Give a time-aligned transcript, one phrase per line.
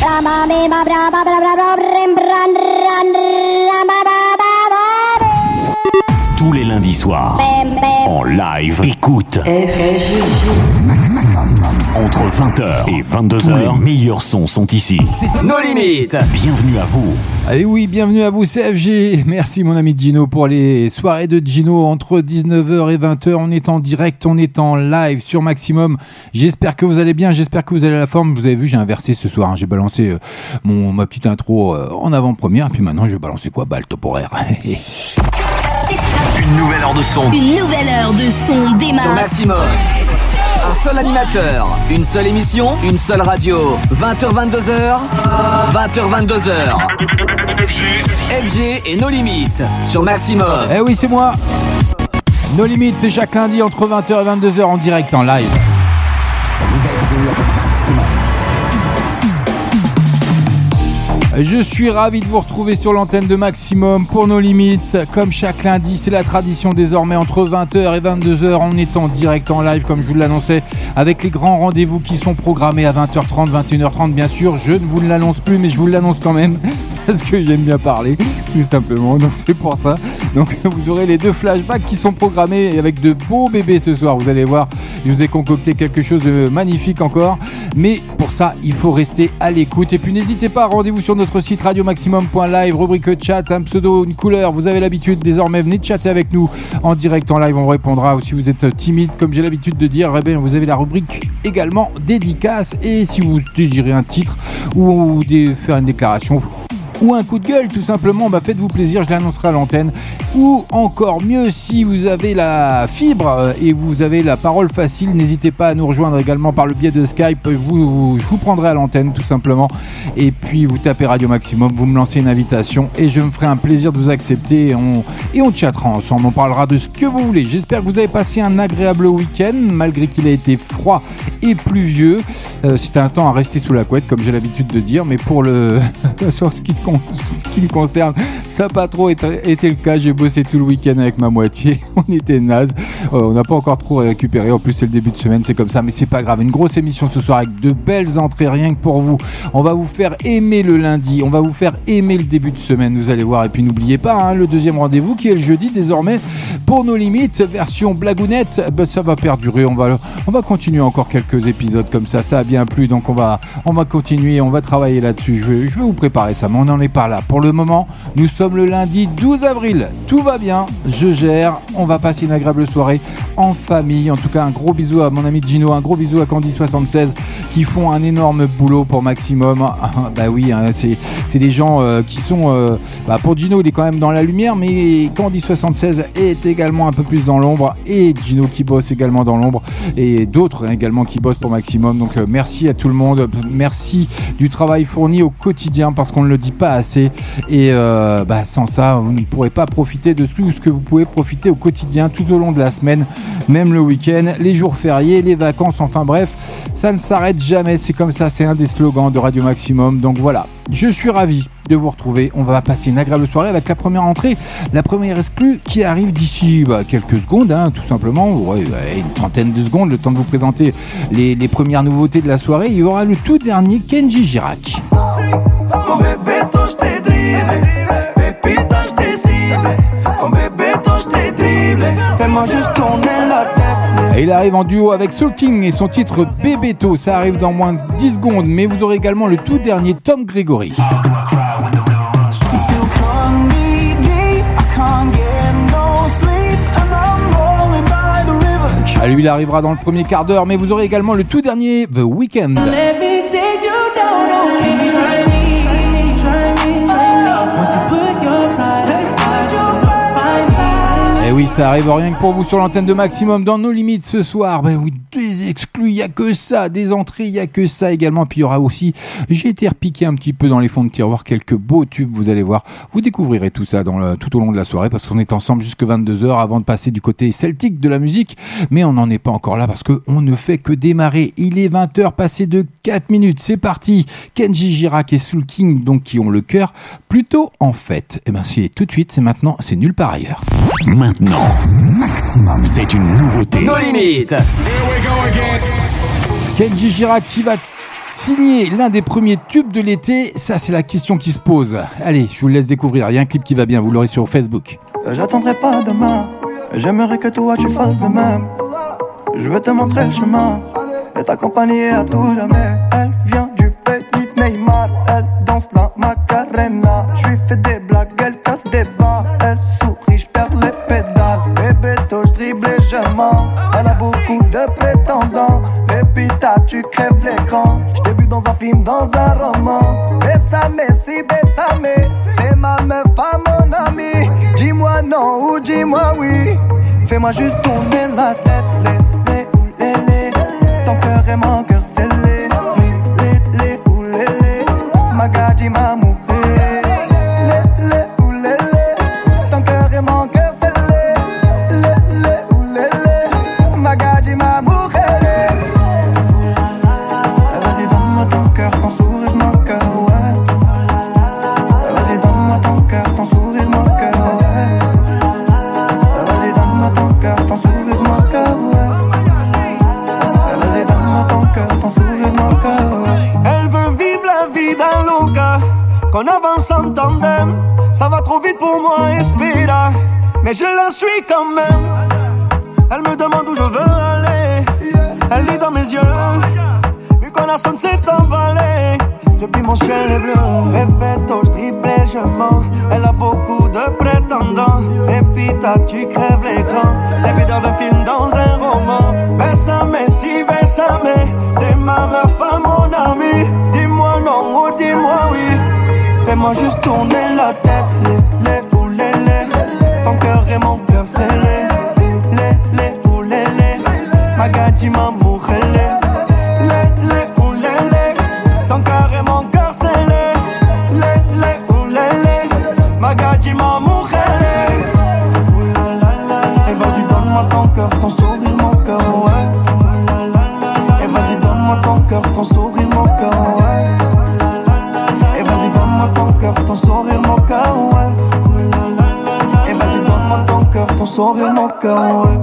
[0.00, 3.04] Shama me ba bra ba bra bra bra bra bra bra
[3.84, 4.19] bra bra
[6.40, 7.38] Tous les lundis soirs,
[8.06, 9.38] en live, écoute.
[11.94, 14.98] Entre 20h et 22h, les meilleurs sons sont ici.
[15.44, 16.16] Nos limites.
[16.32, 17.14] Bienvenue à vous.
[17.52, 19.24] Et oui, bienvenue à vous CFG.
[19.26, 23.34] Merci mon ami Gino pour les soirées de Gino entre 19h et 20h.
[23.34, 25.98] On est en direct, on est en live sur Maximum.
[26.32, 28.32] J'espère que vous allez bien, j'espère que vous allez à la forme.
[28.34, 29.50] Vous avez vu, j'ai inversé ce soir.
[29.50, 29.56] hein.
[29.56, 30.18] J'ai balancé euh,
[30.64, 32.70] mon, ma petite intro euh, en avant-première.
[32.70, 33.66] Puis maintenant, je vais balancer quoi?
[33.66, 34.30] Bah, le top horaire.
[36.38, 37.30] Une nouvelle heure de son.
[37.32, 39.14] Une nouvelle heure de son Sur démarre.
[39.14, 39.56] Maximum.
[40.70, 43.78] Un seul animateur, une seule émission, une seule radio.
[43.92, 44.98] 20h 22h,
[45.72, 46.76] 20h 22h.
[47.66, 50.46] FG et nos limites sur Maximum.
[50.74, 51.32] eh oui, c'est moi.
[52.56, 55.48] Nos limites, c'est chaque lundi entre 20h et 22h en direct en live.
[61.38, 64.98] Je suis ravi de vous retrouver sur l'antenne de Maximum pour nos limites.
[65.14, 68.58] Comme chaque lundi, c'est la tradition désormais entre 20h et 22h.
[68.60, 70.62] On est en direct en live, comme je vous l'annonçais,
[70.96, 74.58] avec les grands rendez-vous qui sont programmés à 20h30, 21h30, bien sûr.
[74.58, 76.58] Je ne vous l'annonce plus, mais je vous l'annonce quand même
[77.10, 79.16] parce que j'aime bien parler, tout simplement.
[79.18, 79.96] Donc c'est pour ça.
[80.32, 84.16] Donc vous aurez les deux flashbacks qui sont programmés avec de beaux bébés ce soir.
[84.16, 84.68] Vous allez voir,
[85.04, 87.36] je vous ai concocté quelque chose de magnifique encore.
[87.74, 89.92] Mais pour ça, il faut rester à l'écoute.
[89.92, 94.52] Et puis n'hésitez pas, rendez-vous sur notre site radiomaximum.live, rubrique chat, un pseudo, une couleur.
[94.52, 96.48] Vous avez l'habitude désormais, venez chatter avec nous
[96.84, 97.56] en direct, en live.
[97.56, 98.14] On répondra.
[98.14, 100.76] Ou si vous êtes timide, comme j'ai l'habitude de dire, eh bien, vous avez la
[100.76, 102.76] rubrique également dédicace.
[102.84, 104.38] Et si vous désirez un titre
[104.76, 105.20] ou
[105.56, 106.40] faire une déclaration,
[107.00, 109.92] ou un coup de gueule tout simplement, bah faites-vous plaisir, je l'annoncerai à l'antenne.
[110.36, 115.10] Ou encore mieux, si vous avez la fibre euh, et vous avez la parole facile,
[115.10, 117.48] n'hésitez pas à nous rejoindre également par le biais de Skype.
[117.48, 119.68] Vous, je vous prendrai à l'antenne tout simplement.
[120.16, 123.46] Et puis vous tapez Radio Maximum, vous me lancez une invitation et je me ferai
[123.46, 124.68] un plaisir de vous accepter.
[124.68, 125.02] Et on,
[125.40, 127.44] on chattera ensemble, on parlera de ce que vous voulez.
[127.44, 131.02] J'espère que vous avez passé un agréable week-end malgré qu'il a été froid
[131.42, 132.20] et pluvieux.
[132.64, 135.16] Euh, C'était un temps à rester sous la couette, comme j'ai l'habitude de dire, mais
[135.16, 135.80] pour le
[136.30, 138.14] sur ce qui, se con- ce qui me concerne,
[138.50, 139.28] ça n'a pas trop été,
[139.68, 139.98] le cas.
[139.98, 141.80] J'ai bossé tout le week-end avec ma moitié.
[141.96, 142.70] On était naze.
[143.12, 144.50] Euh, on n'a pas encore trop récupéré.
[144.50, 146.42] En plus, c'est le début de semaine, c'est comme ça, mais c'est pas grave.
[146.42, 149.18] Une grosse émission ce soir avec de belles entrées, rien que pour vous.
[149.54, 151.22] On va vous faire aimer le lundi.
[151.24, 152.96] On va vous faire aimer le début de semaine.
[152.96, 153.44] Vous allez voir.
[153.44, 156.18] Et puis n'oubliez pas hein, le deuxième rendez-vous qui est le jeudi désormais
[156.66, 158.60] pour nos limites version blagounette.
[158.72, 159.64] Ben, ça va perdurer.
[159.64, 162.22] On va on va continuer encore quelques épisodes comme ça.
[162.22, 164.40] Ça a bien plu, donc on va on va continuer.
[164.40, 165.42] On va travailler là-dessus.
[165.42, 167.20] Je je vais vous préparer ça, mais on n'en est pas là.
[167.26, 167.86] Pour le moment,
[168.16, 169.88] nous sommes le lundi 12 avril.
[170.06, 170.66] Tout va bien.
[170.86, 171.54] Je gère.
[171.74, 173.00] On va passer une agréable soirée
[173.36, 174.10] en famille.
[174.10, 177.10] En tout cas, un gros bisou à mon ami Gino, un gros bisou à Candy76
[177.52, 179.58] qui font un énorme boulot pour Maximum.
[180.16, 180.96] bah oui, hein, c'est
[181.26, 182.42] c'est des gens euh, qui sont.
[182.46, 182.76] euh,
[183.06, 186.92] bah, pour Gino, il est quand même dans la lumière, mais Candy76 est également un
[186.92, 189.62] peu plus dans l'ombre et Gino qui bosse également dans l'ombre
[189.96, 191.98] et d'autres hein, également qui bossent pour Maximum.
[191.98, 193.28] Donc euh, merci à tout le monde.
[193.50, 194.08] Merci
[194.38, 197.10] du travail fourni au quotidien parce qu'on ne le dit pas assez.
[197.48, 200.80] Et euh, bah, sans ça, vous ne pourrez pas profiter de tout ce que vous
[200.80, 203.04] pouvez profiter au quotidien tout au long de la semaine,
[203.48, 206.30] même le week-end, les jours fériés, les vacances, enfin bref,
[206.74, 207.76] ça ne s'arrête jamais.
[207.76, 210.00] C'est comme ça, c'est un des slogans de Radio Maximum.
[210.00, 212.30] Donc voilà, je suis ravi de vous retrouver.
[212.34, 214.36] On va passer une agréable soirée avec la première entrée,
[214.72, 218.64] la première exclue qui arrive d'ici bah, quelques secondes, hein, tout simplement, Ouais,
[218.96, 220.74] une trentaine de secondes, le temps de vous présenter
[221.10, 222.68] les, premières nouveautés de la soirée.
[222.70, 224.80] Il y aura le tout dernier Kenji Girac.
[234.22, 236.96] Il arrive en duo avec Soul King et son titre Bebeto.
[236.96, 240.24] Ça arrive dans moins de 10 secondes, mais vous aurez également le tout dernier Tom
[240.24, 240.72] Gregory.
[249.06, 251.86] Lui, il arrivera dans le premier quart d'heure, mais vous aurez également le tout dernier
[251.86, 252.54] The Weeknd.
[261.30, 264.04] Et oui, ça arrive rien que pour vous sur l'antenne de Maximum dans nos limites
[264.04, 264.62] ce soir.
[264.62, 264.76] Ben
[265.18, 268.26] des exclus, il y a que ça, des entrées, il y a que ça également.
[268.26, 268.92] Puis il y aura aussi,
[269.28, 272.28] j'ai été repiqué un petit peu dans les fonds de tiroir quelques beaux tubes, vous
[272.28, 272.64] allez voir.
[272.92, 275.32] Vous découvrirez tout ça dans le, tout au long de la soirée parce qu'on est
[275.32, 278.36] ensemble jusque 22h avant de passer du côté celtique de la musique.
[278.70, 281.32] Mais on n'en est pas encore là parce que on ne fait que démarrer.
[281.36, 283.40] Il est 20h passé de 4 minutes.
[283.40, 284.06] C'est parti.
[284.34, 286.72] Kenji Girac et Soul King, donc qui ont le cœur
[287.08, 288.20] plutôt en fête.
[288.26, 290.42] Et ben c'est tout de suite, c'est maintenant, c'est nulle part ailleurs.
[290.86, 291.48] Maintenant,
[291.98, 293.60] Maximum, c'est une nouveauté.
[293.60, 294.34] Nos limites.
[296.56, 297.56] Kenji Girac qui va
[298.10, 301.78] signé l'un des premiers tubes de l'été Ça, c'est la question qui se pose.
[302.02, 303.08] Allez, je vous laisse découvrir.
[303.10, 304.78] Il y a un clip qui va bien, vous l'aurez sur Facebook.
[305.06, 306.28] J'attendrai pas demain,
[306.74, 308.44] j'aimerais que toi tu fasses de même.
[309.34, 310.60] Je veux te montrer le chemin
[311.18, 312.76] et t'accompagner à tout jamais.
[312.92, 317.06] Elle vient du pays de Neymar, elle danse la Macarena.
[317.16, 320.72] Je lui fais des blagues, elle casse des barres, elle sourit, je perds les
[322.92, 326.00] et Elle a beaucoup de prétendants, et
[326.66, 327.80] tu crèves l'écran.
[327.94, 330.06] Je t'ai vu dans un film, dans un roman.
[330.20, 334.28] Bessame, si bessame, c'est ma meuf, pas mon ami.
[334.56, 336.56] Dis-moi non ou dis-moi oui.
[337.06, 339.46] Fais-moi juste tourner la tête, les, les
[339.78, 340.30] les, les.
[340.84, 342.48] Ton cœur est mon cœur scellé.
[343.18, 344.64] Les, les ou les, les.
[345.14, 345.68] Ma gadi,
[380.50, 381.86] Mais je la suis quand même.
[382.90, 384.64] Elle me demande où je veux aller.
[385.30, 386.00] Elle lit dans mes yeux.
[387.22, 388.98] Vu qu'on a sonne s'est emballé.
[389.40, 390.32] Depuis mon ciel est bleu.
[390.72, 392.64] Répète, je dribble je mens.
[392.90, 394.80] Elle a beaucoup de prétendants.
[395.08, 395.52] Et puis
[395.86, 396.96] tu crèves l'écran.
[397.22, 399.36] T'es dans un film, dans un roman.
[399.38, 401.28] Bessame, si bessame.
[401.52, 403.46] C'est ma meuf, pas mon ami.
[403.70, 405.56] Dis-moi non ou dis-moi oui.
[406.26, 408.29] Fais-moi juste tourner la tête,
[410.30, 411.66] cœur mon c'est les,
[412.36, 413.44] les, les ou les.
[414.38, 414.88] Magadji,
[441.80, 442.39] going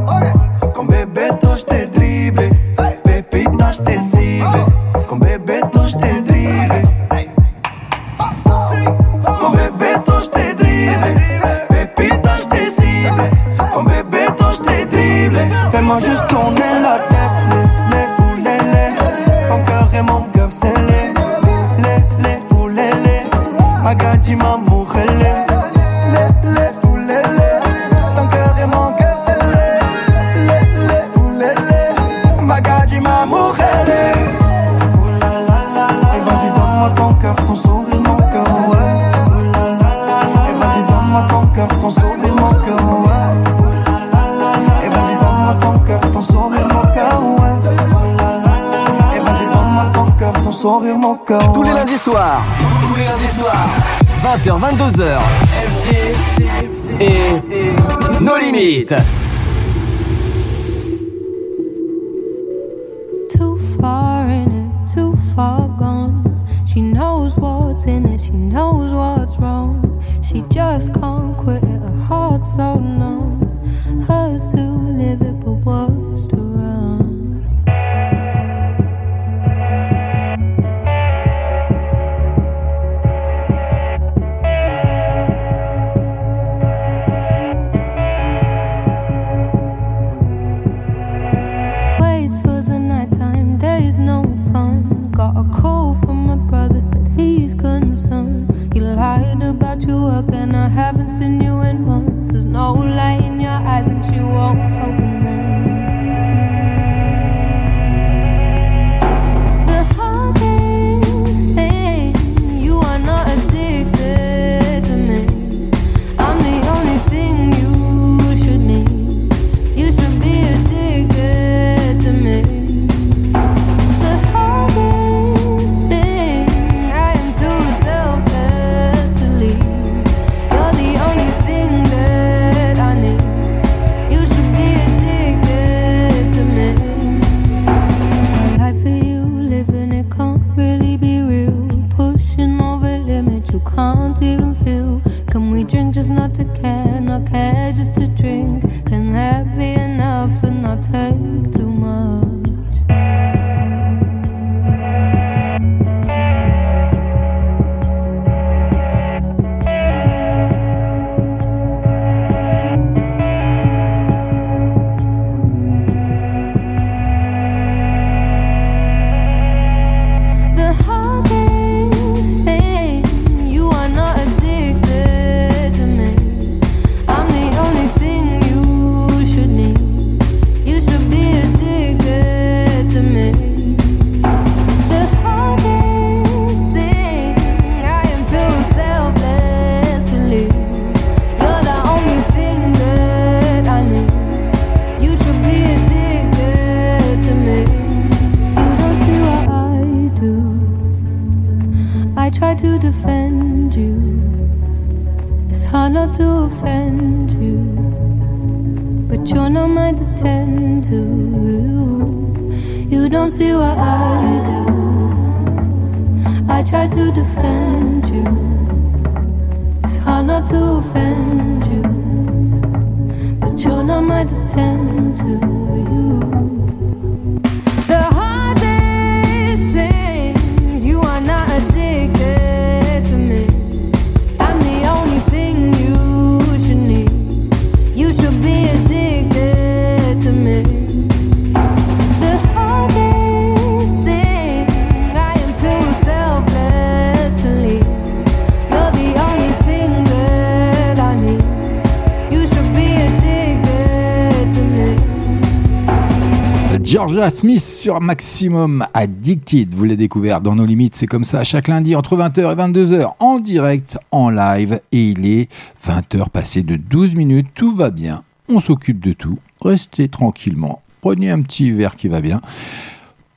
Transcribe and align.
Georgia 256.89 257.29
Smith 257.29 257.61
sur 257.61 257.99
Maximum 257.99 258.85
Addicted. 258.93 259.75
Vous 259.75 259.83
l'avez 259.83 259.97
découvert 259.97 260.39
dans 260.39 260.55
nos 260.55 260.65
limites. 260.65 260.95
C'est 260.95 261.05
comme 261.05 261.25
ça 261.25 261.43
chaque 261.43 261.67
lundi 261.67 261.97
entre 261.97 262.15
20h 262.15 262.39
et 262.39 262.55
22h 262.55 263.11
en 263.19 263.39
direct, 263.39 263.97
en 264.11 264.29
live. 264.29 264.79
Et 264.93 265.09
il 265.09 265.27
est 265.27 265.51
20h 265.85 266.29
passé 266.29 266.63
de 266.63 266.77
12 266.77 267.17
minutes. 267.17 267.47
Tout 267.53 267.75
va 267.75 267.89
bien. 267.89 268.23
On 268.47 268.61
s'occupe 268.61 269.03
de 269.03 269.11
tout. 269.11 269.37
Restez 269.61 270.07
tranquillement. 270.07 270.81
Prenez 271.01 271.29
un 271.29 271.41
petit 271.41 271.71
verre 271.71 271.97
qui 271.97 272.07
va 272.07 272.21
bien. 272.21 272.39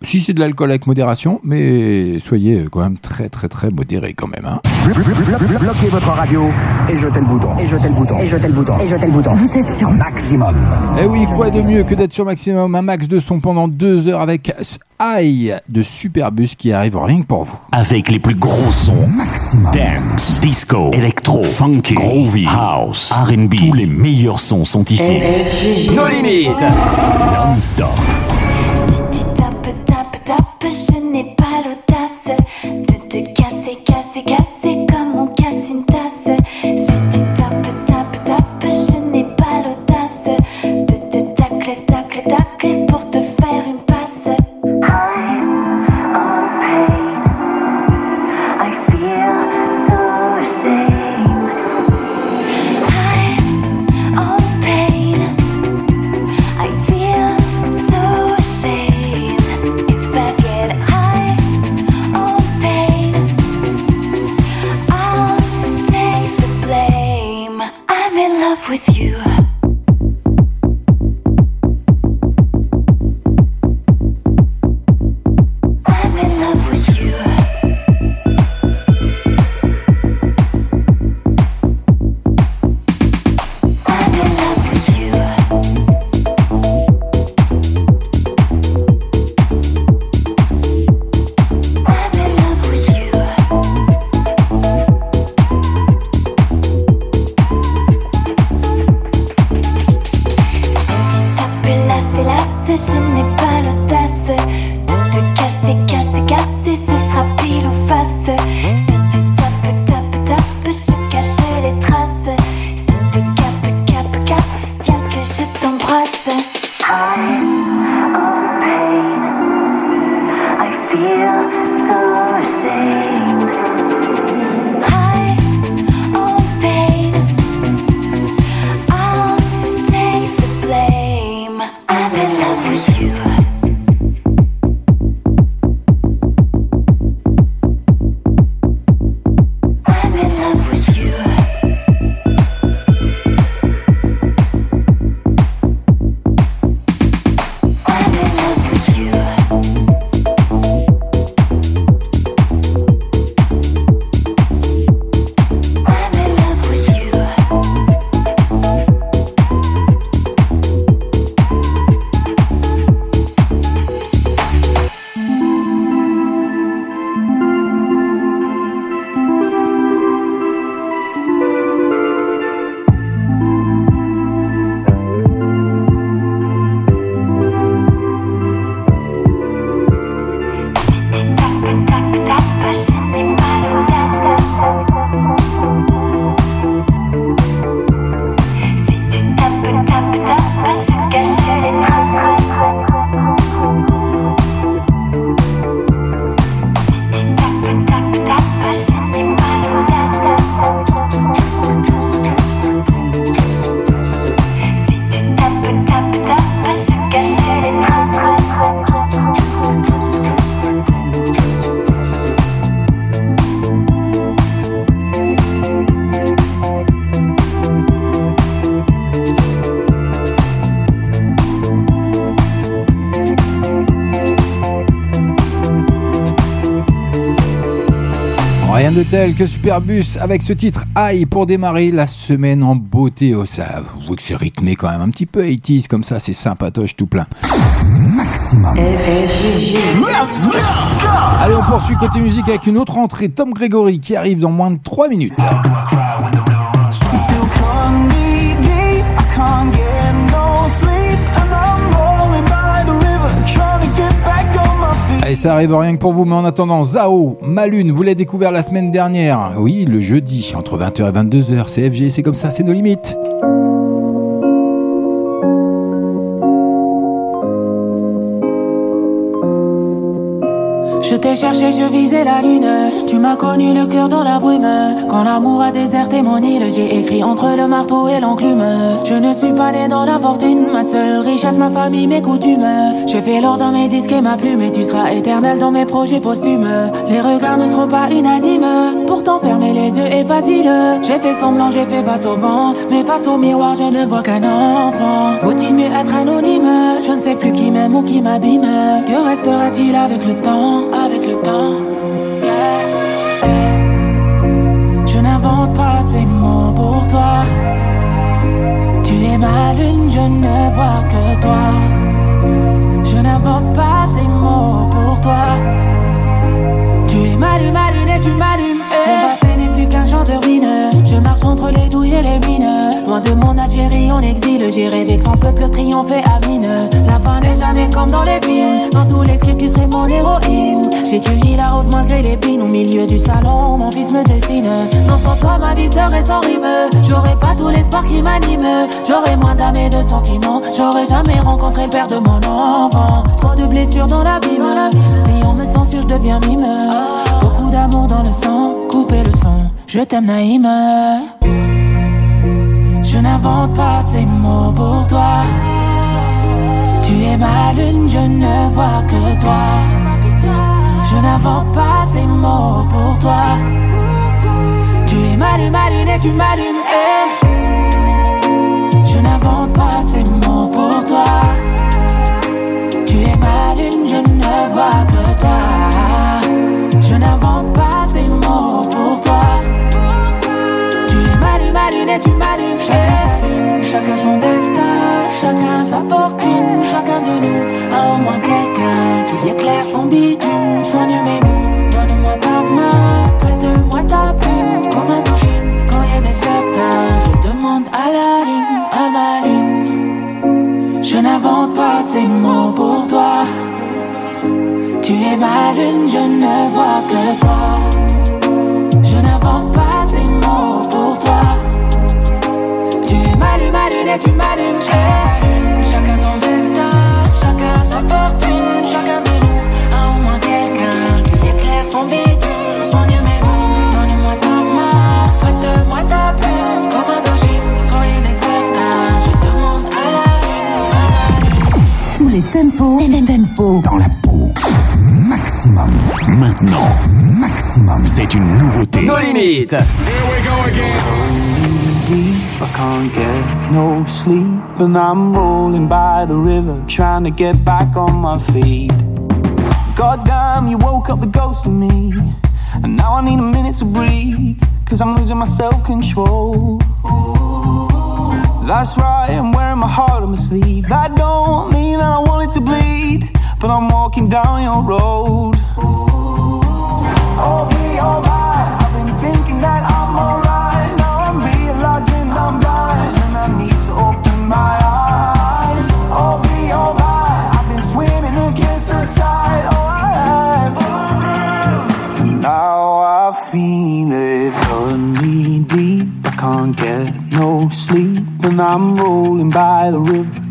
Si 0.03 0.21
c'est 0.21 0.33
de 0.33 0.41
l'alcool 0.41 0.71
avec 0.71 0.87
modération, 0.87 1.41
mais 1.45 2.19
soyez 2.21 2.65
quand 2.73 2.81
même 2.81 2.97
très 2.97 3.29
très 3.29 3.49
très 3.49 3.71
modéré 3.71 4.15
quand 4.15 4.29
même. 4.29 4.47
Hein. 4.47 4.61
Bloquez 5.61 5.89
votre 5.91 6.09
radio 6.09 6.49
et 6.89 6.97
jetez 6.97 7.21
le 7.21 7.27
bouton. 7.27 7.59
Et 7.59 7.67
jetez 7.69 7.89
le 7.89 7.95
bouton. 7.95 8.19
Et 8.19 8.27
jetez 8.27 8.47
le 8.49 8.55
bouton. 8.55 8.79
Et 8.81 8.89
jetez 8.89 9.07
le 9.07 9.13
bouton. 9.13 9.35
Vous 9.35 9.59
êtes 9.59 9.69
sur 9.71 9.91
maximum. 9.91 10.57
Eh 10.99 11.05
oui, 11.05 11.27
quoi 11.37 11.51
de 11.51 11.61
mieux 11.61 11.83
que 11.83 11.95
d'être 11.95 12.15
sur 12.15 12.25
maximum? 12.25 12.75
Un 12.75 12.81
max 12.83 13.09
de 13.09 13.19
son 13.19 13.41
pendant 13.41 13.69
deux 13.69 14.09
heures 14.09 14.23
avec 14.23 14.51
Aïe 14.99 15.55
de 15.69 15.83
Superbus 15.83 16.49
qui 16.57 16.73
arrive 16.73 16.97
rien 16.97 17.21
que 17.21 17.27
pour 17.27 17.45
vous. 17.45 17.59
Avec 17.73 18.09
les 18.09 18.19
plus 18.19 18.37
gros 18.37 18.73
sons. 18.73 19.07
Maximum. 19.07 19.71
Dance, 19.75 20.41
disco, 20.41 20.93
electro, 20.95 21.43
funky, 21.43 21.93
groovy, 21.93 22.47
house, 22.47 23.13
R&B. 23.13 23.55
Tous 23.55 23.75
les 23.75 23.87
meilleurs 23.87 24.41
sons 24.41 24.65
sont 24.65 24.85
ici. 24.85 25.21
Nos 25.95 26.09
limites. 26.09 26.63
Non-stop. 26.63 27.89
Je 30.63 30.99
n'ai 30.99 31.35
pas 31.35 31.63
l'audace 31.65 32.37
de 32.65 33.09
te 33.09 33.33
casser, 33.33 33.77
casser, 33.85 34.23
casser 34.25 34.40
Superbus 229.47 230.19
avec 230.21 230.43
ce 230.43 230.53
titre 230.53 230.85
Aïe 230.95 231.27
pour 231.27 231.47
démarrer 231.47 231.91
la 231.91 232.07
semaine 232.07 232.63
en 232.63 232.77
beauté. 232.77 233.35
Oh, 233.35 233.47
ça, 233.47 233.83
vous 233.95 234.01
voyez 234.01 234.17
que 234.17 234.23
c'est 234.23 234.37
rythmé 234.37 234.77
quand 234.77 234.91
même 234.91 235.01
un 235.01 235.11
petit 235.11 235.27
peu 235.27 235.43
80 235.43 235.83
comme 235.89 236.05
ça, 236.05 236.19
c'est 236.19 236.33
sympatoche 236.33 236.97
tout 236.97 237.07
plein. 237.07 237.27
Maximum. 237.99 238.77
Allez, 241.41 241.55
on 241.55 241.63
poursuit 241.63 241.97
côté 241.97 242.21
musique 242.21 242.49
avec 242.49 242.67
une 242.67 242.79
autre 242.79 242.99
entrée, 242.99 243.29
Tom 243.29 243.53
Gregory 243.53 244.01
qui 244.01 244.17
arrive 244.17 244.41
dans 244.41 244.51
moins 244.51 244.71
de 244.71 244.79
3 244.83 245.09
minutes. 245.09 245.33
Et 255.31 255.37
ça 255.37 255.55
arrive 255.55 255.73
rien 255.77 255.93
que 255.93 256.01
pour 256.01 256.13
vous, 256.13 256.25
mais 256.25 256.35
en 256.35 256.45
attendant, 256.45 256.83
Zao, 256.83 257.39
Malune, 257.41 257.93
vous 257.93 258.03
l'avez 258.03 258.17
découvert 258.17 258.51
la 258.51 258.63
semaine 258.63 258.91
dernière. 258.91 259.53
Oui, 259.59 259.85
le 259.85 260.01
jeudi, 260.01 260.53
entre 260.57 260.77
20h 260.77 261.09
et 261.09 261.13
22h, 261.13 261.69
c'est 261.69 261.89
FG, 261.89 262.09
c'est 262.09 262.25
comme 262.25 262.35
ça, 262.35 262.51
c'est 262.51 262.65
nos 262.65 262.73
limites. 262.73 263.17
T'ai 271.31 271.37
cherché, 271.37 271.73
je 271.73 271.85
visais 271.85 272.25
la 272.25 272.43
lune. 272.43 272.69
Tu 273.07 273.19
m'as 273.19 273.37
connu 273.37 273.73
le 273.73 273.87
cœur 273.87 274.09
dans 274.09 274.23
la 274.23 274.39
brume. 274.39 274.67
Quand 275.09 275.23
l'amour 275.23 275.63
a 275.63 275.71
déserté 275.71 276.23
mon 276.23 276.39
île, 276.39 276.65
j'ai 276.75 276.99
écrit 276.99 277.23
entre 277.23 277.49
le 277.57 277.67
marteau 277.67 278.09
et 278.09 278.21
l'enclume. 278.21 278.65
Je 279.05 279.15
ne 279.15 279.33
suis 279.35 279.53
pas 279.53 279.71
né 279.73 279.89
dans 279.89 280.05
la 280.05 280.19
fortune, 280.19 280.67
ma 280.73 280.83
seule 280.83 281.21
richesse, 281.21 281.57
ma 281.57 281.71
famille, 281.71 282.07
mes 282.07 282.23
coutumes. 282.23 282.67
J'ai 283.07 283.21
fait 283.21 283.41
l'or 283.41 283.57
dans 283.57 283.71
mes 283.71 283.89
disques 283.89 284.13
et 284.13 284.21
ma 284.21 284.37
plume, 284.37 284.63
et 284.63 284.73
tu 284.73 284.83
seras 284.83 285.13
éternel 285.13 285.59
dans 285.59 285.71
mes 285.71 285.85
projets 285.85 286.21
posthumes. 286.21 286.69
Les 287.09 287.21
regards 287.21 287.59
ne 287.59 287.67
seront 287.71 287.89
pas 287.89 288.09
inanimes, 288.11 289.07
pourtant 289.07 289.39
fermer 289.41 289.73
les 289.73 289.97
yeux 289.97 290.07
est 290.07 290.25
facile. 290.25 290.71
J'ai 291.03 291.19
fait 291.19 291.35
semblant, 291.35 291.71
j'ai 291.71 291.85
fait 291.85 292.03
face 292.03 292.27
au 292.27 292.35
vent, 292.35 292.73
mais 292.91 293.03
face 293.03 293.27
au 293.27 293.37
miroir, 293.37 293.75
je 293.75 293.85
ne 293.85 294.05
vois 294.05 294.23
qu'un 294.23 294.43
enfant. 294.43 295.39
Vaut-il 295.43 295.75
mieux 295.75 295.87
être 296.01 296.15
anonyme? 296.15 296.71
Je 297.07 297.13
ne 297.13 297.21
sais 297.21 297.35
plus 297.35 297.53
qui 297.53 297.71
m'aime 297.71 297.95
ou 297.95 298.03
qui 298.03 298.21
m'abîme. 298.21 298.67
Que 299.07 299.29
restera-t-il 299.29 299.95
avec 299.95 300.27
le 300.27 300.35
temps? 300.35 300.85
Je 305.07 305.19
n'invente 305.19 305.75
pas 305.77 306.01
ces 306.11 306.25
mots 306.25 306.73
pour 306.75 307.09
toi. 307.09 307.45
Tu 309.05 309.15
es 309.25 309.39
ma 309.39 309.75
lune, 309.75 310.11
je 310.11 310.21
ne 310.21 310.71
vois 310.75 311.03
que 311.13 311.41
toi. 311.41 311.65
Je 313.05 313.17
n'invente 313.17 313.75
pas 313.75 314.07
ces 314.15 314.29
mots 314.29 314.89
pour 314.91 315.21
toi. 315.21 315.45
Tu 317.09 317.17
es 317.17 317.37
ma 317.37 317.59
lune, 317.59 317.73
ma 317.73 317.91
lune 317.91 318.09
et 318.09 318.21
tu 318.21 318.31
m'allumes. 318.31 318.83
Plus 319.41 319.50
chant 320.05 320.25
de. 320.25 320.31
Je 321.05 321.17
marche 321.17 321.45
entre 321.45 321.71
les 321.71 321.89
douilles 321.89 322.15
et 322.15 322.23
les 322.23 322.39
mines. 322.47 322.69
Loin 323.07 323.21
de 323.21 323.35
mon 323.35 323.57
Algérie 323.59 324.11
en 324.13 324.21
exil, 324.21 324.63
j'ai 324.73 324.89
rêvé 324.89 325.17
que 325.17 325.25
son 325.25 325.37
peuple 325.37 325.69
triomphait 325.71 326.23
à 326.25 326.47
mine. 326.47 326.69
La 327.07 327.19
fin 327.19 327.41
n'est 327.41 327.57
jamais 327.57 327.89
comme 327.91 328.11
dans 328.11 328.23
les 328.23 328.41
films. 328.43 328.91
Dans 328.93 329.05
tous 329.07 329.23
les 329.23 329.37
scripts, 329.37 329.59
tu 329.59 329.69
serais 329.69 329.87
mon 329.87 330.07
héroïne. 330.07 330.89
J'ai 331.09 331.21
cueilli 331.21 331.57
la 331.57 331.71
rose 331.71 331.89
malgré 331.91 332.23
l'épine. 332.23 332.63
Au 332.63 332.67
milieu 332.67 333.07
du 333.07 333.19
salon, 333.19 333.79
mon 333.79 333.91
fils 333.91 334.13
me 334.13 334.23
dessine. 334.25 334.71
Non, 335.09 335.19
sans 335.25 335.37
toi, 335.37 335.59
ma 335.59 335.75
vie 335.75 335.89
serait 335.89 336.23
sans 336.23 336.41
rime. 336.41 336.67
J'aurais 337.09 337.37
pas 337.37 337.55
tout 337.57 337.69
l'espoir 337.69 338.05
qui 338.07 338.23
m'anime. 338.23 338.87
J'aurais 339.09 339.37
moins 339.37 339.55
d'âme 339.55 339.77
et 339.77 339.91
de 339.91 340.03
sentiments. 340.03 340.63
J'aurais 340.77 341.07
jamais 341.07 341.41
rencontré 341.41 341.85
le 341.85 341.91
père 341.91 342.07
de 342.07 342.17
mon 342.17 342.39
enfant. 342.47 343.23
Trop 343.39 343.55
de 343.55 343.67
blessures 343.67 344.07
dans 344.07 344.23
l'abîme. 344.23 344.91
Si 345.25 345.45
on 345.45 345.53
me 345.55 345.65
censure, 345.65 346.03
je 346.03 346.15
deviens 346.15 346.41
mime. 346.47 346.67
Beaucoup 347.41 347.71
d'amour 347.71 348.07
dans 348.07 348.23
le 348.23 348.31
sang. 348.31 348.75
Coupez 348.89 349.23
le 349.25 349.33
son. 349.33 349.70
Je 349.93 349.99
t'aime, 350.03 350.27
Naïma. 350.27 351.19
Je 353.03 353.19
n'invente 353.19 353.75
pas 353.75 354.03
ces 354.13 354.25
mots 354.25 354.71
pour 354.73 355.05
toi. 355.09 355.43
Tu 357.03 357.15
es 357.25 357.37
ma 357.37 357.73
lune, 357.73 358.09
je 358.09 358.19
ne 358.21 358.69
vois 358.73 359.03
que 359.11 359.41
toi. 359.41 359.63
Je 361.11 361.17
n'invente 361.17 361.73
pas 361.73 362.07
ces 362.13 362.25
mots 362.25 362.87
pour 362.89 363.19
toi. 363.19 363.43
Tu 365.09 365.17
es 365.33 365.37
ma 365.37 365.57
lune, 365.59 365.73
ma 365.73 365.91
lune 365.91 366.09
et 366.09 366.19
tu 366.21 366.31
m'allumes. 366.31 366.85
eh. 367.03 367.47
Je 369.13 369.19
n'invente 369.19 369.73
pas 369.73 370.01
ces 370.13 370.23
mots 370.23 370.69
pour 370.69 371.05
toi. 371.05 371.25
Tu 373.09 373.17
es 373.23 373.37
ma 373.45 373.75
lune, 373.75 374.07
je 374.07 374.21
ne 374.39 374.73
vois 374.73 375.05
que 375.13 375.41
toi. 375.41 375.80
Tu 382.19 382.31
m'allumes. 382.31 382.81
Chacun 382.81 383.17
sa 383.25 383.47
lune, 383.47 383.83
chacun 383.83 384.17
son 384.17 384.39
destin, 384.39 384.95
chacun 385.41 385.85
sa 385.85 385.99
fortune, 386.13 386.85
chacun 386.85 387.21
de 387.21 387.35
nous 387.45 387.65
a 387.95 388.15
au 388.15 388.17
moins 388.25 388.41
quelqu'un 388.41 389.03
qui 389.29 389.49
éclaire 389.51 389.85
son 389.85 390.07
bitume. 390.07 390.83
Soigne 390.83 391.19
mes 391.25 391.41
mots, 391.47 391.69
donne-moi 391.93 392.35
ta 392.41 392.57
main, 392.77 393.25
prête-moi 393.41 394.03
ta 394.09 394.33
plume, 394.41 394.91
comme 394.93 395.17
un 395.17 395.23
touchine 395.23 395.71
quand 395.89 396.03
rien 396.09 396.21
n'est 396.21 396.41
certain. 396.49 396.97
Je 397.27 397.49
demande 397.49 397.85
à 397.93 398.07
la 398.17 398.31
lune, 398.49 398.83
à 398.93 399.05
ma 399.17 399.47
lune. 399.47 401.03
Je 401.03 401.19
n'invente 401.19 401.75
pas 401.75 402.03
ces 402.03 402.27
mots 402.27 402.73
pour 402.75 403.07
toi. 403.09 403.45
Tu 405.03 405.13
es 405.13 405.37
ma 405.37 405.73
lune, 405.75 406.09
je 406.09 406.23
ne 406.43 406.57
vois 406.75 407.01
que 407.11 407.41
toi. 407.41 407.63
Je 409.03 409.17
n'invente 409.17 409.73
pas 409.73 410.07
ces 410.09 410.25
mots 410.45 410.83
pour 410.89 411.19
toi. 411.19 411.60
Tu 413.41 413.47
es 413.47 413.49
ma 413.49 413.57
lune, 413.59 413.73
ma 413.73 413.89
lune 413.89 414.09
et 414.09 414.19
tu 414.19 414.31
m'allumes. 414.33 414.81
Chacun 415.91 416.17
son 416.17 416.37
destin, 416.39 416.91
chacun 417.41 417.83
sa 417.89 417.99
fortune, 418.09 418.85
chacun 418.91 419.21
de 419.23 419.31
nous 419.41 419.63
a 419.97 419.99
au 420.09 420.21
moins 420.23 420.39
quelqu'un 420.41 421.23
qui 421.25 421.49
éclaire 421.49 421.85
son 421.91 422.05
bitume. 422.05 422.29
Mes 423.09 423.41
mots, 423.41 423.91
donne-moi 423.93 424.35
ta 424.41 424.49
main, 424.49 425.25
prête-moi 425.41 426.03
ta 426.09 426.33
plume, 426.35 426.83
comme 426.91 427.11
un 427.17 427.21
dogine, 427.29 427.71
quand 427.91 428.01
rien 428.01 428.21
n'est 428.21 428.41
certain. 428.47 429.21
Je 429.25 429.33
demande 429.47 429.87
à 429.93 430.05
la 430.17 430.27
lune. 430.47 431.85
Tous 432.17 432.29
les 432.29 432.43
tempos. 432.43 433.01
Les 433.09 433.25
tempos. 433.25 433.83
Dans 433.83 433.97
la 433.97 434.09
peau. 434.23 434.53
Maximum. 435.29 435.91
Maintenant, 436.39 436.91
Maximum. 437.39 438.05
c'est 438.05 438.35
une 438.35 438.59
nouveauté. 438.59 439.03
Nos 439.03 439.19
limites. 439.19 439.77
I 442.13 442.69
can't 442.75 443.15
get 443.15 443.71
no 443.71 444.05
sleep, 444.05 444.81
and 444.81 444.99
I'm 444.99 445.33
rolling 445.33 445.87
by 445.87 446.25
the 446.25 446.35
river, 446.35 446.85
trying 446.89 447.23
to 447.23 447.31
get 447.31 447.65
back 447.65 447.97
on 447.97 448.17
my 448.17 448.37
feet. 448.37 448.91
Goddamn, 449.97 450.67
you 450.67 450.77
woke 450.77 451.09
up 451.09 451.21
the 451.21 451.29
ghost 451.29 451.67
in 451.67 451.79
me, 451.79 452.13
and 452.83 452.97
now 452.97 453.15
I 453.15 453.25
need 453.25 453.39
a 453.39 453.43
minute 453.43 453.77
to 453.77 453.85
breathe, 453.85 454.61
cause 454.89 455.01
I'm 455.01 455.15
losing 455.17 455.37
my 455.37 455.45
self 455.45 455.85
control. 455.85 456.79
That's 458.67 458.99
right, 458.99 459.31
I'm 459.31 459.53
wearing 459.53 459.79
my 459.79 459.89
heart 459.89 460.25
on 460.25 460.31
my 460.31 460.37
sleeve. 460.37 460.89
That 460.89 461.15
don't 461.15 461.73
mean 461.73 461.99
that 461.99 462.11
I 462.11 462.19
want 462.19 462.51
it 462.51 462.55
to 462.55 462.61
bleed, 462.61 463.31
but 463.61 463.71
I'm 463.71 463.89
walking 463.89 464.29
down 464.29 464.65
your 464.65 464.83
road. 464.83 465.55
Oh, 467.43 467.69
me, 467.71 468.01
oh, 468.01 468.40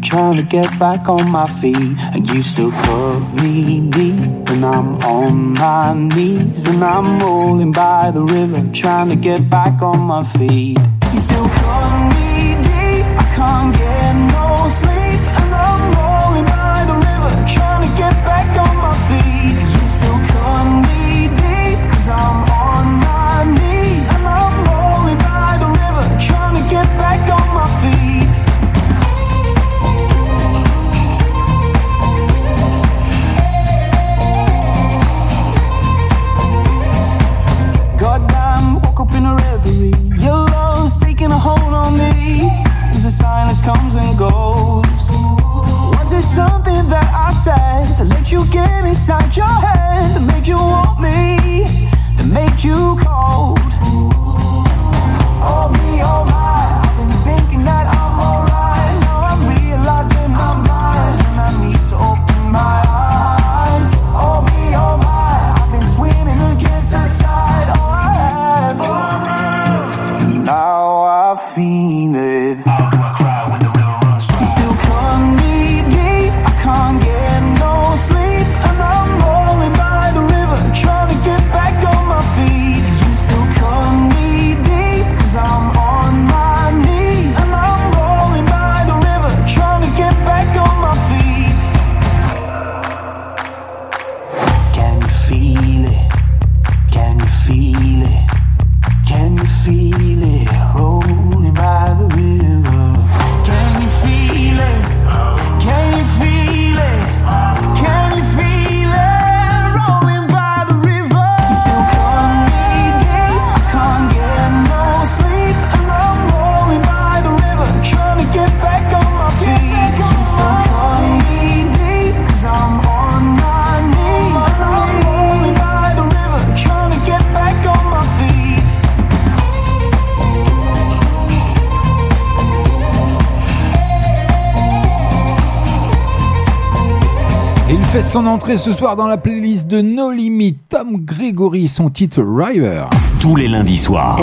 trying 0.10 0.38
to 0.38 0.44
get 0.44 0.80
back 0.80 1.08
on 1.08 1.30
my 1.30 1.48
feet. 1.48 1.96
And 2.14 2.28
you 2.28 2.42
still 2.42 2.72
cut 2.72 3.20
me 3.44 3.90
deep, 3.92 4.50
and 4.50 4.66
I'm 4.66 4.96
on 5.04 5.54
my 5.54 5.94
knees, 5.94 6.66
and 6.66 6.84
I'm 6.84 7.20
rolling 7.20 7.72
by 7.72 8.10
the 8.12 8.22
river, 8.22 8.62
trying 8.74 9.10
to 9.10 9.16
get 9.16 9.50
back 9.50 9.82
on 9.84 10.00
my 10.00 10.24
feet. 10.24 10.80
You 11.14 11.20
still 11.28 11.48
cut 11.48 11.92
me 12.16 12.56
deep. 12.68 13.06
I 13.22 13.26
can't 13.36 13.72
get 13.76 14.14
no 14.34 14.68
sleep, 14.70 14.99
inside 49.10 49.36
your 49.36 49.46
head, 49.46 50.16
that 50.16 50.22
make 50.28 50.48
you 50.48 50.56
want 50.56 51.00
me, 51.00 51.64
that 52.16 52.28
make 52.32 52.64
you 52.64 52.96
cold? 53.02 53.58
Oh 55.42 55.68
me, 55.74 56.00
oh 56.04 56.26
my, 56.26 56.39
son 138.20 138.26
entrée 138.26 138.58
ce 138.58 138.74
soir 138.74 138.98
dans 138.98 139.08
la 139.08 139.16
playlist 139.16 139.66
de 139.68 139.80
No 139.80 140.12
Limit. 140.12 140.58
Tom 140.68 140.98
Gregory, 141.06 141.70
son 141.70 141.90
titre 141.90 142.22
River. 142.22 142.84
Tous 143.22 143.38
les 143.38 143.48
lundis 143.48 143.78
soirs. 143.78 144.20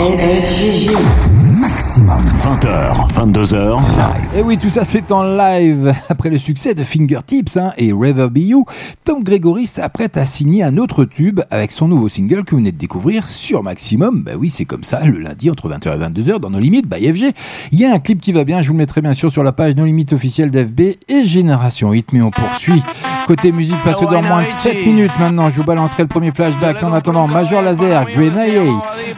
Maximum. 1.59 2.19
20h, 2.19 3.11
22h. 3.11 3.79
Et 4.37 4.43
oui, 4.43 4.59
tout 4.59 4.69
ça 4.69 4.83
c'est 4.83 5.11
en 5.11 5.23
live. 5.23 5.95
Après 6.09 6.29
le 6.29 6.37
succès 6.37 6.75
de 6.75 6.83
Fingertips 6.83 7.57
hein, 7.57 7.73
et 7.77 7.91
River 7.91 8.27
Be 8.29 8.49
You, 8.49 8.65
Tom 9.03 9.23
Gregory 9.23 9.65
s'apprête 9.65 10.15
à 10.15 10.27
signer 10.27 10.61
un 10.61 10.77
autre 10.77 11.03
tube 11.03 11.39
avec 11.49 11.71
son 11.71 11.87
nouveau 11.87 12.07
single 12.07 12.43
que 12.43 12.51
vous 12.51 12.57
venez 12.57 12.71
de 12.71 12.77
découvrir 12.77 13.25
sur 13.25 13.63
Maximum. 13.63 14.21
Bah 14.23 14.33
oui, 14.37 14.49
c'est 14.49 14.65
comme 14.65 14.83
ça, 14.83 15.03
le 15.05 15.17
lundi 15.17 15.49
entre 15.49 15.69
20h 15.69 15.95
et 15.95 16.21
22h 16.21 16.39
dans 16.39 16.51
nos 16.51 16.59
limites 16.59 16.87
by 16.87 17.11
FG. 17.11 17.33
Il 17.71 17.79
y 17.79 17.85
a 17.85 17.91
un 17.91 17.99
clip 17.99 18.21
qui 18.21 18.31
va 18.31 18.43
bien, 18.43 18.61
je 18.61 18.67
vous 18.67 18.73
le 18.73 18.79
mettrai 18.79 19.01
bien 19.01 19.13
sûr 19.13 19.31
sur 19.31 19.43
la 19.43 19.53
page 19.53 19.75
No 19.75 19.85
Limites 19.85 20.13
officielle 20.13 20.51
d'FB 20.51 20.81
et 21.07 21.23
Génération 21.23 21.93
Hit, 21.93 22.13
mais 22.13 22.21
on 22.21 22.29
poursuit. 22.29 22.83
Côté 23.27 23.51
musique, 23.51 23.75
parce 23.83 23.99
que 23.99 24.05
dans 24.05 24.21
moins 24.21 24.43
de 24.43 24.47
7 24.47 24.85
minutes 24.85 25.11
maintenant, 25.19 25.49
je 25.49 25.57
vous 25.57 25.65
balancerai 25.65 26.03
le 26.03 26.07
premier 26.07 26.31
flashback. 26.31 26.81
En 26.81 26.93
attendant, 26.93 27.27
Major 27.27 27.61
Laser, 27.61 28.05
Grenade, 28.05 28.69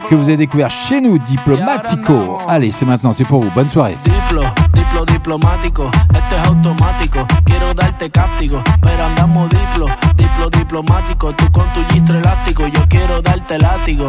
que 0.08 0.16
vous 0.16 0.24
avez 0.24 0.36
découvert 0.36 0.68
chez 0.68 1.00
nous, 1.00 1.16
Diplomatico. 1.18 2.40
Allez, 2.48 2.72
c'est 2.72 2.84
maintenant, 2.84 3.12
c'est 3.12 3.22
pour 3.24 3.44
vous. 3.44 3.50
Bonne 3.54 3.68
soirée. 3.68 3.96
Diplo, 4.02 4.42
diplo 4.72 5.04
diplomático, 5.06 5.84
esto 6.12 6.36
es 6.36 6.48
automático. 6.48 7.24
Quiero 7.44 7.72
darte 7.72 8.10
castigo, 8.10 8.60
pero 8.82 9.04
andamos 9.04 9.48
diplo, 9.48 9.86
diplo 10.16 10.50
diplomático. 10.50 11.32
Tú 11.32 11.48
con 11.52 11.66
tu 11.72 11.94
gistro 11.94 12.18
elástico, 12.18 12.66
yo 12.66 12.80
quiero 12.88 13.22
darte 13.22 13.58
látigo. 13.60 14.08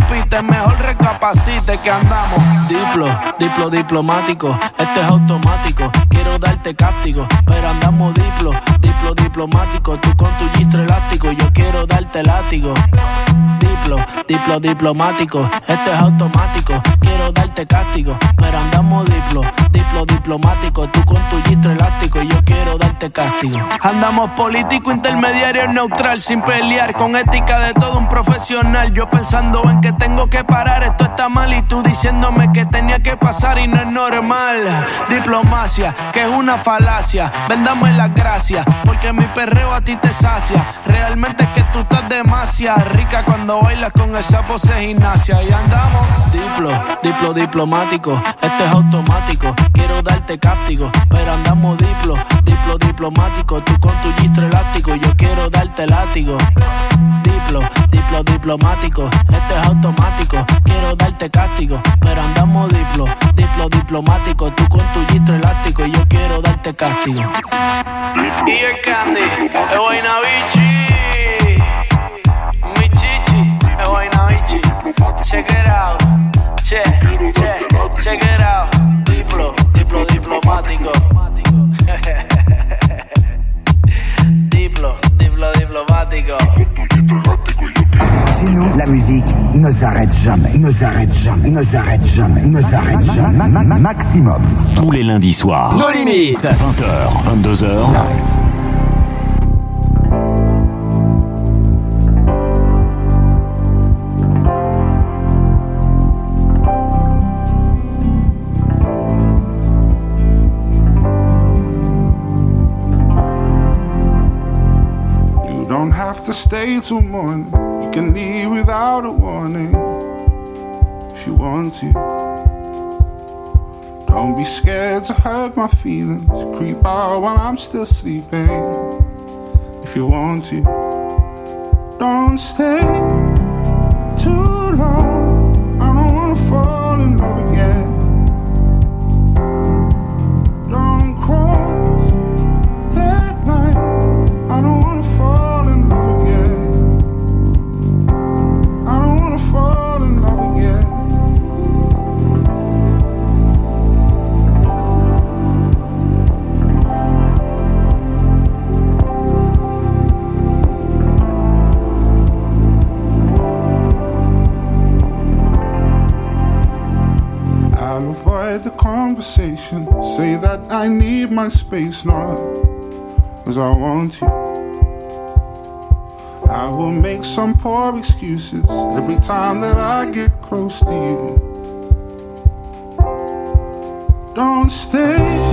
Mejor 0.41 0.79
recapacite 0.79 1.77
que 1.77 1.91
andamos. 1.91 2.67
Diplo, 2.67 3.05
diplo 3.37 3.69
diplomático, 3.69 4.57
esto 4.77 4.99
es 4.99 5.07
automático. 5.07 5.91
Quiero 6.09 6.37
darte 6.39 6.75
castigo, 6.75 7.27
pero 7.45 7.69
andamos 7.69 8.13
diplo, 8.13 8.51
diplo 8.79 9.13
diplomático. 9.13 9.97
Tú 9.97 10.15
con 10.15 10.29
tu 10.39 10.49
gistro 10.57 10.81
elástico, 10.83 11.31
yo 11.31 11.51
quiero 11.53 11.85
darte 11.85 12.23
látigo. 12.23 12.73
Diplo, 13.71 13.95
diplo 14.27 14.59
diplomático, 14.59 15.49
esto 15.65 15.93
es 15.93 15.99
automático. 15.99 16.73
Quiero 16.99 17.31
darte 17.31 17.65
castigo, 17.65 18.17
pero 18.35 18.59
andamos 18.59 19.05
diplo, 19.05 19.41
diplo 19.71 20.05
diplomático. 20.05 20.89
Tú 20.89 21.05
con 21.05 21.17
tu 21.29 21.41
gistro 21.43 21.71
elástico, 21.71 22.21
yo 22.21 22.43
quiero 22.43 22.77
darte 22.77 23.09
castigo. 23.11 23.59
Andamos 23.81 24.31
político, 24.31 24.91
intermediario, 24.91 25.69
neutral, 25.69 26.19
sin 26.19 26.41
pelear, 26.41 26.93
con 26.95 27.15
ética 27.15 27.59
de 27.59 27.73
todo 27.73 27.97
un 27.97 28.09
profesional. 28.09 28.93
Yo 28.93 29.09
pensando 29.09 29.63
en 29.69 29.79
que 29.79 29.93
tengo 29.93 30.27
que 30.27 30.43
parar, 30.43 30.83
esto 30.83 31.05
está 31.05 31.29
mal, 31.29 31.53
y 31.53 31.61
tú 31.61 31.81
diciéndome 31.81 32.51
que 32.51 32.65
tenía 32.65 33.01
que 33.01 33.15
pasar 33.15 33.57
y 33.57 33.67
no 33.67 33.77
es 33.79 33.87
normal. 33.87 34.85
Diplomacia, 35.09 35.95
que 36.11 36.23
es 36.23 36.29
una 36.29 36.57
falacia. 36.57 37.31
Vendame 37.47 37.93
las 37.93 38.13
gracias, 38.13 38.65
porque 38.83 39.13
mi 39.13 39.25
perreo 39.27 39.73
a 39.73 39.79
ti 39.79 39.95
te 39.95 40.11
sacia. 40.11 40.67
Realmente 40.85 41.45
es 41.45 41.49
que 41.51 41.63
tú 41.71 41.79
estás 41.79 42.09
demasiado 42.09 42.83
rica 42.89 43.23
cuando 43.23 43.60
bailas 43.61 43.91
con 43.91 44.15
esa 44.15 44.45
pose 44.45 44.73
gimnasia. 44.79 45.41
Y 45.43 45.51
andamos 45.51 46.31
diplo, 46.31 46.69
diplo 47.03 47.33
diplomático, 47.33 48.21
esto 48.41 48.63
es 48.63 48.71
automático. 48.71 49.53
Quiero 49.73 50.01
darte 50.01 50.39
castigo, 50.39 50.91
pero 51.09 51.33
andamos 51.33 51.77
diplo, 51.77 52.15
diplo 52.43 52.77
diplomático. 52.77 53.61
Tú 53.63 53.79
con 53.79 53.93
tu 54.01 54.11
gistro 54.21 54.47
elástico, 54.47 54.95
yo 54.95 55.15
quiero 55.15 55.49
darte 55.49 55.87
látigo. 55.87 56.37
Diplo, 57.23 57.61
diplo 57.89 58.23
diplomático, 58.23 59.05
esto 59.05 59.55
es 59.57 59.67
automático. 59.67 60.45
Quiero 60.63 60.95
darte 60.95 61.29
castigo, 61.29 61.81
pero 61.99 62.21
andamos 62.21 62.69
diplo, 62.69 63.05
diplo 63.35 63.69
diplomático. 63.69 64.51
Tú 64.53 64.67
con 64.69 64.85
tu 64.93 65.05
gistro 65.13 65.35
elástico, 65.35 65.85
yo 65.85 66.07
quiero 66.07 66.41
darte 66.41 66.73
castigo. 66.73 67.21
Y 68.45 68.51
el 68.51 68.81
candy, 68.81 69.21
es 69.21 71.10
Check 75.23 75.49
it 75.51 75.67
out, 75.67 76.03
che, 76.63 76.81
che, 77.31 77.65
check 78.01 78.21
it 78.23 78.39
out. 78.41 78.69
Diplo, 79.03 79.53
diplo 79.73 80.03
diplomático. 80.05 80.91
diplo, 84.49 84.97
diplo 85.17 85.51
diplomático. 85.57 86.35
Chez 88.39 88.49
nous, 88.49 88.75
la 88.75 88.85
musique 88.85 89.23
ne 89.53 89.69
s'arrête 89.71 90.11
jamais, 90.13 90.57
ne 90.57 90.69
s'arrête 90.69 91.13
jamais, 91.13 91.49
ne 91.49 91.61
s'arrête 91.63 92.03
jamais, 92.03 92.41
ne 92.41 92.59
s'arrête 92.61 93.01
jamais. 93.03 93.37
Ma- 93.37 93.47
ma- 93.47 93.63
ma- 93.63 93.79
Maximum. 93.79 94.41
Tous 94.75 94.91
les 94.91 95.03
lundis 95.03 95.33
soirs. 95.33 95.73
Nos 95.77 95.89
limites. 95.91 96.43
20h, 96.43 97.23
22h. 97.23 97.67
To 116.31 116.37
stay 116.37 116.79
till 116.79 117.01
morning. 117.01 117.47
You 117.83 117.89
can 117.91 118.13
leave 118.13 118.51
without 118.51 119.05
a 119.05 119.11
warning. 119.11 119.73
if 121.13 121.27
you 121.27 121.33
want 121.33 121.73
to. 121.75 121.91
Don't 124.07 124.37
be 124.37 124.45
scared 124.45 125.03
to 125.05 125.13
hurt 125.13 125.57
my 125.57 125.67
feelings. 125.67 126.29
Creep 126.55 126.85
out 126.85 127.19
while 127.19 127.37
I'm 127.37 127.57
still 127.57 127.85
sleeping 127.85 128.49
if 129.83 129.93
you 129.93 130.07
want 130.07 130.45
to. 130.45 130.61
Don't 131.99 132.37
stay 132.37 132.79
too 134.23 134.77
long. 134.81 135.20
I'll 167.91 168.09
avoid 168.09 168.63
the 168.63 168.69
conversation. 168.71 169.85
Say 170.15 170.37
that 170.37 170.71
I 170.71 170.87
need 170.87 171.29
my 171.29 171.49
space, 171.49 172.05
not 172.05 172.37
because 173.39 173.57
I 173.57 173.67
want 173.67 174.21
you. 174.21 174.27
I 176.47 176.69
will 176.69 176.93
make 176.93 177.25
some 177.25 177.53
poor 177.57 177.99
excuses 177.99 178.63
every 178.95 179.19
time 179.19 179.59
that 179.59 179.75
I 179.75 180.09
get 180.09 180.31
close 180.41 180.79
to 180.79 180.93
you. 181.09 181.37
Don't 184.35 184.69
stay 184.71 185.50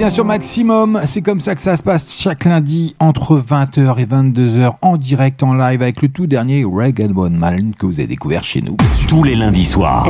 bien 0.00 0.08
sur 0.08 0.24
Maximum, 0.24 0.98
c'est 1.04 1.20
comme 1.20 1.40
ça 1.40 1.54
que 1.54 1.60
ça 1.60 1.76
se 1.76 1.82
passe 1.82 2.14
chaque 2.16 2.46
lundi 2.46 2.96
entre 3.00 3.38
20h 3.38 3.98
et 3.98 4.06
22h 4.06 4.76
en 4.80 4.96
direct 4.96 5.42
en 5.42 5.52
live 5.52 5.82
avec 5.82 6.00
le 6.00 6.08
tout 6.08 6.26
dernier 6.26 6.64
Reg 6.64 7.02
and 7.02 7.12
Bone 7.12 7.36
Man 7.36 7.74
que 7.78 7.84
vous 7.84 8.00
avez 8.00 8.06
découvert 8.06 8.42
chez 8.42 8.62
nous. 8.62 8.78
Tous 9.08 9.22
les 9.24 9.36
lundis 9.36 9.66
soirs. 9.66 10.08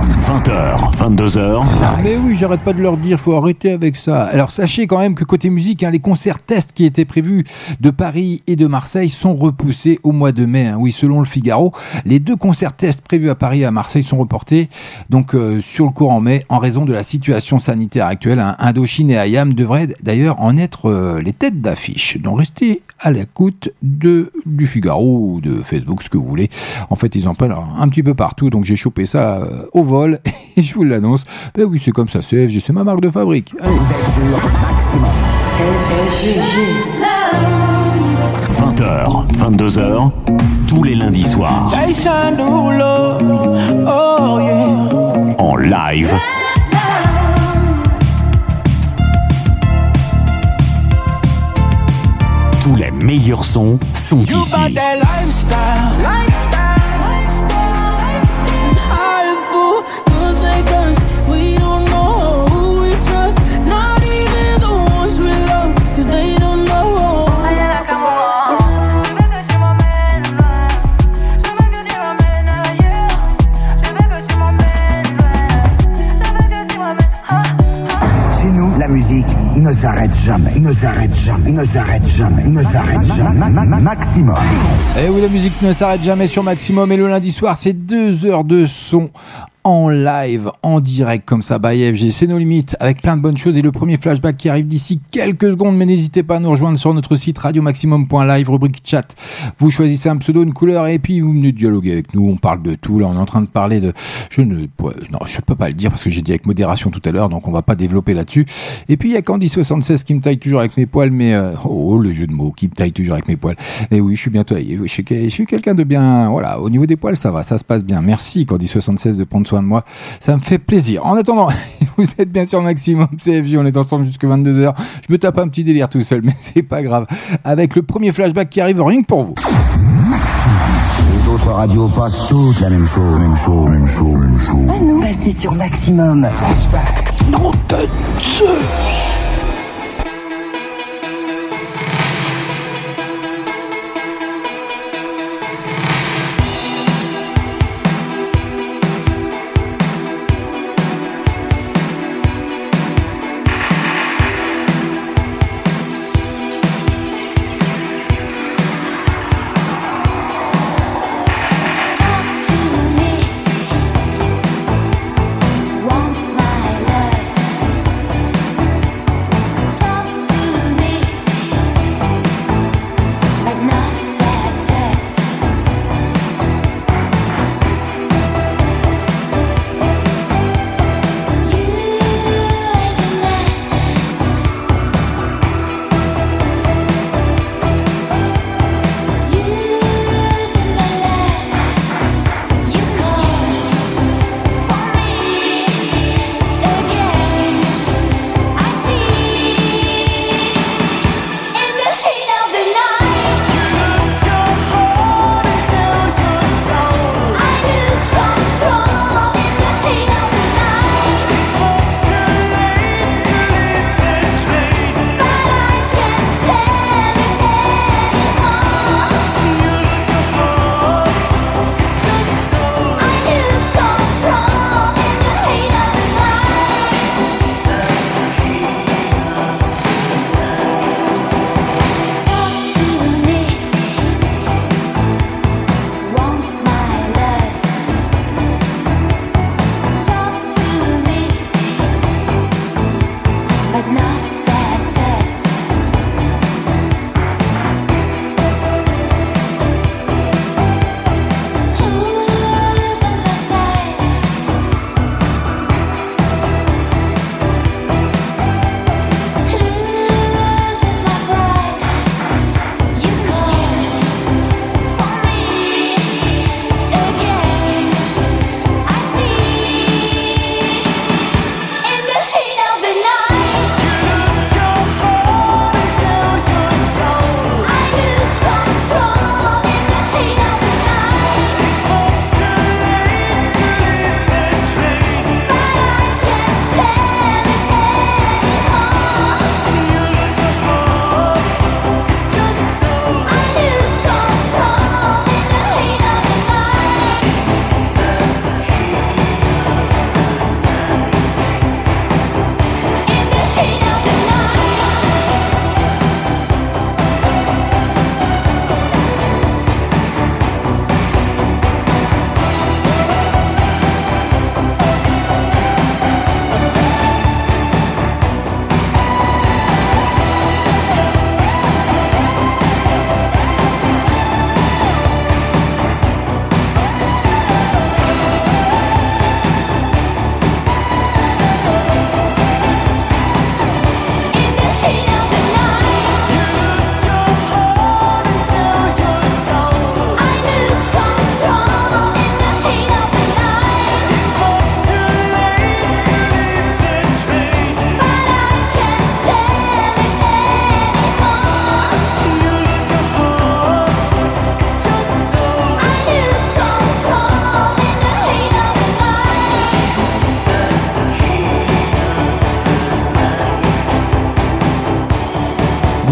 Maximum. 0.00 0.24
20h, 0.24 0.96
22h. 0.96 1.62
Mais 2.02 2.16
oui, 2.16 2.34
j'arrête 2.34 2.60
pas 2.60 2.72
de 2.72 2.80
leur 2.82 2.96
dire, 2.96 3.18
faut 3.20 3.36
arrêter 3.36 3.70
avec 3.72 3.96
ça. 3.96 4.24
Alors 4.24 4.50
sachez 4.50 4.86
quand 4.86 4.98
même 4.98 5.14
que 5.14 5.22
côté 5.24 5.50
musique, 5.50 5.82
hein, 5.82 5.90
les 5.90 6.00
concerts 6.00 6.38
tests 6.40 6.72
qui 6.72 6.84
étaient 6.84 7.04
prévus 7.04 7.44
de 7.80 7.90
Paris 7.90 8.42
et 8.46 8.56
de 8.56 8.66
Marseille 8.66 9.08
sont 9.08 9.34
repoussés 9.34 10.00
au 10.02 10.12
mois 10.12 10.32
de 10.32 10.46
mai. 10.46 10.66
hein. 10.68 10.76
Oui, 10.78 10.90
selon 10.92 11.20
le 11.20 11.24
Figaro, 11.26 11.72
les 12.04 12.18
deux 12.18 12.36
concerts 12.36 12.72
tests 12.74 13.02
prévus 13.02 13.30
à 13.30 13.34
Paris 13.34 13.60
et 13.60 13.64
à 13.66 13.70
Marseille 13.70 14.02
sont 14.02 14.16
reportés 14.18 14.68
donc 15.10 15.34
euh, 15.34 15.60
sur 15.60 15.84
le 15.84 15.90
courant 15.92 16.20
mai 16.20 16.44
en 16.48 16.58
raison 16.58 16.84
de 16.84 16.92
la 16.92 17.02
situation 17.02 17.58
sanitaire 17.58 18.06
actuelle. 18.06 18.40
hein. 18.40 18.56
Indochine 18.58 19.10
et 19.10 19.16
Ayam 19.18 19.52
devraient 19.52 19.88
d'ailleurs 20.02 20.40
en 20.40 20.56
être 20.56 20.90
euh, 20.90 21.20
les 21.22 21.32
têtes 21.32 21.60
d'affiche. 21.60 22.18
Donc 22.20 22.38
restez 22.38 22.82
à 22.98 23.10
l'écoute 23.12 23.68
de 23.82 24.32
du 24.46 24.66
Figaro 24.66 25.18
ou 25.34 25.40
de 25.40 25.62
Facebook, 25.62 26.02
ce 26.02 26.08
que 26.08 26.16
vous 26.18 26.26
voulez. 26.26 26.50
En 26.90 26.96
fait, 26.96 27.14
ils 27.14 27.28
en 27.28 27.34
parlent 27.34 27.56
un 27.78 27.88
petit 27.88 28.02
peu 28.02 28.14
partout, 28.14 28.50
donc 28.50 28.64
j'ai 28.64 28.76
chopé 28.76 29.06
ça 29.06 29.36
euh, 29.42 29.66
au 29.72 29.82
vol 29.84 30.20
et 30.56 30.62
je 30.62 30.74
vous 30.74 30.84
l'annonce. 30.84 31.24
Ben 31.54 31.64
oui, 31.64 31.80
c'est 31.82 31.92
comme 31.92 32.08
ça, 32.08 32.22
c'est 32.22 32.48
FG, 32.48 32.60
c'est 32.60 32.72
ma 32.72 32.84
marque 32.84 33.00
de 33.00 33.10
fabrique. 33.10 33.54
Allez. 33.60 33.74
20h, 38.52 39.26
22h. 39.38 40.10
Tous 40.66 40.82
les 40.82 40.94
lundis 40.94 41.24
soirs. 41.24 41.70
Jason 41.70 42.36
Derulo, 42.36 43.20
oh 43.86 44.40
yeah. 44.40 45.36
En 45.38 45.56
live. 45.56 46.14
Tous 52.62 52.76
les 52.76 52.90
meilleurs 52.90 53.44
sons 53.44 53.78
sont 53.92 54.20
You 54.22 54.38
ici. 54.38 54.74
Ne 79.64 79.72
s'arrête 79.72 80.14
jamais, 80.14 80.58
ne 80.60 80.70
s'arrête 80.72 81.14
jamais, 81.14 81.50
ne 81.50 81.64
s'arrête 81.64 82.04
jamais, 82.06 82.44
ne 82.44 82.62
s'arrête 82.62 83.02
jamais. 83.02 83.38
Ma- 83.38 83.48
ma- 83.48 83.64
ma- 83.64 83.80
Maximum. 83.80 84.34
Et 85.02 85.08
oui, 85.08 85.22
la 85.22 85.28
musique 85.28 85.60
ne 85.62 85.72
s'arrête 85.72 86.02
jamais 86.02 86.26
sur 86.26 86.42
Maximum. 86.42 86.92
Et 86.92 86.98
le 86.98 87.08
lundi 87.08 87.30
soir, 87.32 87.56
c'est 87.58 87.72
deux 87.72 88.26
heures 88.26 88.44
de 88.44 88.66
son 88.66 89.08
en 89.64 89.88
live, 89.88 90.50
en 90.62 90.78
direct, 90.78 91.26
comme 91.26 91.40
ça, 91.40 91.58
by 91.58 91.94
FG. 91.94 92.10
C'est 92.10 92.26
nos 92.26 92.36
limites, 92.36 92.76
avec 92.80 93.00
plein 93.00 93.16
de 93.16 93.22
bonnes 93.22 93.38
choses. 93.38 93.56
Et 93.56 93.62
le 93.62 93.72
premier 93.72 93.96
flashback 93.96 94.36
qui 94.36 94.50
arrive 94.50 94.66
d'ici 94.66 95.00
quelques 95.10 95.50
secondes. 95.50 95.76
Mais 95.76 95.86
n'hésitez 95.86 96.22
pas 96.22 96.36
à 96.36 96.38
nous 96.38 96.50
rejoindre 96.50 96.78
sur 96.78 96.92
notre 96.92 97.16
site 97.16 97.38
radiomaximum.live, 97.38 98.50
rubrique 98.50 98.82
chat. 98.84 99.14
Vous 99.56 99.70
choisissez 99.70 100.10
un 100.10 100.18
pseudo, 100.18 100.42
une 100.42 100.52
couleur, 100.52 100.86
et 100.86 100.98
puis 100.98 101.20
vous 101.20 101.32
venez 101.32 101.50
dialoguer 101.50 101.92
avec 101.92 102.14
nous. 102.14 102.28
On 102.28 102.36
parle 102.36 102.62
de 102.62 102.74
tout. 102.74 102.98
Là, 102.98 103.06
on 103.06 103.14
est 103.14 103.18
en 103.18 103.24
train 103.24 103.40
de 103.40 103.46
parler 103.46 103.80
de. 103.80 103.94
Je 104.28 104.42
ne. 104.42 104.66
Non, 105.10 105.20
je 105.24 105.40
peux 105.40 105.54
pas 105.54 105.68
le 105.68 105.74
dire 105.74 105.88
parce 105.88 106.04
que 106.04 106.10
j'ai 106.10 106.20
dit 106.20 106.32
avec 106.32 106.46
modération 106.46 106.90
tout 106.90 107.02
à 107.02 107.10
l'heure, 107.10 107.30
donc 107.30 107.48
on 107.48 107.52
va 107.52 107.62
pas 107.62 107.74
développer 107.74 108.12
là-dessus. 108.12 108.44
Et 108.90 108.98
puis 108.98 109.10
il 109.10 109.12
y 109.12 109.16
a 109.16 109.20
Candy76 109.20 110.04
qui 110.04 110.12
me 110.12 110.20
taille 110.20 110.38
toujours 110.38 110.60
avec 110.60 110.76
mes 110.76 110.84
poils, 110.84 111.10
mais 111.10 111.32
euh, 111.32 111.54
oh 111.64 111.96
le 111.96 112.12
jeu 112.12 112.26
de 112.26 112.32
mots 112.32 112.52
qui 112.52 112.68
me 112.68 112.74
taille 112.74 112.92
toujours 112.92 113.14
avec 113.14 113.28
mes 113.28 113.36
poils. 113.36 113.56
Et 113.90 114.02
oui, 114.02 114.14
je 114.14 114.20
suis 114.20 114.30
bien 114.30 114.44
taillé. 114.44 114.78
Je 114.82 114.86
suis, 114.88 115.30
suis 115.30 115.46
quelqu'un 115.46 115.74
de 115.74 115.84
bien. 115.84 116.28
Voilà, 116.28 116.60
au 116.60 116.68
niveau 116.68 116.84
des 116.84 116.96
poils, 116.96 117.16
ça 117.16 117.30
va, 117.30 117.42
ça 117.42 117.56
se 117.56 117.64
passe 117.64 117.82
bien. 117.82 118.02
Merci 118.02 118.44
Candy76 118.44 119.16
de 119.16 119.24
prendre 119.24 119.46
soin 119.46 119.53
de 119.62 119.66
moi. 119.66 119.84
Ça 120.20 120.34
me 120.34 120.40
fait 120.40 120.58
plaisir. 120.58 121.04
En 121.04 121.14
attendant, 121.14 121.48
vous 121.96 122.06
êtes 122.18 122.30
bien 122.30 122.46
sur 122.46 122.62
Maximum 122.62 123.08
CFJ, 123.18 123.56
on 123.56 123.66
est 123.66 123.76
ensemble 123.76 124.04
jusqu'à 124.04 124.26
22h. 124.26 124.74
Je 125.06 125.12
me 125.12 125.18
tape 125.18 125.38
un 125.38 125.48
petit 125.48 125.64
délire 125.64 125.88
tout 125.88 126.02
seul, 126.02 126.20
mais 126.24 126.34
c'est 126.40 126.62
pas 126.62 126.82
grave. 126.82 127.06
Avec 127.44 127.76
le 127.76 127.82
premier 127.82 128.12
flashback 128.12 128.50
qui 128.50 128.60
arrive 128.60 128.82
rien 128.82 129.02
que 129.02 129.06
pour 129.06 129.24
vous. 129.24 129.34
Les 131.12 131.32
autres 131.32 131.50
radios 131.50 131.88
passent 131.88 132.28
toutes 132.28 132.60
la 132.60 132.70
même 132.70 132.86
chose, 132.86 133.20
même 133.20 133.36
chose, 133.36 133.70
même 133.70 133.88
chose, 133.88 134.18
même 134.18 134.38
chose. 134.38 134.80
nous 134.82 135.00
Passez 135.00 135.34
sur 135.34 135.52
Maximum. 135.52 136.26
Non 137.30 137.50
de 137.68 137.88
Zeus. 138.20 139.13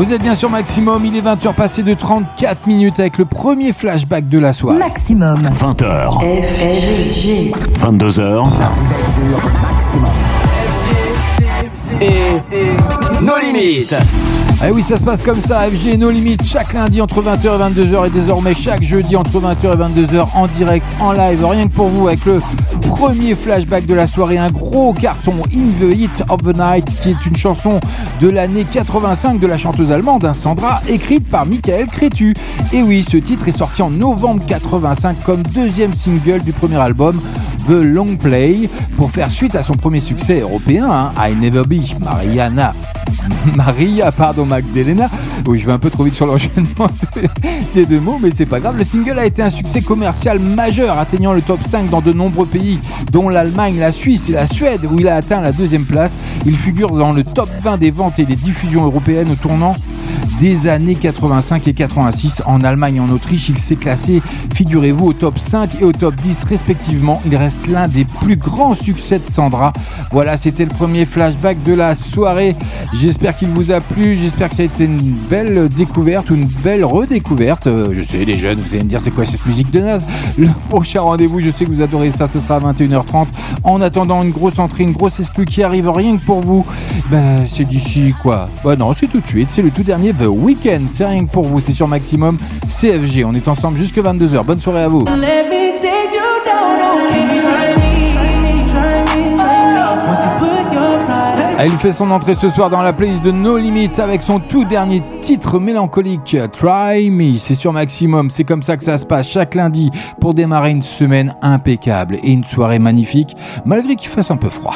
Vous 0.04 0.12
êtes 0.12 0.20
bien 0.20 0.34
sur 0.34 0.50
Maximum, 0.50 1.04
il 1.04 1.16
est 1.16 1.20
20h 1.20 1.54
passé 1.54 1.84
de 1.84 1.94
34 1.94 2.66
minutes 2.66 2.98
avec 2.98 3.18
le 3.18 3.24
premier 3.24 3.72
flashback 3.72 4.28
de 4.28 4.40
la 4.40 4.52
soirée. 4.52 4.76
Maximum. 4.76 5.36
20h. 5.36 6.18
22h. 7.78 8.48
Et 12.02 13.22
nos 13.22 13.38
limites. 13.38 13.94
Eh 14.66 14.72
oui, 14.72 14.82
ça 14.82 14.96
se 14.98 15.04
passe 15.04 15.22
comme 15.22 15.40
ça. 15.40 15.60
FG 15.68 15.98
No 15.98 16.10
Limites 16.10 16.44
chaque 16.44 16.72
lundi 16.72 17.00
entre 17.00 17.22
20h 17.22 17.44
et 17.44 17.80
22h 17.80 18.06
et 18.06 18.10
désormais 18.10 18.54
chaque 18.54 18.82
jeudi 18.82 19.14
entre 19.14 19.40
20h 19.40 19.74
et 19.74 20.02
22h 20.02 20.26
en 20.34 20.48
direct, 20.48 20.84
en 20.98 21.12
live, 21.12 21.44
rien 21.44 21.68
que 21.68 21.72
pour 21.72 21.86
vous 21.86 22.08
avec 22.08 22.24
le 22.24 22.40
premier 22.80 23.36
flashback 23.36 23.86
de 23.86 23.94
la 23.94 24.08
soirée, 24.08 24.38
un 24.38 24.50
gros 24.50 24.92
carton 24.94 25.34
In 25.54 25.66
the 25.80 25.96
Heat 25.96 26.24
of 26.28 26.42
the 26.42 26.56
Night 26.56 26.86
qui 27.00 27.10
est 27.10 27.26
une 27.26 27.36
chanson 27.36 27.78
de 28.20 28.28
l'année 28.28 28.64
85 28.64 29.38
de 29.38 29.46
la 29.46 29.58
chanteuse 29.58 29.92
allemande 29.92 30.24
hein, 30.24 30.34
Sandra, 30.34 30.82
écrite 30.88 31.28
par 31.28 31.46
Michael 31.46 31.86
Crétu. 31.86 32.34
Et 32.72 32.82
oui, 32.82 33.04
ce 33.08 33.16
titre 33.18 33.46
est 33.46 33.56
sorti 33.56 33.82
en 33.82 33.90
novembre 33.90 34.44
85 34.46 35.22
comme 35.24 35.42
deuxième 35.54 35.94
single 35.94 36.40
du 36.42 36.52
premier 36.52 36.78
album 36.78 37.20
The 37.66 37.82
Long 37.82 38.16
Play 38.16 38.68
pour 38.96 39.10
faire 39.10 39.30
suite 39.30 39.54
à 39.54 39.62
son 39.62 39.74
premier 39.74 40.00
succès 40.00 40.40
européen, 40.40 40.88
hein, 40.90 41.12
I 41.16 41.34
Never 41.34 41.62
Be 41.62 41.80
Mariana. 42.00 42.74
Maria, 43.56 44.10
pardon, 44.10 44.46
Magdalena. 44.46 45.08
Oui, 45.46 45.58
je 45.58 45.66
vais 45.66 45.72
un 45.72 45.78
peu 45.78 45.90
trop 45.90 46.04
vite 46.04 46.14
sur 46.14 46.26
l'enchaînement 46.26 46.88
des 47.74 47.86
deux 47.86 48.00
mots, 48.00 48.18
mais 48.20 48.30
c'est 48.34 48.46
pas 48.46 48.60
grave. 48.60 48.76
Le 48.78 48.84
single 48.84 49.18
a 49.18 49.26
été 49.26 49.42
un 49.42 49.50
succès 49.50 49.80
commercial 49.80 50.38
majeur, 50.38 50.98
atteignant 50.98 51.32
le 51.32 51.42
top 51.42 51.60
5 51.66 51.90
dans 51.90 52.00
de 52.00 52.12
nombreux 52.12 52.46
pays, 52.46 52.78
dont 53.10 53.28
l'Allemagne, 53.28 53.78
la 53.78 53.92
Suisse 53.92 54.28
et 54.28 54.32
la 54.32 54.46
Suède, 54.46 54.86
où 54.90 54.98
il 54.98 55.08
a 55.08 55.16
atteint 55.16 55.40
la 55.40 55.52
deuxième 55.52 55.84
place. 55.84 56.18
Il 56.46 56.56
figure 56.56 56.90
dans 56.90 57.12
le 57.12 57.24
top 57.24 57.48
20 57.60 57.78
des 57.78 57.90
ventes 57.90 58.18
et 58.18 58.24
des 58.24 58.36
diffusions 58.36 58.84
européennes 58.84 59.30
au 59.30 59.36
tournant 59.36 59.74
des 60.42 60.66
années 60.66 60.96
85 60.96 61.68
et 61.68 61.72
86. 61.72 62.42
En 62.46 62.64
Allemagne 62.64 62.96
et 62.96 63.00
en 63.00 63.08
Autriche, 63.10 63.48
il 63.48 63.58
s'est 63.58 63.76
classé, 63.76 64.20
figurez-vous, 64.52 65.06
au 65.06 65.12
top 65.12 65.38
5 65.38 65.80
et 65.80 65.84
au 65.84 65.92
top 65.92 66.16
10 66.16 66.42
respectivement. 66.42 67.22
Il 67.26 67.36
reste 67.36 67.68
l'un 67.68 67.86
des 67.86 68.04
plus 68.04 68.34
grands 68.34 68.74
succès 68.74 69.20
de 69.20 69.24
Sandra. 69.24 69.72
Voilà, 70.10 70.36
c'était 70.36 70.64
le 70.64 70.70
premier 70.70 71.06
flashback 71.06 71.62
de 71.62 71.74
la 71.74 71.94
soirée. 71.94 72.56
J'espère 72.92 73.36
qu'il 73.36 73.50
vous 73.50 73.70
a 73.70 73.80
plu, 73.80 74.16
j'espère 74.16 74.48
que 74.48 74.56
ça 74.56 74.62
a 74.62 74.66
été 74.66 74.86
une 74.86 75.12
belle 75.30 75.68
découverte 75.68 76.28
ou 76.30 76.34
une 76.34 76.46
belle 76.46 76.84
redécouverte. 76.84 77.68
Euh, 77.68 77.90
je 77.92 78.02
sais, 78.02 78.24
les 78.24 78.36
jeunes, 78.36 78.58
vous 78.58 78.74
allez 78.74 78.82
me 78.82 78.88
dire 78.88 79.00
c'est 79.00 79.12
quoi 79.12 79.24
cette 79.24 79.46
musique 79.46 79.70
de 79.70 79.78
naze? 79.78 80.04
Le 80.36 80.48
prochain 80.68 81.02
rendez-vous, 81.02 81.40
je 81.40 81.50
sais 81.50 81.66
que 81.66 81.70
vous 81.70 81.82
adorez 81.82 82.10
ça, 82.10 82.26
ce 82.26 82.40
sera 82.40 82.56
à 82.56 82.72
21h30. 82.72 83.28
En 83.62 83.80
attendant 83.80 84.24
une 84.24 84.32
grosse 84.32 84.58
entrée, 84.58 84.82
une 84.82 84.90
grosse 84.90 85.20
exclue 85.20 85.44
qui 85.44 85.62
arrive 85.62 85.88
rien 85.88 86.16
que 86.16 86.22
pour 86.24 86.40
vous, 86.40 86.66
ben 87.12 87.46
c'est 87.46 87.64
d'ici 87.64 88.12
quoi 88.20 88.48
Bah 88.64 88.74
non, 88.74 88.92
c'est 88.92 89.06
tout 89.06 89.20
de 89.20 89.26
suite, 89.26 89.52
c'est 89.52 89.62
le 89.62 89.70
tout 89.70 89.84
dernier 89.84 90.12
The 90.12 90.31
Weekend, 90.32 90.88
c'est 90.90 91.04
rien 91.04 91.24
que 91.24 91.30
pour 91.30 91.44
vous, 91.44 91.60
c'est 91.60 91.72
sur 91.72 91.88
Maximum 91.88 92.36
CFG. 92.66 93.24
On 93.24 93.32
est 93.32 93.48
ensemble 93.48 93.78
jusque 93.78 93.98
22h. 93.98 94.44
Bonne 94.44 94.60
soirée 94.60 94.82
à 94.82 94.88
vous. 94.88 95.04
Elle 101.64 101.70
fait 101.70 101.92
son 101.92 102.10
entrée 102.10 102.34
ce 102.34 102.50
soir 102.50 102.70
dans 102.70 102.82
la 102.82 102.92
playlist 102.92 103.22
de 103.22 103.30
No 103.30 103.56
Limit 103.56 103.90
avec 103.98 104.20
son 104.20 104.40
tout 104.40 104.64
dernier 104.64 105.00
titre 105.20 105.60
mélancolique, 105.60 106.36
Try 106.50 107.08
Me. 107.08 107.36
C'est 107.36 107.54
sur 107.54 107.72
Maximum, 107.72 108.30
c'est 108.30 108.42
comme 108.42 108.62
ça 108.62 108.76
que 108.76 108.82
ça 108.82 108.98
se 108.98 109.06
passe 109.06 109.28
chaque 109.28 109.54
lundi 109.54 109.90
pour 110.20 110.34
démarrer 110.34 110.70
une 110.70 110.82
semaine 110.82 111.36
impeccable 111.40 112.16
et 112.24 112.32
une 112.32 112.42
soirée 112.42 112.80
magnifique, 112.80 113.36
malgré 113.64 113.94
qu'il 113.94 114.08
fasse 114.08 114.32
un 114.32 114.36
peu 114.36 114.48
froid. 114.48 114.74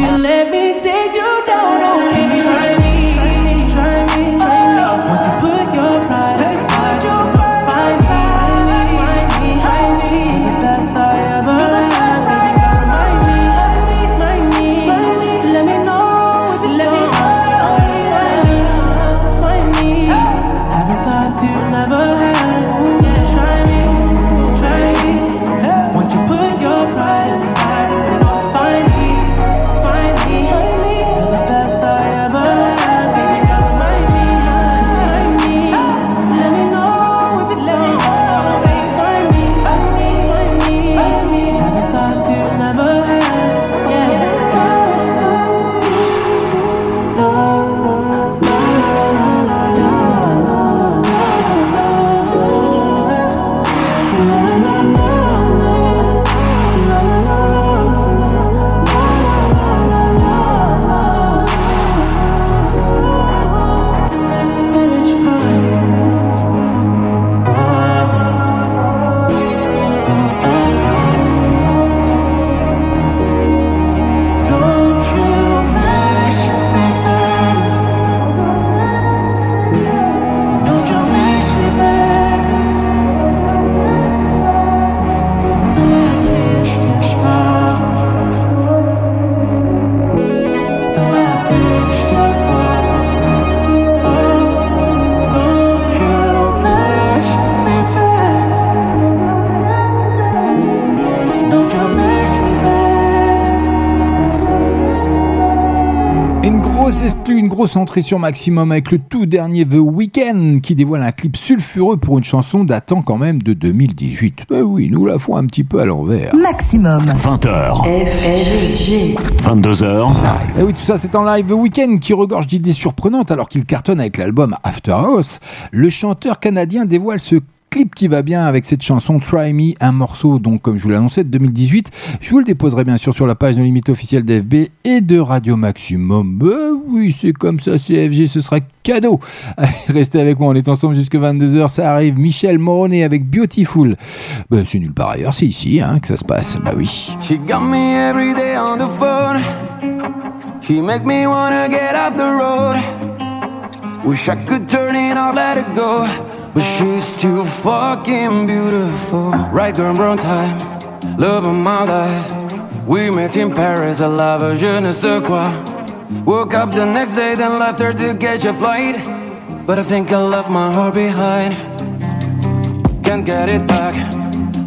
You 0.00 0.16
let 0.16 0.39
recentré 107.60 108.00
sur 108.00 108.18
Maximum 108.18 108.72
avec 108.72 108.90
le 108.90 108.98
tout 108.98 109.26
dernier 109.26 109.66
The 109.66 109.74
Weeknd 109.74 110.60
qui 110.62 110.74
dévoile 110.74 111.02
un 111.02 111.12
clip 111.12 111.36
sulfureux 111.36 111.98
pour 111.98 112.16
une 112.16 112.24
chanson 112.24 112.64
datant 112.64 113.02
quand 113.02 113.18
même 113.18 113.42
de 113.42 113.52
2018. 113.52 114.46
Ben 114.48 114.62
oui, 114.62 114.88
nous 114.90 115.04
la 115.04 115.18
font 115.18 115.36
un 115.36 115.44
petit 115.44 115.62
peu 115.62 115.78
à 115.78 115.84
l'envers. 115.84 116.34
Maximum. 116.34 117.00
20h. 117.02 117.84
22h. 119.42 120.10
Et 120.58 120.62
oui, 120.62 120.72
tout 120.72 120.84
ça 120.84 120.96
c'est 120.96 121.14
en 121.14 121.22
live 121.22 121.48
The 121.48 121.52
Weeknd 121.52 121.98
qui 121.98 122.14
regorge 122.14 122.46
d'idées 122.46 122.72
surprenantes 122.72 123.30
alors 123.30 123.50
qu'il 123.50 123.64
cartonne 123.64 124.00
avec 124.00 124.16
l'album 124.16 124.56
After 124.64 124.92
House. 124.92 125.38
Le 125.70 125.90
chanteur 125.90 126.40
canadien 126.40 126.86
dévoile 126.86 127.20
ce 127.20 127.36
clip 127.70 127.94
qui 127.94 128.08
va 128.08 128.22
bien 128.22 128.44
avec 128.44 128.64
cette 128.64 128.82
chanson 128.82 129.20
Try 129.20 129.52
Me, 129.52 129.72
un 129.80 129.92
morceau 129.92 130.38
donc 130.38 130.62
comme 130.62 130.76
je 130.76 130.82
vous 130.82 130.90
l'annonçais 130.90 131.24
de 131.24 131.28
2018. 131.30 132.18
Je 132.20 132.30
vous 132.30 132.38
le 132.40 132.44
déposerai 132.44 132.84
bien 132.84 132.96
sûr 132.96 133.14
sur 133.14 133.26
la 133.26 133.34
page 133.34 133.56
de 133.56 133.62
limite 133.62 133.88
officielle 133.88 134.24
d'FB 134.24 134.54
et 134.84 135.00
de 135.00 135.18
Radio 135.18 135.56
Maximum. 135.56 136.36
Ben 136.36 136.72
oui, 136.88 137.12
c'est 137.12 137.32
comme 137.32 137.60
ça, 137.60 137.78
CFG, 137.78 138.26
ce 138.26 138.40
sera 138.40 138.58
cadeau. 138.82 139.20
Allez, 139.56 139.70
restez 139.88 140.20
avec 140.20 140.38
moi, 140.38 140.50
on 140.50 140.54
est 140.54 140.68
ensemble 140.68 140.94
jusque 140.94 141.14
22h, 141.14 141.68
ça 141.68 141.92
arrive. 141.92 142.18
Michel 142.18 142.58
Moroney 142.58 143.04
avec 143.04 143.24
Beautiful. 143.24 143.96
Ben, 144.50 144.64
c'est 144.66 144.78
nulle 144.78 144.92
part 144.92 145.10
ailleurs, 145.10 145.32
c'est 145.32 145.46
ici 145.46 145.80
hein, 145.80 146.00
que 146.00 146.08
ça 146.08 146.16
se 146.16 146.24
passe. 146.24 146.58
Bah 146.64 146.72
oui. 146.76 147.14
She 147.20 147.38
got 147.46 147.60
me 147.60 147.94
every 147.94 148.34
day 148.34 148.56
on 148.58 148.76
the 148.76 148.90
phone. 148.90 149.40
She 150.60 150.82
make 150.82 151.04
me 151.04 151.26
wanna 151.26 151.68
get 151.68 151.94
off 151.94 152.16
the 152.16 152.22
road. 152.22 152.76
Wish 154.04 154.28
I 154.28 154.34
could 154.46 154.68
turn 154.68 154.94
it 154.94 155.16
off, 155.16 155.34
let 155.34 155.56
it 155.56 155.74
go. 155.74 156.06
But 156.52 156.62
she's 156.62 157.12
too 157.14 157.44
fucking 157.44 158.46
beautiful. 158.46 159.30
Right 159.52 159.74
during 159.74 159.96
brown 159.96 160.16
time. 160.16 160.58
Love 161.16 161.44
of 161.46 161.54
my 161.54 161.84
life. 161.84 162.86
We 162.86 163.08
met 163.10 163.36
in 163.36 163.52
Paris, 163.52 164.00
I 164.00 164.06
love 164.06 164.40
her, 164.40 164.56
je 164.56 164.80
ne 164.80 164.90
sais 164.90 165.24
quoi. 165.24 165.46
Woke 166.24 166.54
up 166.54 166.72
the 166.72 166.84
next 166.84 167.14
day, 167.14 167.36
then 167.36 167.58
left 167.58 167.80
her 167.80 167.92
to 167.92 168.16
catch 168.16 168.44
a 168.46 168.52
flight. 168.52 168.96
But 169.64 169.78
I 169.78 169.82
think 169.82 170.10
I 170.10 170.20
left 170.20 170.50
my 170.50 170.72
heart 170.72 170.94
behind. 170.94 171.54
Can't 173.04 173.24
get 173.24 173.48
it 173.48 173.64
back, 173.68 173.94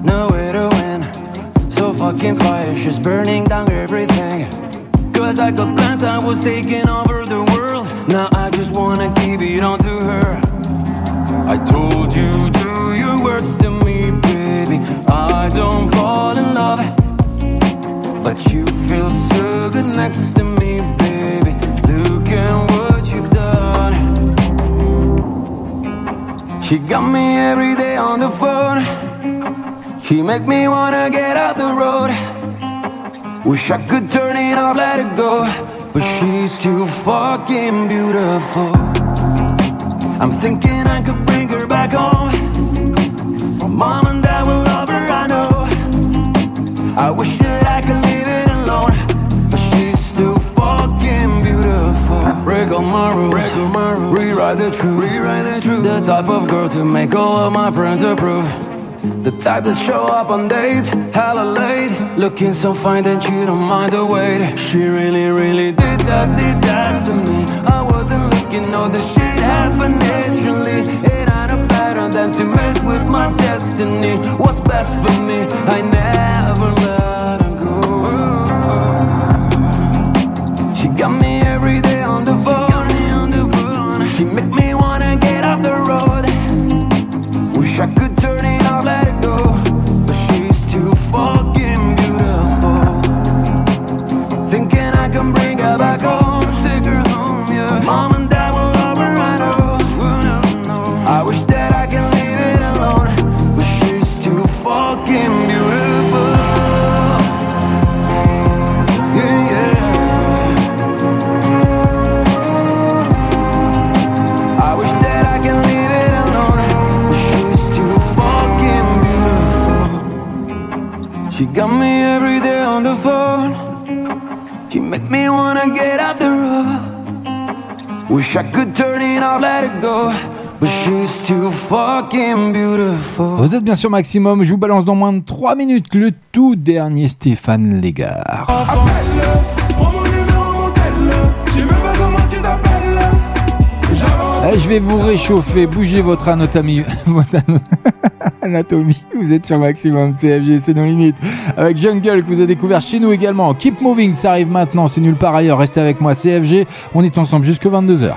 no 0.05 0.27
way 0.27 0.51
to 0.53 0.69
win. 0.69 1.71
So 1.71 1.91
fucking 1.91 2.37
fire, 2.37 2.77
she's 2.77 2.97
burning 2.97 3.43
down 3.43 3.69
everything. 3.71 4.47
Cause 5.11 5.37
I 5.39 5.51
got 5.51 5.75
plans, 5.75 6.03
I 6.03 6.17
was 6.25 6.39
taking 6.39 6.87
over 6.87 7.25
the 7.25 7.43
world. 7.51 7.87
Now 8.07 8.29
I 8.31 8.49
just 8.51 8.73
wanna 8.73 9.11
give 9.15 9.41
it 9.41 9.61
on 9.61 9.79
to 9.79 9.89
her. 9.89 10.42
I 11.45 11.57
told 11.57 12.15
you, 12.15 12.49
do 12.51 12.95
your 12.95 13.21
worst 13.21 13.59
to 13.61 13.69
me, 13.69 14.11
baby. 14.21 14.77
I 15.09 15.49
don't 15.53 15.91
fall 15.91 16.37
in 16.37 16.53
love. 16.53 16.79
But 18.23 18.37
you 18.53 18.65
feel 18.87 19.09
so 19.09 19.69
good 19.69 19.95
next 19.97 20.31
to 20.37 20.43
me, 20.45 20.79
baby. 20.97 21.51
Look 21.91 22.29
at 22.29 22.71
what 22.71 23.05
you've 23.13 23.29
done. 23.31 23.93
She 26.61 26.77
got 26.79 27.01
me 27.01 27.37
every 27.37 27.75
day 27.75 27.97
on 27.97 28.21
the 28.21 28.29
phone. 28.29 28.81
She 30.01 30.21
make 30.21 30.47
me 30.47 30.69
wanna 30.69 31.09
get 31.09 31.35
out 31.35 31.57
the 31.57 31.73
road. 31.81 32.11
Wish 33.45 33.69
I 33.69 33.85
could 33.85 34.09
turn 34.09 34.37
it 34.37 34.57
off, 34.57 34.77
let 34.77 34.99
it 35.01 35.17
go. 35.17 35.45
But 35.91 36.03
she's 36.03 36.57
too 36.57 36.85
fucking 36.85 37.89
beautiful. 37.89 38.92
I'm 40.23 40.31
thinking 40.39 40.87
I 40.87 41.03
could 41.03 41.25
bring 41.25 41.49
her 41.49 41.67
back 41.67 41.91
home. 41.91 42.31
My 43.59 43.67
mom 43.67 44.07
and 44.07 44.23
dad 44.23 44.47
will 44.47 44.63
love 44.63 44.87
her, 44.87 45.05
I 45.11 45.27
know. 45.27 45.49
I 46.97 47.11
wish 47.11 47.37
that 47.39 47.67
I 47.67 47.81
could 47.81 48.01
leave 48.07 48.25
it 48.25 48.47
alone. 48.47 48.95
But 49.51 49.59
she's 49.59 50.13
too 50.13 50.35
fucking 50.55 51.43
beautiful. 51.43 52.41
Break 52.45 52.71
all 52.71 52.81
my 52.81 53.13
rules, 53.13 53.33
break 53.33 53.53
all 53.57 53.67
my 53.67 53.91
rules. 53.91 54.17
Rewrite 54.17 54.59
the 54.59 54.71
truth, 54.71 55.11
rewrite 55.11 55.43
the 55.43 55.59
truth. 55.59 55.83
The 55.83 55.99
type 55.99 56.29
of 56.29 56.47
girl 56.49 56.69
to 56.69 56.85
make 56.85 57.13
all 57.13 57.35
of 57.35 57.51
my 57.51 57.69
friends 57.69 58.03
approve. 58.03 58.62
The 59.03 59.31
type 59.31 59.65
that 59.65 59.75
show 59.75 60.05
up 60.05 60.29
on 60.29 60.47
dates, 60.47 60.89
hella 61.13 61.43
late. 61.59 61.91
Looking 62.17 62.53
so 62.53 62.73
fine 62.73 63.03
that 63.03 63.27
you 63.29 63.45
don't 63.45 63.63
mind 63.73 63.91
the 63.91 64.05
wait. 64.05 64.57
She 64.57 64.77
really, 64.77 65.27
really 65.27 65.71
did 65.73 65.99
that, 66.07 66.27
did 66.37 66.61
that 66.63 67.03
to 67.05 67.13
me. 67.13 67.43
I 67.67 67.81
wasn't 67.81 68.29
looking, 68.33 68.71
no, 68.71 68.87
the 68.87 69.01
shit 69.01 69.43
happened 69.43 69.99
naturally. 69.99 70.79
It 71.11 71.27
ain't 71.37 71.51
a 71.51 71.57
pattern 71.67 72.11
than 72.11 72.31
to 72.31 72.45
mess 72.45 72.81
with 72.83 73.09
my 73.09 73.27
destiny. 73.35 74.15
What's 74.37 74.61
best 74.61 74.95
for 75.01 75.13
me, 75.27 75.39
I 75.75 75.79
never 75.99 76.69
let 76.85 77.41
her 77.43 77.53
go. 77.59 77.75
She 80.77 80.87
got 80.99 81.11
me 81.11 81.22
got 121.53 121.67
me 121.69 122.03
every 122.03 122.39
day 122.39 122.61
on 122.63 122.83
the 122.83 122.95
phone. 122.95 123.53
She 124.69 124.79
make 124.79 125.03
me 125.09 125.29
wanna 125.29 125.69
get 125.73 125.99
off 125.99 126.17
the 126.17 126.29
road. 126.29 128.09
Wish 128.09 128.35
I 128.35 128.43
could 128.43 128.75
turn 128.75 129.01
it 129.01 129.21
off, 129.23 129.41
let 129.41 129.63
it 129.63 129.81
go. 129.81 130.11
But 130.59 130.69
she's 130.69 131.19
too 131.27 131.51
fucking 131.51 132.53
beautiful. 132.53 133.35
Vous 133.37 133.53
êtes 133.53 133.63
bien 133.63 133.75
sûr 133.75 133.89
Maximum, 133.89 134.43
je 134.43 134.51
vous 134.51 134.57
balance 134.57 134.85
dans 134.85 134.95
moins 134.95 135.13
de 135.13 135.19
3 135.19 135.55
minutes 135.55 135.93
le 135.95 136.11
tout 136.31 136.55
dernier 136.55 137.07
Stéphane 137.07 137.81
Légard. 137.81 138.47
Eh, 144.51 144.59
je 144.59 144.67
vais 144.67 144.79
vous 144.79 144.97
réchauffer, 145.01 145.65
bougez 145.67 146.01
votre 146.01 146.27
anatomie. 146.27 146.83
votre 147.05 147.35
ano- 147.37 147.59
anatomie. 148.43 149.03
Vous 149.19 149.33
êtes 149.33 149.45
sur 149.45 149.57
Maximum 149.57 150.13
CFG, 150.13 150.59
c'est 150.61 150.73
nos 150.73 150.85
limites. 150.85 151.17
Avec 151.57 151.77
Jungle 151.77 152.23
que 152.23 152.27
vous 152.27 152.35
avez 152.35 152.47
découvert 152.47 152.81
chez 152.81 152.99
nous 152.99 153.11
également. 153.11 153.53
Keep 153.53 153.81
Moving, 153.81 154.13
ça 154.13 154.31
arrive 154.31 154.49
maintenant, 154.49 154.87
c'est 154.87 155.01
nulle 155.01 155.15
part 155.15 155.35
ailleurs. 155.35 155.57
Restez 155.57 155.79
avec 155.79 156.01
moi 156.01 156.13
CFG, 156.13 156.65
on 156.93 157.03
est 157.03 157.17
ensemble 157.17 157.45
jusque 157.45 157.65
22h. 157.65 158.13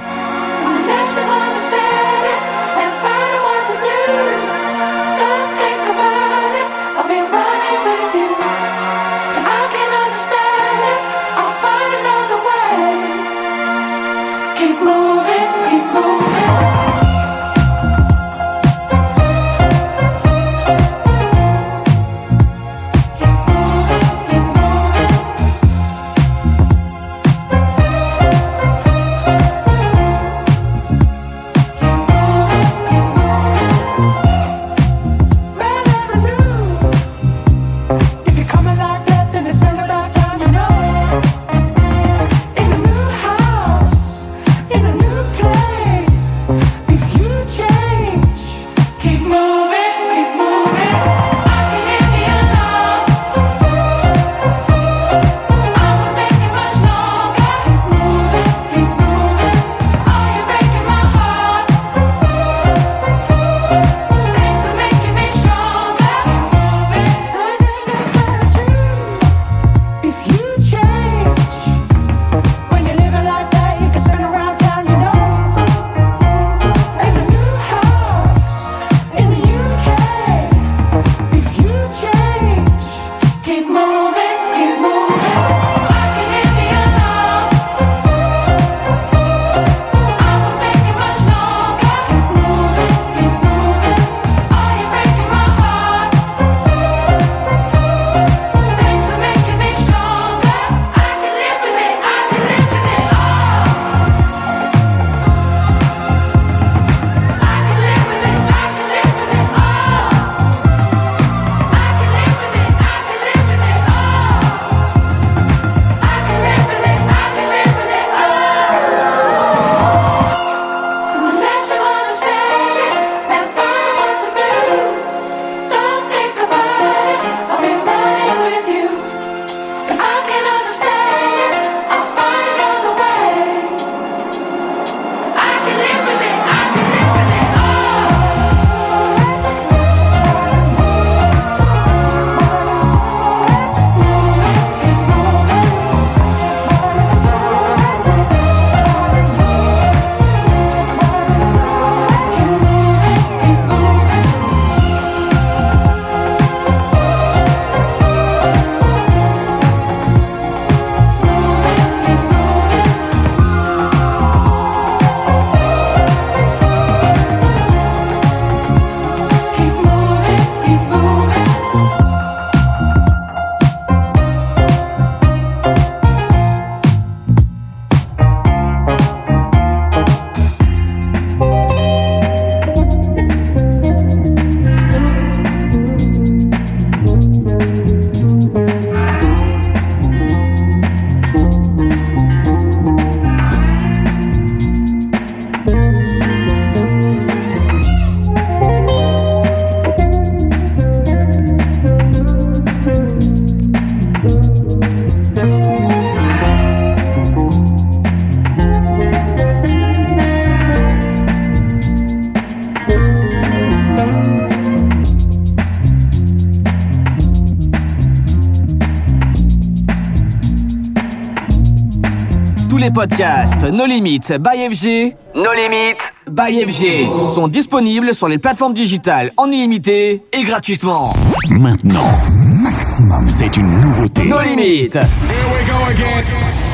Podcasts 222.97 223.63
No 223.63 223.85
Limites 223.85 224.33
by 224.39 224.57
FG, 224.71 225.15
No 225.35 225.53
Limites 225.53 226.15
by 226.31 226.65
FG 226.65 227.07
sont 227.35 227.47
disponibles 227.47 228.15
sur 228.15 228.27
les 228.27 228.39
plateformes 228.39 228.73
digitales 228.73 229.33
en 229.37 229.51
illimité 229.51 230.23
et 230.33 230.45
gratuitement. 230.45 231.13
Maintenant, 231.51 232.11
maximum, 232.33 233.29
c'est 233.29 233.55
une 233.59 233.71
nouveauté. 233.81 234.25
No 234.25 234.41
Limites. 234.41 234.97
Je 234.97 236.66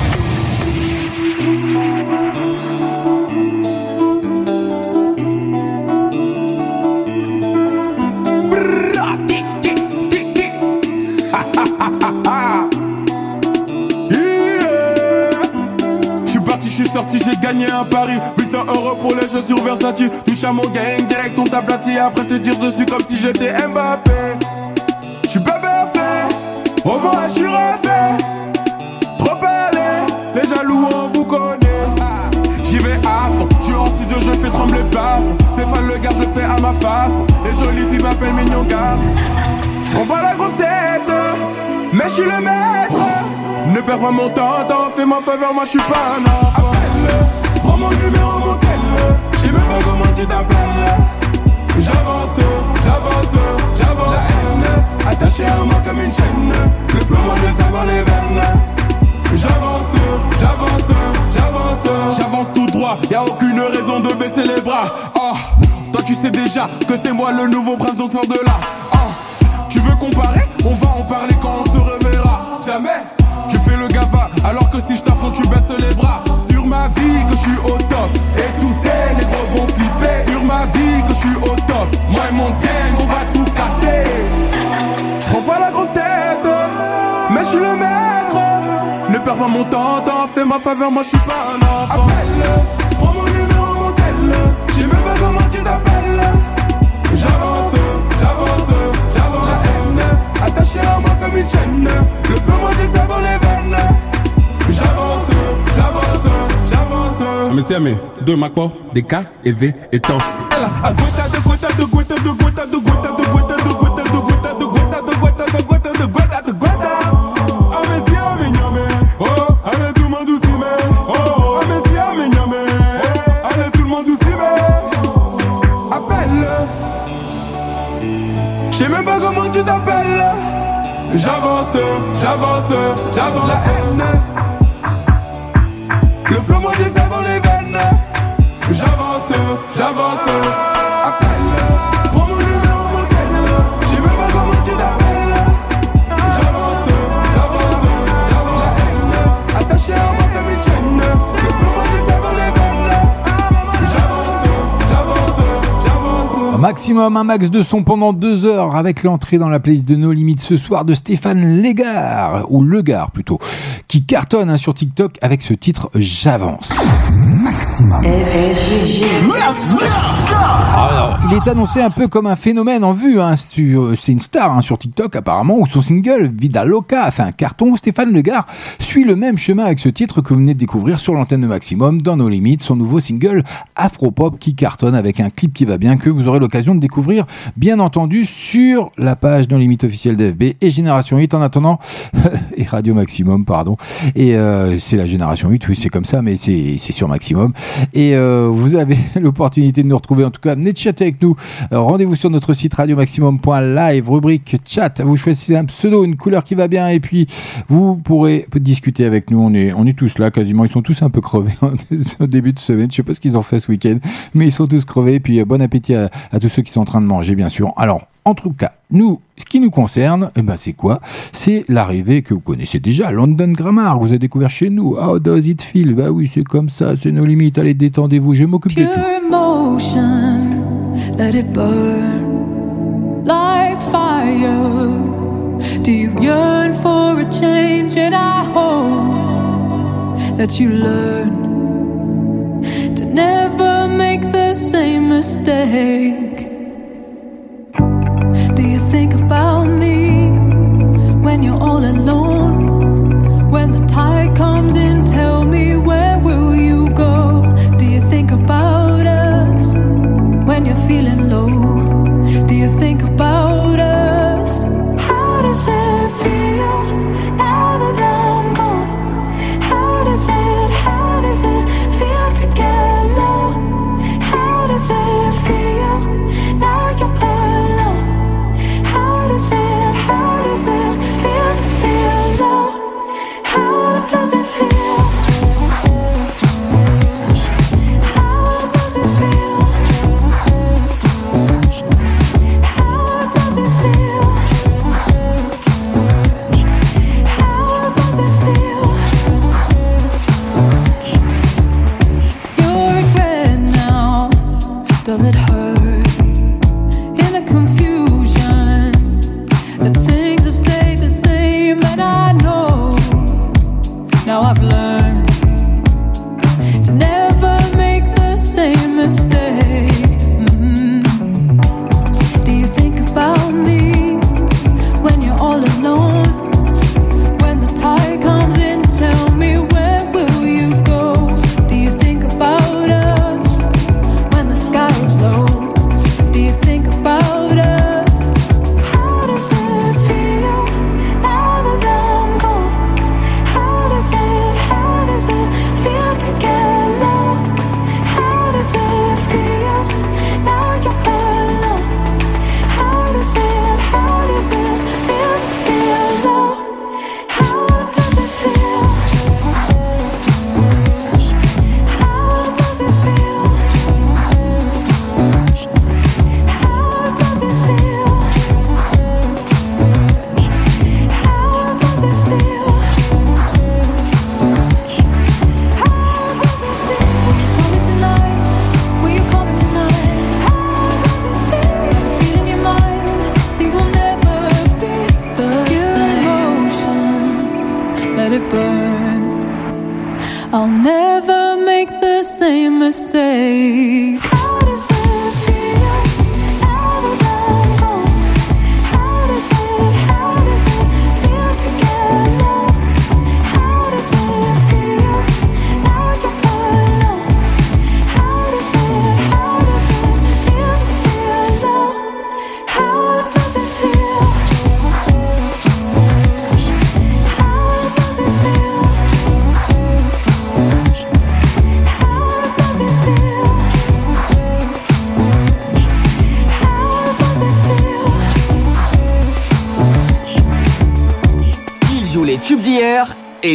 je 17.13 17.19
sorti, 17.19 17.31
j'ai 17.31 17.47
gagné 17.47 17.71
un 17.71 17.85
pari 17.85 18.15
800 18.39 18.59
euros 18.69 18.97
pour 18.97 19.15
les 19.15 19.29
chaussures 19.29 19.63
Versace. 19.63 20.11
Touche 20.27 20.45
à 20.45 20.53
mon 20.53 20.63
gang, 20.65 21.07
direct 21.07 21.39
on 21.39 21.45
t'aplatit 21.45 21.99
Après 21.99 22.25
te 22.27 22.35
dire 22.35 22.57
dessus 22.57 22.87
comme 22.87 23.05
si 23.05 23.17
j'étais 23.17 23.53
Mbappé. 23.69 24.11
Je 25.25 25.31
suis 25.31 25.41
bébé 25.41 25.69
fait, 25.93 26.35
au 26.85 26.99
moins 26.99 27.27
je 27.29 27.33
suis 27.33 27.47
refait. 27.47 28.17
Trop 29.19 29.37
allé, 29.43 30.07
les 30.35 30.49
jaloux 30.49 30.89
on 30.95 31.09
vous 31.09 31.25
connaît. 31.25 31.59
J'y 32.65 32.79
vais 32.79 32.99
à 33.05 33.29
fond, 33.37 33.49
je 33.61 33.67
suis 33.67 33.75
en 33.75 33.87
studio, 33.87 34.19
je 34.21 34.33
fais 34.33 34.49
trembler 34.49 34.79
le 34.79 34.89
plafond 34.89 35.37
Stéphane 35.53 35.89
le 35.89 35.99
gars, 35.99 36.11
je 36.15 36.23
le 36.23 36.29
fais 36.29 36.43
à 36.43 36.59
ma 36.59 36.73
façon 36.73 37.27
Les 37.45 37.55
jolies 37.63 37.87
filles 37.87 38.03
m'appellent 38.03 38.33
mignon 38.33 38.63
garçon 38.65 39.11
Je 39.85 39.91
prends 39.91 40.07
pas 40.07 40.23
la 40.23 40.35
grosse 40.35 40.57
tête, 40.57 41.13
mais 41.93 42.05
je 42.05 42.15
suis 42.15 42.23
le 42.23 42.41
maître. 42.41 42.97
Ne 43.75 43.81
perds 43.83 43.99
pas 43.99 44.11
mon 44.11 44.31
temps, 44.31 44.65
t'en 44.67 44.89
fais 44.91 45.05
ma 45.05 45.21
faveur, 45.21 45.53
moi 45.53 45.65
je 45.65 45.71
suis 45.71 45.79
pas 45.81 46.17
un 46.17 46.23
prends 46.23 46.52
mon 47.83 47.91
numéro, 47.91 48.39
mon 48.39 48.55
tel 48.55 48.81
Je 49.43 49.47
même 49.51 49.63
pas 49.63 49.85
comment 49.85 50.13
tu 50.15 50.27
t'appelles. 50.27 50.83
J'avance, 51.79 52.39
j'avance, 52.85 53.35
j'avance. 53.79 54.15
La 54.15 54.23
haine, 54.29 55.11
attachée 55.11 55.47
à 55.47 55.65
moi 55.65 55.81
comme 55.85 56.01
une 56.01 56.13
chaîne. 56.13 56.53
Le 56.89 57.01
le 57.01 57.53
sais 57.53 57.71
dans 57.73 57.85
les 57.85 58.03
veines. 58.03 58.43
J'avance, 59.35 59.95
j'avance, 60.41 60.91
j'avance. 61.35 62.17
J'avance 62.19 62.53
tout 62.53 62.67
droit, 62.67 62.99
y 63.11 63.15
a 63.15 63.25
aucune 63.25 63.61
raison 63.61 64.01
de 64.01 64.13
baisser 64.15 64.45
les 64.45 64.61
bras. 64.61 64.85
Oh, 65.19 65.37
toi 65.93 66.03
tu 66.05 66.15
sais 66.15 66.31
déjà 66.31 66.69
que 66.87 66.95
c'est 67.03 67.13
moi 67.13 67.33
le 67.33 67.49
nouveau 67.49 67.77
prince 67.77 67.97
donc 67.97 68.13
sors 68.13 68.27
de 68.27 68.39
là. 68.45 68.61
Oh, 68.95 68.99
tu 69.69 69.81
veux 69.81 69.97
comparer? 69.97 70.43
On 70.65 70.75
va 70.75 70.89
en 70.89 71.03
parler 71.03 71.35
quand 71.41 71.63
on 71.65 71.65
se 71.65 71.79
reverra. 71.79 72.43
Jamais. 72.67 73.03
Tu 73.49 73.59
fais 73.59 73.77
le 73.77 73.89
gafa 73.89 74.31
alors 74.45 74.69
que 74.71 74.81
si 74.81 74.97
je 74.97 75.03
t'affronte 75.03 75.35
tu 75.35 75.47
baisses 75.49 75.73
les 75.79 75.95
bras. 75.95 76.23
Sur 76.51 76.67
ma 76.67 76.89
vie 76.89 77.25
que 77.27 77.33
je 77.33 77.43
suis 77.43 77.59
au 77.65 77.79
top. 77.79 78.11
Et 78.37 78.61
tous 78.61 78.75
ces 78.83 79.15
négros 79.15 79.47
vont 79.55 79.67
flipper. 79.69 80.31
Sur 80.31 80.45
ma 80.45 80.67
vie 80.67 81.03
que 81.07 81.15
je 81.15 81.19
suis 81.19 81.37
au 81.37 81.55
top. 81.67 81.89
Moi 82.11 82.23
et 82.29 82.35
mon 82.35 82.51
gang 82.51 82.93
on 83.01 83.05
va 83.05 83.25
tout 83.33 83.45
casser. 83.53 84.05
Je 85.21 85.29
prends 85.29 85.43
pas 85.43 85.61
la 85.61 85.71
grosse 85.71 85.93
tête 85.93 86.49
Mais 87.31 87.41
je 87.41 87.49
suis 87.49 87.59
le 87.59 87.77
maître. 87.77 88.37
Ne 89.11 89.19
perds 89.19 89.37
pas 89.37 89.49
mon 89.49 89.65
temps, 89.65 90.01
t'en 90.05 90.27
fais 90.27 90.45
ma 90.45 90.59
faveur 90.59 90.91
Moi 90.91 91.03
je 91.03 91.09
suis 91.09 91.19
pas 91.19 91.55
un 91.55 91.61
enfant 91.61 92.07
le 120.03 120.09
monde 120.09 120.31
aussi 120.31 120.53
mais 120.59 120.85
mais 121.69 121.81
si 121.87 121.95
mais 122.17 122.29
nyame 122.29 122.55
allez 123.45 123.71
tout 123.71 123.83
le 123.83 123.89
monde 123.89 124.09
aussi 124.09 124.27
mais 124.27 124.57
Appelle-le 125.93 126.55
Je 128.73 128.85
J'avance, 131.19 131.77
j'avance, 132.21 132.73
j'avance 133.15 133.51
maximum, 156.83 157.17
un 157.17 157.23
max 157.23 157.49
de 157.49 157.63
son 157.63 157.85
pendant 157.85 158.13
deux 158.13 158.45
heures 158.45 158.75
avec 158.75 159.05
l'entrée 159.05 159.39
dans 159.39 159.49
la 159.49 159.61
playlist 159.61 159.87
de 159.87 159.95
nos 159.95 160.11
limites 160.11 160.41
ce 160.41 160.57
soir 160.57 160.85
de 160.85 160.95
Stéphane 160.95 161.63
Légard, 161.63 162.51
ou 162.51 162.61
Legard 162.65 163.13
plutôt, 163.13 163.39
qui 163.87 164.05
cartonne 164.05 164.51
hein, 164.51 164.57
sur 164.57 164.75
TikTok 164.75 165.17
avec 165.23 165.43
ce 165.43 165.55
titre 165.55 165.93
J'avance. 165.95 166.73
Maximum. 169.29 169.79
Alors, 170.75 171.19
il 171.31 171.37
est 171.37 171.49
annoncé 171.49 171.81
un 171.81 171.91
peu 171.91 172.09
comme 172.09 172.27
un 172.27 172.37
phénomène 172.37 172.85
en 172.85 172.93
vue. 172.93 173.21
Hein, 173.21 173.37
sur, 173.37 173.97
c'est 173.97 174.13
une 174.13 174.19
star 174.19 174.53
hein, 174.53 174.63
sur 174.63 174.79
TikTok 174.79 175.15
apparemment, 175.15 175.59
où 175.59 175.67
son 175.67 175.81
single 175.81 176.33
Vida 176.35 176.65
Loca 176.65 177.03
a 177.03 177.11
fait 177.11 177.23
un 177.23 177.33
carton. 177.33 177.77
Stéphane 177.77 178.13
Legard 178.13 178.47
suit 178.79 179.05
le 179.05 179.15
même 179.15 179.37
chemin 179.37 179.65
avec 179.65 179.79
ce 179.79 179.89
titre 179.89 180.23
que 180.23 180.31
vous 180.31 180.41
venez 180.41 180.55
de 180.55 180.59
découvrir 180.59 180.99
sur 180.99 181.15
l'antenne 181.15 181.43
de 181.43 181.47
Maximum, 181.47 182.01
dans 182.01 182.17
nos 182.17 182.29
limites, 182.29 182.63
son 182.63 182.77
nouveau 182.77 183.01
single 183.01 183.43
Afropop 183.77 184.39
qui 184.39 184.55
cartonne 184.55 184.95
avec 184.95 185.21
un 185.21 185.29
clip 185.29 185.53
qui 185.53 185.65
va 185.65 185.77
bien, 185.77 185.97
que 185.97 186.09
vous 186.09 186.29
aurez 186.29 186.39
l'occasion 186.39 186.75
de 186.75 186.81
découvrir, 186.81 187.27
bien 187.57 187.79
entendu, 187.79 188.25
sur 188.25 188.89
la 188.97 189.17
page 189.17 189.49
Non 189.49 189.59
Limite 189.59 189.85
officielle 189.85 190.17
d'FB 190.17 190.55
et 190.61 190.71
Génération 190.71 191.19
8 191.19 191.35
en 191.35 191.43
attendant, 191.43 191.79
et 192.57 192.65
Radio 192.65 192.95
Maximum, 192.95 193.45
pardon. 193.45 193.77
Et 194.15 194.37
euh, 194.37 194.79
c'est 194.79 194.97
la 194.97 195.07
Génération 195.07 195.51
8, 195.51 195.69
oui, 195.69 195.77
c'est 195.77 195.91
comme 195.91 196.05
ça, 196.05 196.23
mais 196.23 196.37
c'est, 196.37 196.77
c'est 196.79 196.93
sur 196.93 197.09
Maximum. 197.09 197.53
Et 197.95 198.15
euh, 198.15 198.49
vous 198.51 198.77
avez 198.77 198.97
l'opportunité 199.21 199.83
de 199.83 199.89
nous 199.89 199.97
retrouver, 199.97 200.25
en 200.25 200.31
tout 200.31 200.41
cas, 200.41 200.55
venez 200.55 200.73
de 200.73 200.79
chatter 200.79 201.05
avec 201.05 201.23
nous. 201.23 201.37
Euh, 201.73 201.81
rendez-vous 201.81 202.17
sur 202.17 202.31
notre 202.31 202.53
site 202.53 202.75
radiomaximum.live, 202.75 204.11
rubrique 204.11 204.57
chat. 204.65 205.01
Vous 205.03 205.17
choisissez 205.17 205.57
un 205.57 205.65
pseudo, 205.65 206.05
une 206.05 206.17
couleur 206.17 206.45
qui 206.45 206.55
va 206.55 206.69
bien, 206.69 206.89
et 206.89 207.01
puis 207.01 207.27
vous 207.69 207.97
pourrez 207.97 208.47
discuter 208.57 209.05
avec 209.05 209.31
nous. 209.31 209.41
On 209.41 209.55
est, 209.55 209.73
on 209.73 209.87
est 209.87 209.97
tous 209.97 210.19
là, 210.19 210.31
quasiment. 210.31 210.65
Ils 210.65 210.71
sont 210.71 210.83
tous 210.83 211.03
un 211.03 211.11
peu 211.11 211.21
crevés 211.21 211.53
au 212.21 212.27
début 212.27 212.53
de 212.53 212.59
semaine. 212.59 212.91
Je 212.91 212.97
sais 212.97 213.03
pas 213.03 213.15
ce 213.15 213.21
qu'ils 213.21 213.37
ont 213.37 213.43
fait 213.43 213.59
ce 213.59 213.71
week-end, 213.71 213.99
mais 214.35 214.47
ils 214.47 214.53
sont 214.53 214.67
tous 214.67 214.85
crevés. 214.85 215.15
Et 215.15 215.21
puis 215.21 215.41
euh, 215.41 215.45
bon 215.45 215.61
appétit 215.61 215.95
à, 215.95 216.11
à 216.31 216.41
tous 216.41 216.49
ceux 216.49 216.63
qui 216.63 216.73
sont 216.73 216.81
en 216.81 216.85
train 216.85 217.01
de 217.01 217.07
manger, 217.07 217.35
bien 217.35 217.49
sûr. 217.49 217.73
Alors, 217.77 218.07
en 218.25 218.35
tout 218.35 218.53
cas, 218.53 218.73
nous, 218.93 219.21
ce 219.37 219.45
qui 219.45 219.59
nous 219.61 219.71
concerne, 219.71 220.31
eh 220.37 220.43
ben, 220.43 220.57
c'est 220.57 220.75
quoi? 220.75 221.01
C'est 221.33 221.65
l'arrivée 221.69 222.23
que 222.23 222.35
vous 222.35 222.41
connaissez 222.41 222.79
déjà, 222.79 223.11
London 223.11 223.53
Grammar. 223.53 223.99
Vous 223.99 224.09
avez 224.09 224.19
découvert 224.19 224.51
chez 224.51 224.71
nous. 224.71 224.97
How 224.97 225.19
does 225.19 225.49
it 225.49 225.63
feel? 225.63 225.95
Bah 225.95 226.11
oui, 226.11 226.31
c'est 226.33 226.45
comme 226.45 226.69
ça, 226.69 226.97
c'est 226.97 227.11
nos 227.11 227.25
limites. 227.25 227.59
Allez, 227.59 227.75
détendez-vous, 227.75 228.35
je 228.35 228.45
m'occupe 228.45 228.75
de 228.77 228.85
tout. 228.85 228.91
Pure 228.91 229.03
emotion, 229.27 230.01
let 231.19 231.35
it 231.39 231.53
burn 231.53 233.25
like 233.25 233.81
fire. 233.81 235.01
Do 235.83 235.91
you 235.91 236.13
yearn 236.21 236.73
for 236.73 237.19
a 237.19 237.25
change? 237.25 237.97
And 237.97 238.15
I 238.15 238.45
hope 238.55 240.37
that 240.37 240.61
you 240.61 240.71
learn 240.71 241.33
to 242.97 243.05
never 243.05 243.89
make 243.89 244.23
the 244.33 244.53
same 244.53 245.09
mistake? 245.09 246.52
Think 248.93 249.15
about 249.15 249.65
me 249.69 250.29
when 251.25 251.43
you're 251.43 251.59
all 251.59 251.83
alone? 251.83 253.49
When 253.51 253.71
the 253.71 253.87
tide 253.87 254.37
comes 254.37 254.52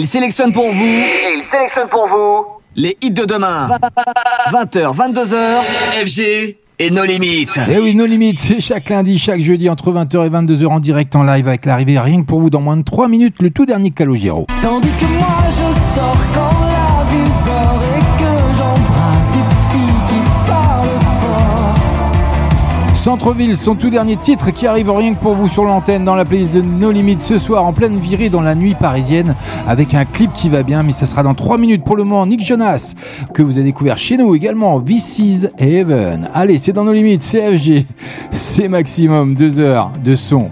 Il 0.08 0.10
sélectionne 0.10 0.54
pour 0.54 0.72
vous. 0.72 0.86
Et 0.86 1.36
il 1.38 1.44
sélectionne 1.44 1.90
pour 1.90 2.08
vous. 2.08 2.46
Les 2.78 2.98
hits 3.02 3.12
de 3.12 3.26
demain. 3.26 3.68
20h, 4.54 4.96
22h. 4.96 6.06
FG 6.06 6.56
et 6.80 6.92
nos 6.92 7.04
limites. 7.04 7.60
Eh 7.70 7.78
oui, 7.78 7.94
nos 7.94 8.06
limites, 8.06 8.40
c'est 8.40 8.62
chaque 8.62 8.88
lundi, 8.90 9.18
chaque 9.20 9.42
jeudi 9.42 9.70
entre 9.70 9.92
20h 9.92 10.26
et 10.26 10.30
22h 10.30 10.68
en 10.68 10.80
direct 10.80 11.14
en 11.18 11.24
live 11.24 11.50
avec 11.50 11.66
l'arrivée 11.66 12.00
rien 12.00 12.22
que 12.22 12.26
pour 12.26 12.40
vous 12.40 12.50
dans 12.50 12.62
moins 12.62 12.78
de 12.78 12.84
3 12.84 13.10
minutes, 13.10 13.42
le 13.42 13.50
tout 13.50 13.66
dernier 13.66 13.92
Calogero. 13.92 14.48
Tandis 14.62 14.88
que 14.92 15.06
moi 15.18 15.28
je 15.50 15.67
Centreville, 23.08 23.56
son 23.56 23.76
tout 23.76 23.90
dernier 23.90 24.18
titre 24.18 24.52
qui 24.52 24.68
arrive 24.68 24.92
rien 24.92 25.14
que 25.14 25.22
pour 25.22 25.32
vous 25.32 25.48
sur 25.48 25.64
l'antenne 25.64 26.04
dans 26.04 26.16
la 26.16 26.26
playlist 26.26 26.52
de 26.52 26.62
No 26.62 26.92
Limites 26.92 27.24
ce 27.24 27.38
soir 27.38 27.64
en 27.64 27.72
pleine 27.72 27.98
virée 28.00 28.28
dans 28.28 28.42
la 28.42 28.54
nuit 28.54 28.76
parisienne 28.76 29.34
avec 29.66 29.94
un 29.94 30.04
clip 30.04 30.34
qui 30.34 30.50
va 30.50 30.62
bien, 30.62 30.84
mais 30.84 30.92
ça 30.92 31.06
sera 31.06 31.24
dans 31.24 31.34
3 31.34 31.58
minutes 31.58 31.86
pour 31.86 31.96
le 31.96 32.04
moment. 32.04 32.26
Nick 32.26 32.44
Jonas, 32.44 32.96
que 33.34 33.42
vous 33.42 33.54
avez 33.54 33.64
découvert 33.64 33.98
chez 33.98 34.18
nous 34.18 34.36
également, 34.36 34.82
This 34.82 35.20
is 35.20 35.48
Heaven. 35.58 36.28
Allez, 36.34 36.58
c'est 36.58 36.74
dans 36.74 36.84
nos 36.84 36.92
limites, 36.92 37.22
CFG, 37.22 37.86
c'est 38.30 38.68
maximum 38.68 39.36
2 39.36 39.58
heures 39.60 39.94
de 40.04 40.14
son. 40.14 40.50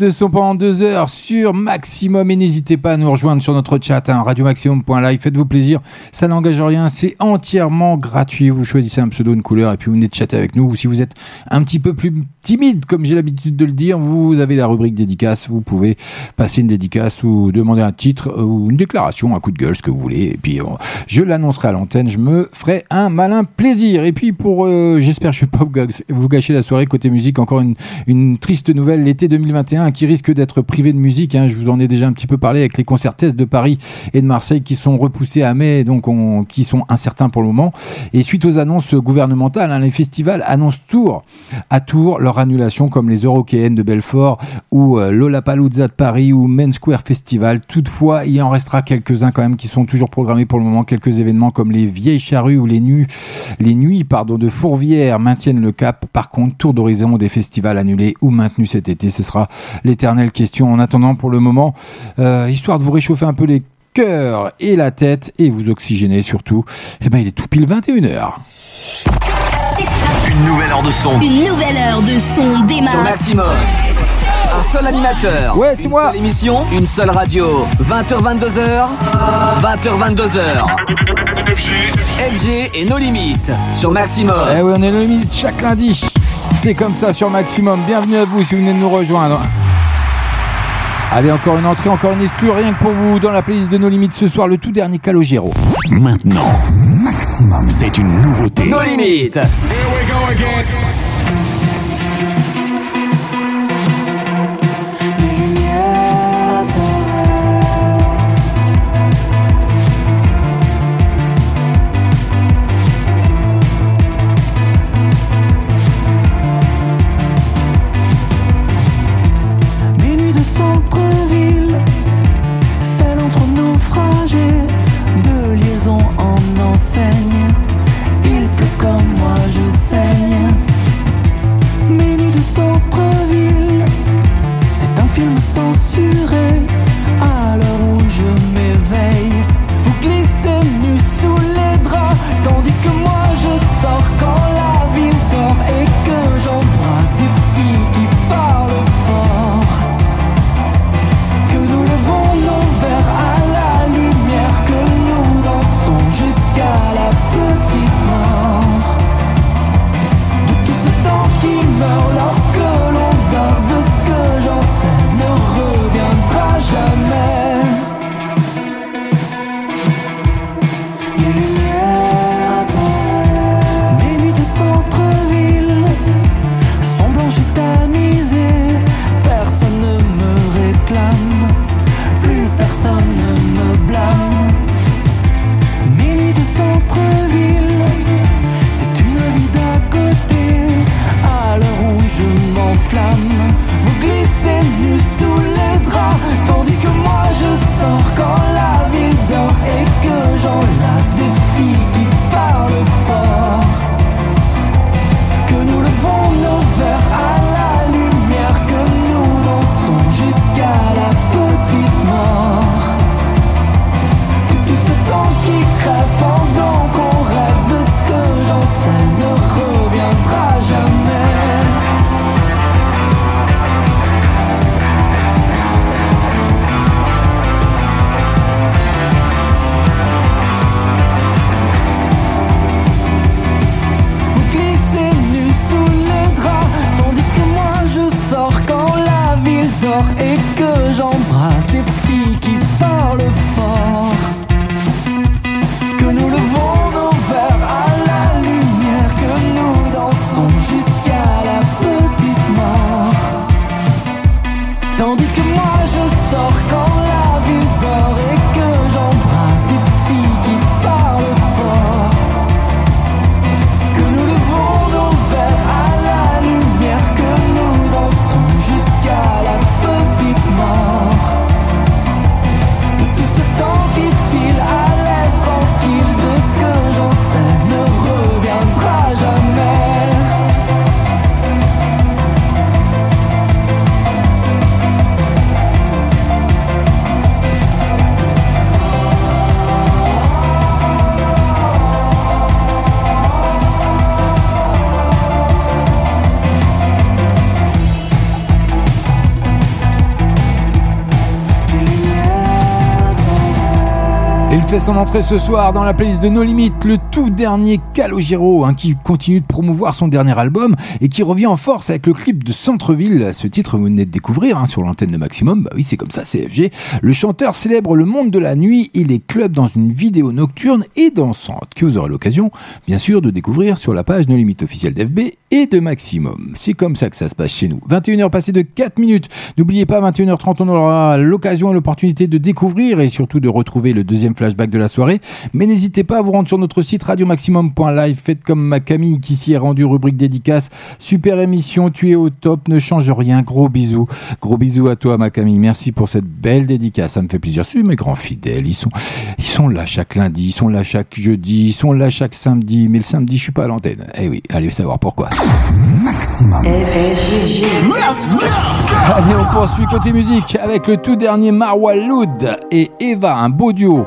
De 0.00 0.08
son 0.08 0.30
pendant 0.30 0.54
deux 0.54 0.82
heures 0.82 1.08
sur 1.08 1.52
Maximum. 1.54 2.30
Et 2.30 2.36
n'hésitez 2.36 2.76
pas 2.76 2.92
à 2.92 2.96
nous 2.96 3.10
rejoindre 3.10 3.42
sur 3.42 3.52
notre 3.52 3.78
chat, 3.80 4.08
hein, 4.08 4.22
radiomaximum.live. 4.22 5.20
Faites-vous 5.20 5.44
plaisir, 5.44 5.80
ça 6.10 6.26
n'engage 6.26 6.60
rien, 6.60 6.88
c'est 6.88 7.16
entièrement 7.18 7.96
gratuit. 7.96 8.50
Vous 8.50 8.64
choisissez 8.64 9.00
un 9.00 9.08
pseudo, 9.08 9.34
une 9.34 9.42
couleur, 9.42 9.72
et 9.72 9.76
puis 9.76 9.88
vous 9.88 9.96
venez 9.96 10.08
de 10.08 10.14
chatter 10.14 10.36
avec 10.36 10.56
nous. 10.56 10.64
Ou 10.64 10.74
si 10.74 10.86
vous 10.86 11.02
êtes 11.02 11.14
un 11.50 11.62
petit 11.62 11.78
peu 11.78 11.94
plus 11.94 12.12
timide, 12.50 12.84
comme 12.84 13.04
j'ai 13.04 13.14
l'habitude 13.14 13.54
de 13.54 13.64
le 13.64 13.70
dire, 13.70 13.96
vous 13.96 14.40
avez 14.40 14.56
la 14.56 14.66
rubrique 14.66 14.96
dédicace. 14.96 15.48
Vous 15.48 15.60
pouvez 15.60 15.96
passer 16.34 16.62
une 16.62 16.66
dédicace 16.66 17.22
ou 17.22 17.52
demander 17.52 17.80
un 17.80 17.92
titre 17.92 18.28
euh, 18.36 18.42
ou 18.42 18.70
une 18.70 18.76
déclaration, 18.76 19.36
un 19.36 19.38
coup 19.38 19.52
de 19.52 19.56
gueule, 19.56 19.76
ce 19.76 19.82
que 19.82 19.90
vous 19.92 20.00
voulez. 20.00 20.32
Et 20.34 20.38
puis, 20.42 20.58
je 21.06 21.22
l'annoncerai 21.22 21.68
à 21.68 21.72
l'antenne. 21.72 22.08
Je 22.08 22.18
me 22.18 22.48
ferai 22.52 22.84
un 22.90 23.08
malin 23.08 23.44
plaisir. 23.44 24.02
Et 24.04 24.10
puis, 24.10 24.32
pour, 24.32 24.66
euh, 24.66 24.98
j'espère 25.00 25.30
que 25.30 25.36
je 25.36 25.40
vais 25.42 25.46
pas 25.46 25.64
vous 26.08 26.26
gâcher 26.28 26.52
la 26.52 26.62
soirée 26.62 26.86
côté 26.86 27.08
musique. 27.08 27.38
Encore 27.38 27.60
une, 28.08 28.38
triste 28.38 28.74
nouvelle, 28.74 29.04
l'été 29.04 29.28
2021 29.28 29.92
qui 29.92 30.06
risque 30.06 30.32
d'être 30.32 30.60
privé 30.60 30.92
de 30.92 30.98
musique. 30.98 31.36
hein. 31.36 31.46
Je 31.46 31.54
vous 31.54 31.68
en 31.68 31.78
ai 31.78 31.86
déjà 31.86 32.08
un 32.08 32.12
petit 32.12 32.26
peu 32.26 32.36
parlé 32.36 32.58
avec 32.58 32.76
les 32.76 32.82
concerts 32.84 33.14
tests 33.14 33.36
de 33.36 33.44
Paris 33.44 33.78
et 34.12 34.20
de 34.20 34.26
Marseille 34.26 34.62
qui 34.62 34.74
sont 34.74 34.98
repoussés 34.98 35.44
à 35.44 35.54
mai, 35.54 35.84
donc 35.84 36.08
on- 36.08 36.42
qui 36.42 36.64
sont 36.64 36.84
incertains 36.88 37.28
pour 37.28 37.42
le 37.42 37.46
moment. 37.46 37.70
Et 38.12 38.22
suite 38.22 38.44
aux 38.44 38.58
annonces 38.58 38.92
gouvernementales, 38.96 39.70
hein, 39.70 39.78
les 39.78 39.92
festivals 39.92 40.42
annoncent 40.48 40.78
Tours 40.88 41.22
à 41.70 41.78
Tours 41.78 42.18
leur 42.18 42.39
annulation, 42.40 42.88
comme 42.88 43.08
les 43.08 43.20
Eurokéennes 43.22 43.74
de 43.74 43.82
Belfort 43.82 44.38
ou 44.70 44.98
euh, 44.98 45.10
Lollapalooza 45.10 45.88
de 45.88 45.92
Paris 45.92 46.32
ou 46.32 46.46
Main 46.46 46.72
Square 46.72 47.02
Festival. 47.02 47.60
Toutefois, 47.60 48.24
il 48.24 48.40
en 48.42 48.50
restera 48.50 48.82
quelques-uns 48.82 49.30
quand 49.30 49.42
même 49.42 49.56
qui 49.56 49.68
sont 49.68 49.84
toujours 49.84 50.10
programmés 50.10 50.46
pour 50.46 50.58
le 50.58 50.64
moment. 50.64 50.84
Quelques 50.84 51.20
événements 51.20 51.50
comme 51.50 51.70
les 51.70 51.86
Vieilles 51.86 52.20
Charrues 52.20 52.58
ou 52.58 52.66
les, 52.66 52.80
nuits, 52.80 53.06
les 53.58 53.74
nuits 53.74 54.04
pardon, 54.04 54.38
de 54.38 54.48
Fourvière 54.48 55.20
maintiennent 55.20 55.60
le 55.60 55.72
cap. 55.72 56.06
Par 56.12 56.30
contre, 56.30 56.56
tour 56.56 56.74
d'horizon 56.74 57.16
des 57.16 57.28
festivals 57.28 57.78
annulés 57.78 58.14
ou 58.20 58.30
maintenus 58.30 58.70
cet 58.70 58.88
été, 58.88 59.10
ce 59.10 59.22
sera 59.22 59.48
l'éternelle 59.84 60.32
question. 60.32 60.72
En 60.72 60.78
attendant, 60.78 61.14
pour 61.14 61.30
le 61.30 61.40
moment, 61.40 61.74
euh, 62.18 62.48
histoire 62.50 62.78
de 62.78 62.84
vous 62.84 62.92
réchauffer 62.92 63.26
un 63.26 63.34
peu 63.34 63.44
les 63.44 63.62
cœurs 63.92 64.50
et 64.60 64.76
la 64.76 64.90
tête 64.90 65.32
et 65.38 65.50
vous 65.50 65.68
oxygéner 65.68 66.22
surtout, 66.22 66.64
eh 67.00 67.08
ben 67.08 67.18
il 67.18 67.28
est 67.28 67.32
tout 67.32 67.48
pile 67.48 67.66
21h. 67.66 69.29
Une 70.30 70.44
nouvelle 70.46 70.70
heure 70.70 70.82
de 70.82 70.90
son. 70.90 71.20
Une 71.20 71.44
nouvelle 71.44 71.76
heure 71.76 72.02
de 72.02 72.18
son 72.18 72.56
Sur 72.56 72.62
démarre. 72.66 73.02
Maximum. 73.02 73.46
Un 74.58 74.62
seul 74.62 74.86
animateur. 74.86 75.56
Ouais, 75.58 75.74
c'est 75.78 75.88
moi. 75.88 76.02
Une 76.04 76.08
seule 76.10 76.18
émission, 76.18 76.58
une 76.72 76.86
seule 76.86 77.10
radio. 77.10 77.66
20h, 77.82 78.22
22h. 78.22 78.86
20h, 79.60 80.14
22h. 80.14 80.66
FG 81.54 82.70
et 82.74 82.84
nos 82.84 82.98
limites. 82.98 83.50
Sur 83.74 83.90
Maximum. 83.90 84.36
Eh 84.56 84.62
oui, 84.62 84.72
on 84.76 84.82
est 84.82 84.90
le 84.90 85.00
limite 85.00 85.34
chaque 85.34 85.60
lundi. 85.60 86.00
C'est 86.56 86.74
comme 86.74 86.94
ça 86.94 87.12
sur 87.12 87.28
Maximum. 87.30 87.80
Bienvenue 87.86 88.16
à 88.18 88.24
vous 88.24 88.42
si 88.42 88.54
vous 88.54 88.60
venez 88.60 88.72
de 88.74 88.78
nous 88.78 88.90
rejoindre. 88.90 89.40
Allez, 91.12 91.32
encore 91.32 91.58
une 91.58 91.66
entrée, 91.66 91.90
encore 91.90 92.12
une 92.12 92.22
exclue, 92.22 92.50
rien 92.52 92.72
que 92.72 92.78
pour 92.84 92.92
vous 92.92 93.18
dans 93.18 93.32
la 93.32 93.42
playlist 93.42 93.68
de 93.68 93.78
nos 93.78 93.88
limites 93.88 94.12
ce 94.12 94.28
soir, 94.28 94.46
le 94.46 94.58
tout 94.58 94.70
dernier 94.70 95.00
Calogero. 95.00 95.52
Maintenant, 95.90 96.52
Maximum, 96.78 97.68
c'est 97.68 97.98
une 97.98 98.16
nouveauté. 98.20 98.66
Nos 98.66 98.80
limites. 98.82 99.36
Mes 100.30 101.09
son 304.80 304.96
entrée 304.96 305.20
ce 305.20 305.36
soir 305.36 305.74
dans 305.74 305.82
la 305.82 305.92
playlist 305.92 306.22
de 306.22 306.30
No 306.30 306.42
Limites, 306.42 306.86
le 306.86 306.96
tout 307.10 307.28
dernier 307.28 307.80
Calogero, 307.92 308.64
hein, 308.64 308.72
qui 308.72 308.94
continue 308.94 309.40
de 309.40 309.44
promouvoir 309.44 309.94
son 309.94 310.08
dernier 310.08 310.38
album 310.38 310.74
et 311.02 311.08
qui 311.08 311.22
revient 311.22 311.48
en 311.48 311.58
force 311.58 311.90
avec 311.90 312.06
le 312.06 312.14
clip 312.14 312.44
de 312.44 312.52
Centreville. 312.52 313.32
Ce 313.34 313.46
titre, 313.46 313.76
vous 313.76 313.84
venez 313.84 314.06
de 314.06 314.10
découvrir 314.10 314.56
hein, 314.56 314.64
sur 314.64 314.82
l'antenne 314.82 315.10
de 315.10 315.18
Maximum. 315.18 315.64
Bah 315.64 315.70
oui, 315.74 315.82
c'est 315.82 315.98
comme 315.98 316.10
ça, 316.10 316.22
CFG. 316.22 316.70
Le 317.02 317.12
chanteur 317.12 317.54
célèbre 317.54 317.94
le 317.94 318.06
monde 318.06 318.30
de 318.30 318.38
la 318.38 318.54
nuit 318.54 318.90
et 318.94 319.04
les 319.04 319.18
clubs 319.18 319.52
dans 319.52 319.66
une 319.66 319.92
vidéo 319.92 320.32
nocturne 320.32 320.84
et 320.96 321.10
dansante 321.10 321.74
que 321.76 321.84
vous 321.84 321.98
aurez 321.98 322.08
l'occasion, 322.08 322.50
bien 322.86 322.98
sûr, 322.98 323.20
de 323.20 323.28
découvrir 323.28 323.76
sur 323.76 323.92
la 323.92 324.02
page 324.02 324.28
No 324.28 324.36
Limites 324.36 324.62
officielle 324.62 324.94
d'FB 324.94 325.20
et 325.50 325.66
de 325.66 325.78
Maximum. 325.78 326.54
C'est 326.54 326.74
comme 326.74 326.96
ça 326.96 327.10
que 327.10 327.16
ça 327.16 327.28
se 327.28 327.34
passe 327.34 327.52
chez 327.52 327.68
nous. 327.68 327.80
21h 327.90 328.30
passées 328.30 328.52
de 328.52 328.62
4 328.62 328.98
minutes. 328.98 329.28
N'oubliez 329.58 329.84
pas, 329.84 330.00
21h30, 330.00 330.56
on 330.60 330.68
aura 330.68 331.18
l'occasion 331.18 331.70
et 331.70 331.74
l'opportunité 331.74 332.28
de 332.28 332.38
découvrir 332.38 333.00
et 333.00 333.08
surtout 333.08 333.40
de 333.40 333.48
retrouver 333.48 333.92
le 333.92 334.04
deuxième 334.04 334.34
flashback 334.34 334.69
de 334.70 334.78
la 334.78 334.88
soirée. 334.88 335.20
Mais 335.52 335.66
n'hésitez 335.66 336.04
pas 336.04 336.18
à 336.18 336.22
vous 336.22 336.32
rendre 336.32 336.48
sur 336.48 336.58
notre 336.58 336.82
site 336.82 337.02
radiomaximum.live. 337.02 338.20
Faites 338.22 338.42
comme 338.44 338.66
ma 338.66 338.80
Camille 338.80 339.20
qui 339.20 339.36
s'y 339.36 339.52
est 339.52 339.58
rendue 339.58 339.84
rubrique 339.84 340.16
dédicace. 340.16 340.70
Super 340.98 341.40
émission, 341.40 341.90
tu 341.90 342.10
es 342.10 342.14
au 342.14 342.30
top, 342.30 342.68
ne 342.68 342.78
change 342.78 343.10
rien. 343.10 343.42
Gros 343.42 343.68
bisous. 343.68 344.06
Gros 344.40 344.56
bisous 344.56 344.88
à 344.88 344.96
toi, 344.96 345.18
ma 345.18 345.30
Camille. 345.30 345.58
Merci 345.58 345.92
pour 345.92 346.08
cette 346.08 346.24
belle 346.24 346.66
dédicace. 346.66 347.12
Ça 347.12 347.22
me 347.22 347.28
fait 347.28 347.38
plaisir. 347.38 347.64
C'est 347.64 347.82
mes 347.82 347.96
grands 347.96 348.14
fidèles. 348.14 348.66
Ils 348.66 348.74
sont, 348.74 348.90
ils 349.38 349.44
sont 349.44 349.68
là 349.68 349.86
chaque 349.86 350.14
lundi, 350.14 350.46
ils 350.46 350.52
sont 350.52 350.68
là 350.68 350.82
chaque 350.82 351.14
jeudi, 351.14 351.68
ils 351.68 351.72
sont 351.72 351.92
là 351.92 352.10
chaque 352.10 352.34
samedi. 352.34 352.88
Mais 352.88 352.98
le 352.98 353.04
samedi, 353.04 353.36
je 353.38 353.42
suis 353.44 353.52
pas 353.52 353.64
à 353.64 353.68
l'antenne. 353.68 354.06
Eh 354.18 354.28
oui, 354.28 354.42
allez 354.50 354.70
savoir 354.70 354.98
pourquoi. 354.98 355.30
Maximum. 356.02 356.64
Allez, 359.14 359.34
on 359.38 359.52
poursuit 359.52 359.86
côté 359.90 360.12
musique 360.12 360.56
avec 360.62 360.86
le 360.86 360.96
tout 360.96 361.16
dernier 361.16 361.52
Marwa 361.52 361.94
Loud 361.94 362.58
et 362.70 362.90
Eva, 363.00 363.36
un 363.36 363.48
beau 363.48 363.72
duo. 363.72 364.06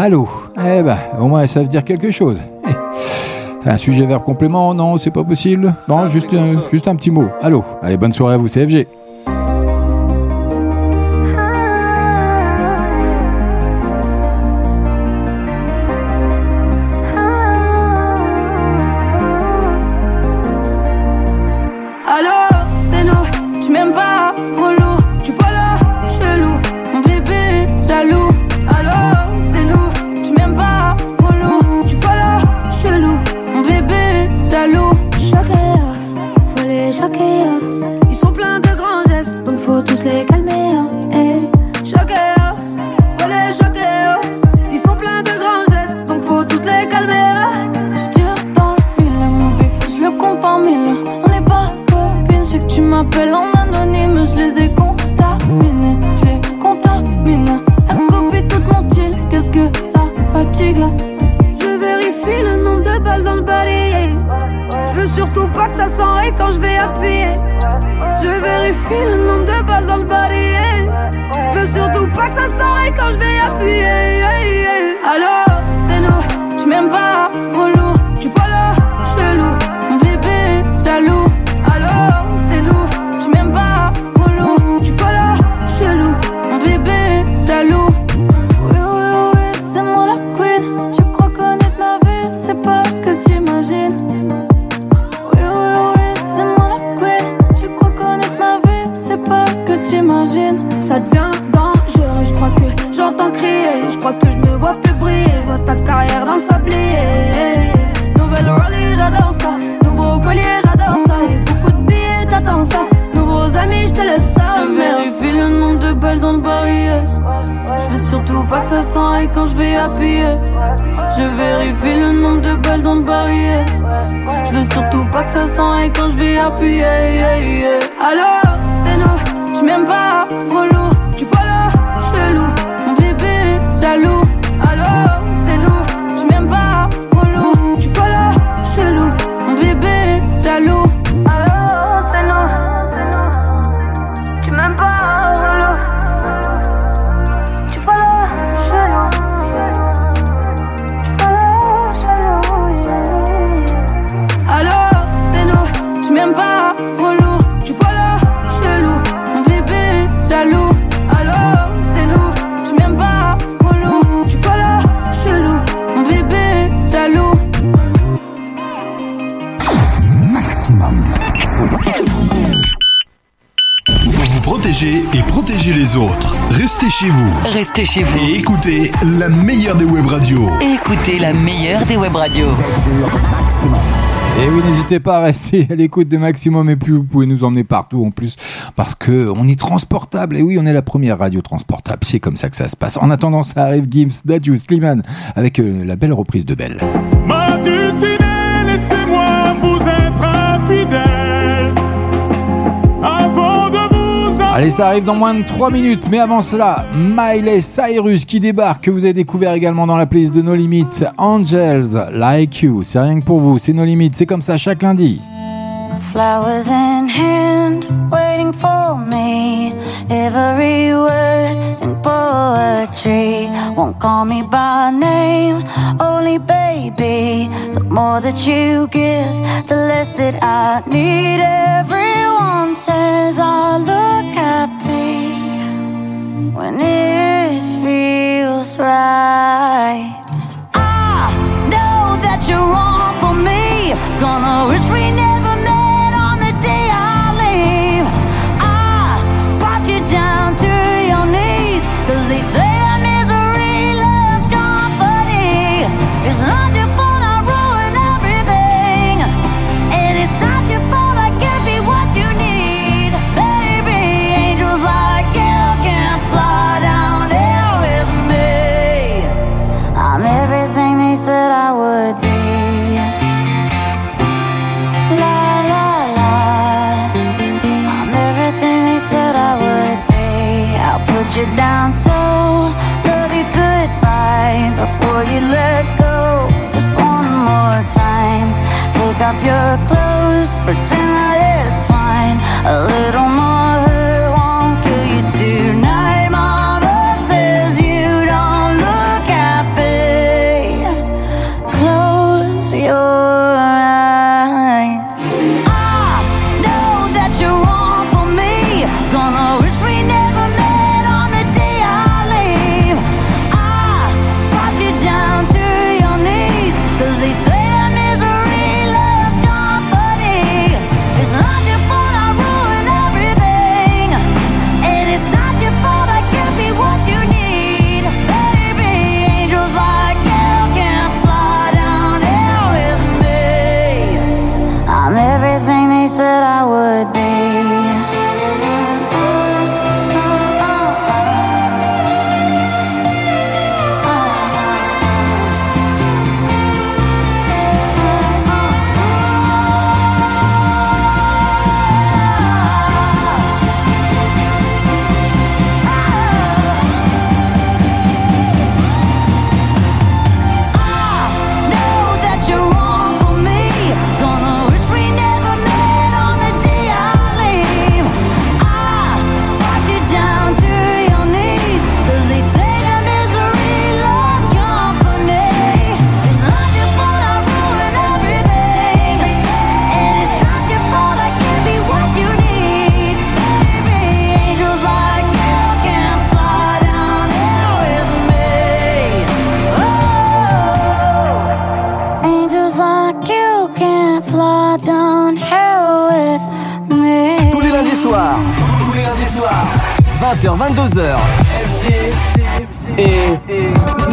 Allô 0.00 0.28
Eh 0.56 0.80
ben, 0.80 0.96
au 1.20 1.26
moins 1.26 1.44
ça 1.48 1.60
veut 1.60 1.66
dire 1.66 1.82
quelque 1.82 2.12
chose. 2.12 2.40
Eh. 2.68 3.68
Un 3.68 3.76
sujet 3.76 4.06
verbe 4.06 4.22
complément 4.22 4.72
Non, 4.72 4.96
c'est 4.96 5.10
pas 5.10 5.24
possible. 5.24 5.74
Non, 5.88 6.08
juste 6.08 6.32
un, 6.34 6.70
juste 6.70 6.86
un 6.86 6.94
petit 6.94 7.10
mot. 7.10 7.24
Allô 7.42 7.64
Allez, 7.82 7.96
bonne 7.96 8.12
soirée 8.12 8.34
à 8.34 8.36
vous, 8.36 8.46
CFG. 8.46 8.86
Protéger 175.48 175.72
les 175.72 175.96
autres, 175.96 176.34
restez 176.50 176.90
chez 176.90 177.08
vous. 177.08 177.32
Restez 177.46 177.86
chez 177.86 178.02
vous. 178.02 178.18
Et 178.18 178.34
écoutez 178.34 178.92
la 179.18 179.30
meilleure 179.30 179.76
des 179.76 179.86
web 179.86 180.04
radios. 180.04 180.46
Écoutez 180.60 181.18
la 181.18 181.32
meilleure 181.32 181.86
des 181.86 181.96
web 181.96 182.14
radios. 182.14 182.50
Et 184.38 184.46
oui, 184.50 184.60
n'hésitez 184.68 185.00
pas 185.00 185.16
à 185.16 185.20
rester 185.22 185.66
à 185.70 185.74
l'écoute 185.74 186.08
de 186.08 186.18
Maximum 186.18 186.68
et 186.68 186.76
puis 186.76 186.92
vous 186.92 187.02
pouvez 187.02 187.24
nous 187.24 187.44
emmener 187.44 187.64
partout 187.64 188.04
en 188.04 188.10
plus 188.10 188.36
parce 188.76 188.94
que 188.94 189.32
on 189.34 189.48
est 189.48 189.58
transportable. 189.58 190.36
Et 190.36 190.42
oui, 190.42 190.58
on 190.60 190.66
est 190.66 190.74
la 190.74 190.82
première 190.82 191.16
radio 191.16 191.40
transportable. 191.40 192.00
C'est 192.02 192.20
comme 192.20 192.36
ça 192.36 192.50
que 192.50 192.56
ça 192.56 192.68
se 192.68 192.76
passe. 192.76 192.98
En 192.98 193.08
attendant, 193.10 193.42
ça 193.42 193.62
arrive 193.62 193.86
Gims, 193.90 194.20
Dadju, 194.26 194.58
Slimane 194.58 195.02
avec 195.34 195.60
euh, 195.60 195.82
la 195.82 195.96
belle 195.96 196.12
reprise 196.12 196.44
de 196.44 196.54
Belle. 196.54 196.76
Allez, 204.58 204.70
ça 204.70 204.88
arrive 204.88 205.04
dans 205.04 205.14
moins 205.14 205.34
de 205.34 205.44
3 205.44 205.70
minutes. 205.70 206.02
Mais 206.10 206.18
avant 206.18 206.42
cela, 206.42 206.84
Miley 206.92 207.60
Cyrus 207.60 208.24
qui 208.24 208.40
débarque, 208.40 208.86
que 208.86 208.90
vous 208.90 209.04
avez 209.04 209.12
découvert 209.12 209.52
également 209.52 209.86
dans 209.86 209.96
la 209.96 210.04
playlist 210.04 210.34
de 210.34 210.42
No 210.42 210.56
Limits. 210.56 211.04
Angels, 211.16 211.90
Like 212.10 212.62
You. 212.62 212.82
C'est 212.82 212.98
rien 212.98 213.20
que 213.20 213.24
pour 213.24 213.38
vous, 213.38 213.58
c'est 213.58 213.72
No 213.72 213.84
Limits. 213.84 214.10
C'est 214.14 214.26
comme 214.26 214.42
ça 214.42 214.56
chaque 214.56 214.82
lundi. 214.82 215.20
flowers 216.00 216.68
in 216.68 217.08
hand, 217.08 217.84
waiting 218.10 218.52
for 218.52 218.96
me. 218.96 219.72
Every 220.10 220.92
word 220.92 221.56
in 221.82 221.94
poetry 222.02 223.48
won't 223.76 223.98
call 223.98 224.24
me 224.24 224.42
by 224.42 224.90
name, 224.90 225.64
only 226.00 226.38
baby. 226.38 227.48
The 227.74 227.84
more 227.84 228.20
that 228.20 228.46
you 228.46 228.88
give, 228.88 229.34
the 229.66 229.78
less 229.90 230.08
that 230.16 230.36
I 230.42 230.82
need. 230.88 231.40
Everyone 231.40 232.76
says 232.76 233.38
I 233.38 233.78
look 233.78 234.26
happy 234.34 235.28
when 236.56 236.80
it 236.80 237.62
feels 237.82 238.78
right. 238.78 240.14
I 240.74 241.32
know 241.72 242.16
that 242.24 242.46
you're 242.48 242.68
wrong 242.74 243.14
for 243.20 243.34
me, 243.34 243.94
gonna 244.20 244.68
wish 244.68 244.88
we. 244.90 245.17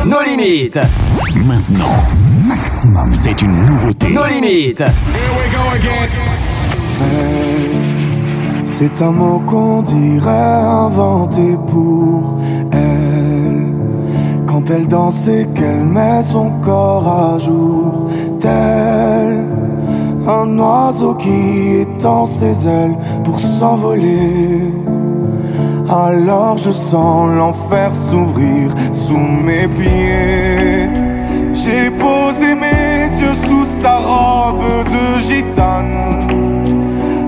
Nos 0.06 0.22
limites. 0.22 0.80
Maintenant, 1.46 1.98
maximum, 2.48 3.14
c'est 3.14 3.42
une 3.42 3.58
nouveauté. 3.66 4.10
Nos 4.10 4.26
limites. 4.26 4.84
C'est 8.64 9.02
un 9.02 9.12
mot 9.12 9.42
qu'on 9.46 9.82
dirait 9.82 10.30
inventé 10.30 11.58
pour 11.68 12.38
elle. 12.72 13.74
Quand 14.46 14.70
elle 14.70 14.88
danse 14.88 15.28
et 15.28 15.48
qu'elle 15.56 15.84
met 15.84 16.22
son 16.24 16.52
corps 16.62 17.08
à 17.08 17.40
jour, 17.40 18.10
tel 18.40 19.44
un 20.28 20.58
oiseau 20.58 21.16
qui 21.16 21.82
étend 21.82 22.26
ses 22.26 22.68
ailes 22.68 22.96
pour 23.24 23.40
s'envoler. 23.40 24.74
Alors 25.90 26.58
je 26.58 26.72
sens 26.72 27.30
l'enfer 27.36 27.94
s'ouvrir 27.94 28.72
sous 28.92 29.18
mes 29.18 29.68
pieds. 29.68 30.90
J'ai 31.54 31.92
posé 31.92 32.56
mes 32.56 33.08
yeux 33.20 33.36
sous 33.48 33.66
sa 33.82 33.98
robe 33.98 34.86
de 34.86 35.20
gitane. 35.20 36.28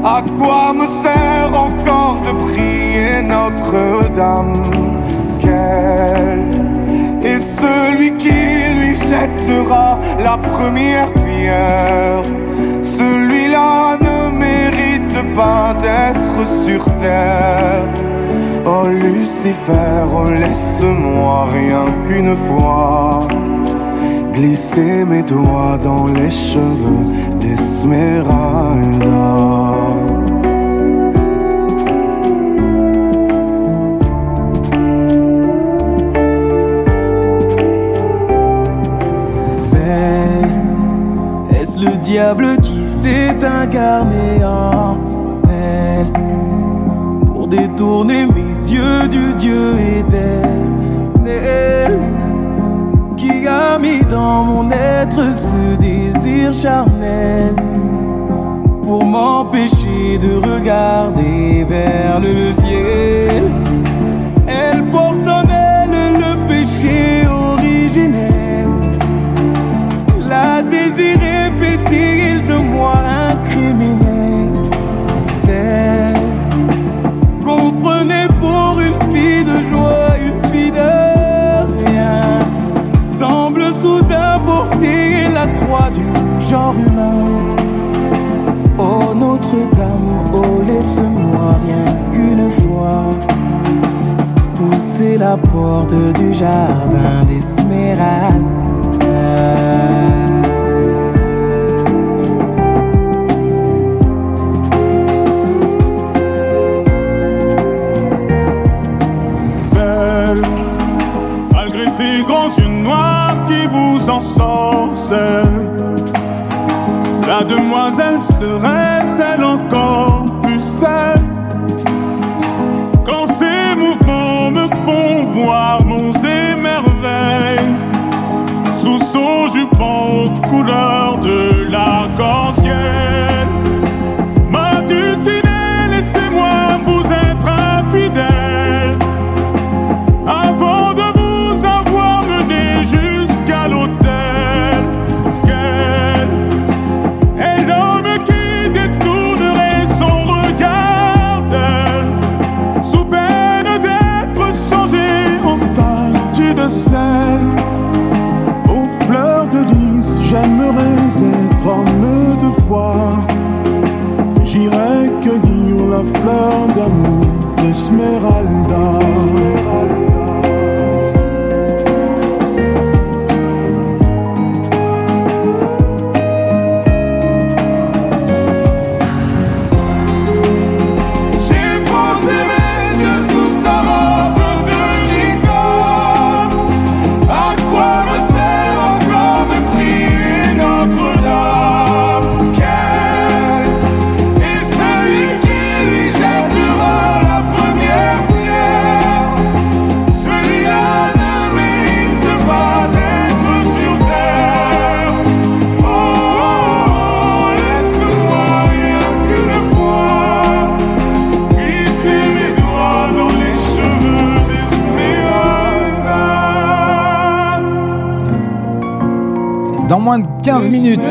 À 0.04 0.22
quoi 0.40 0.74
me 0.74 0.88
sert 1.04 1.54
encore 1.54 2.22
de 2.26 2.32
prier 2.52 3.22
Notre-Dame? 3.22 4.72
Quel 5.40 6.40
est 7.24 7.40
celui 7.40 8.12
qui 8.18 8.30
lui 8.30 8.96
jettera 8.96 10.00
la 10.20 10.38
première 10.38 11.12
pierre? 11.14 12.24
Celui-là 12.82 13.98
ne 14.02 14.32
mérite 14.36 15.36
pas 15.36 15.76
d'être 15.76 16.66
sur 16.66 16.84
terre. 16.98 18.07
Oh 18.70 18.86
Lucifer, 18.86 20.04
laisse-moi 20.42 21.46
rien 21.54 21.86
qu'une 22.06 22.36
fois 22.36 23.26
glisser 24.34 25.06
mes 25.06 25.24
doigts 25.24 25.78
dans 25.82 26.08
les 26.08 26.30
cheveux 26.30 27.06
d'Esmeralda. 27.40 28.28
Mais 39.72 40.42
est-ce 41.58 41.80
le 41.80 41.96
diable 42.00 42.58
qui 42.62 42.84
s'est 42.84 43.38
incarné 43.46 44.44
en 44.44 44.98
elle 45.50 46.12
pour 47.28 47.48
détourner 47.48 48.26
mes 48.26 48.47
yeux 48.72 49.08
du 49.08 49.34
Dieu 49.36 49.76
éternel 50.00 52.00
qui 53.16 53.48
a 53.48 53.80
mis 53.80 54.04
dans 54.06 54.44
mon 54.44 54.70
être 54.72 55.34
ce 55.34 55.78
désir 55.78 56.54
charnel 56.54 57.56
pour 58.84 59.06
m'empêcher 59.06 60.18
de 60.20 60.36
regarder 60.36 61.66
vers 61.68 62.20
le 62.20 62.52
ciel. 62.54 62.67
Genre 86.50 86.76
humain. 86.76 87.56
Oh 88.80 89.14
Notre-Dame, 89.16 90.32
oh 90.34 90.62
laisse-moi 90.66 91.56
rien 91.66 91.86
qu'une 92.12 92.50
fois 92.62 93.04
pousser 94.56 95.18
la 95.18 95.36
porte 95.36 95.96
du 96.16 96.34
jardin 96.34 97.24
d'Esmeralda. 97.28 98.48
belle, 109.74 110.42
malgré 111.52 111.90
ces 111.90 112.24
grands 112.24 112.56
yeux 112.58 112.84
noirs 112.84 113.36
qui 113.48 113.68
vous 113.68 114.10
ensorcellent. 114.10 115.57
La 117.40 117.44
demoiselle 117.44 118.20
serait-elle 118.20 119.44
encore 119.44 120.26
plus 120.42 120.60
fleur 166.38 166.68
d'amour, 166.76 167.26
Esmeralda. 167.70 169.17
15 220.48 220.72
minutes. 220.72 221.02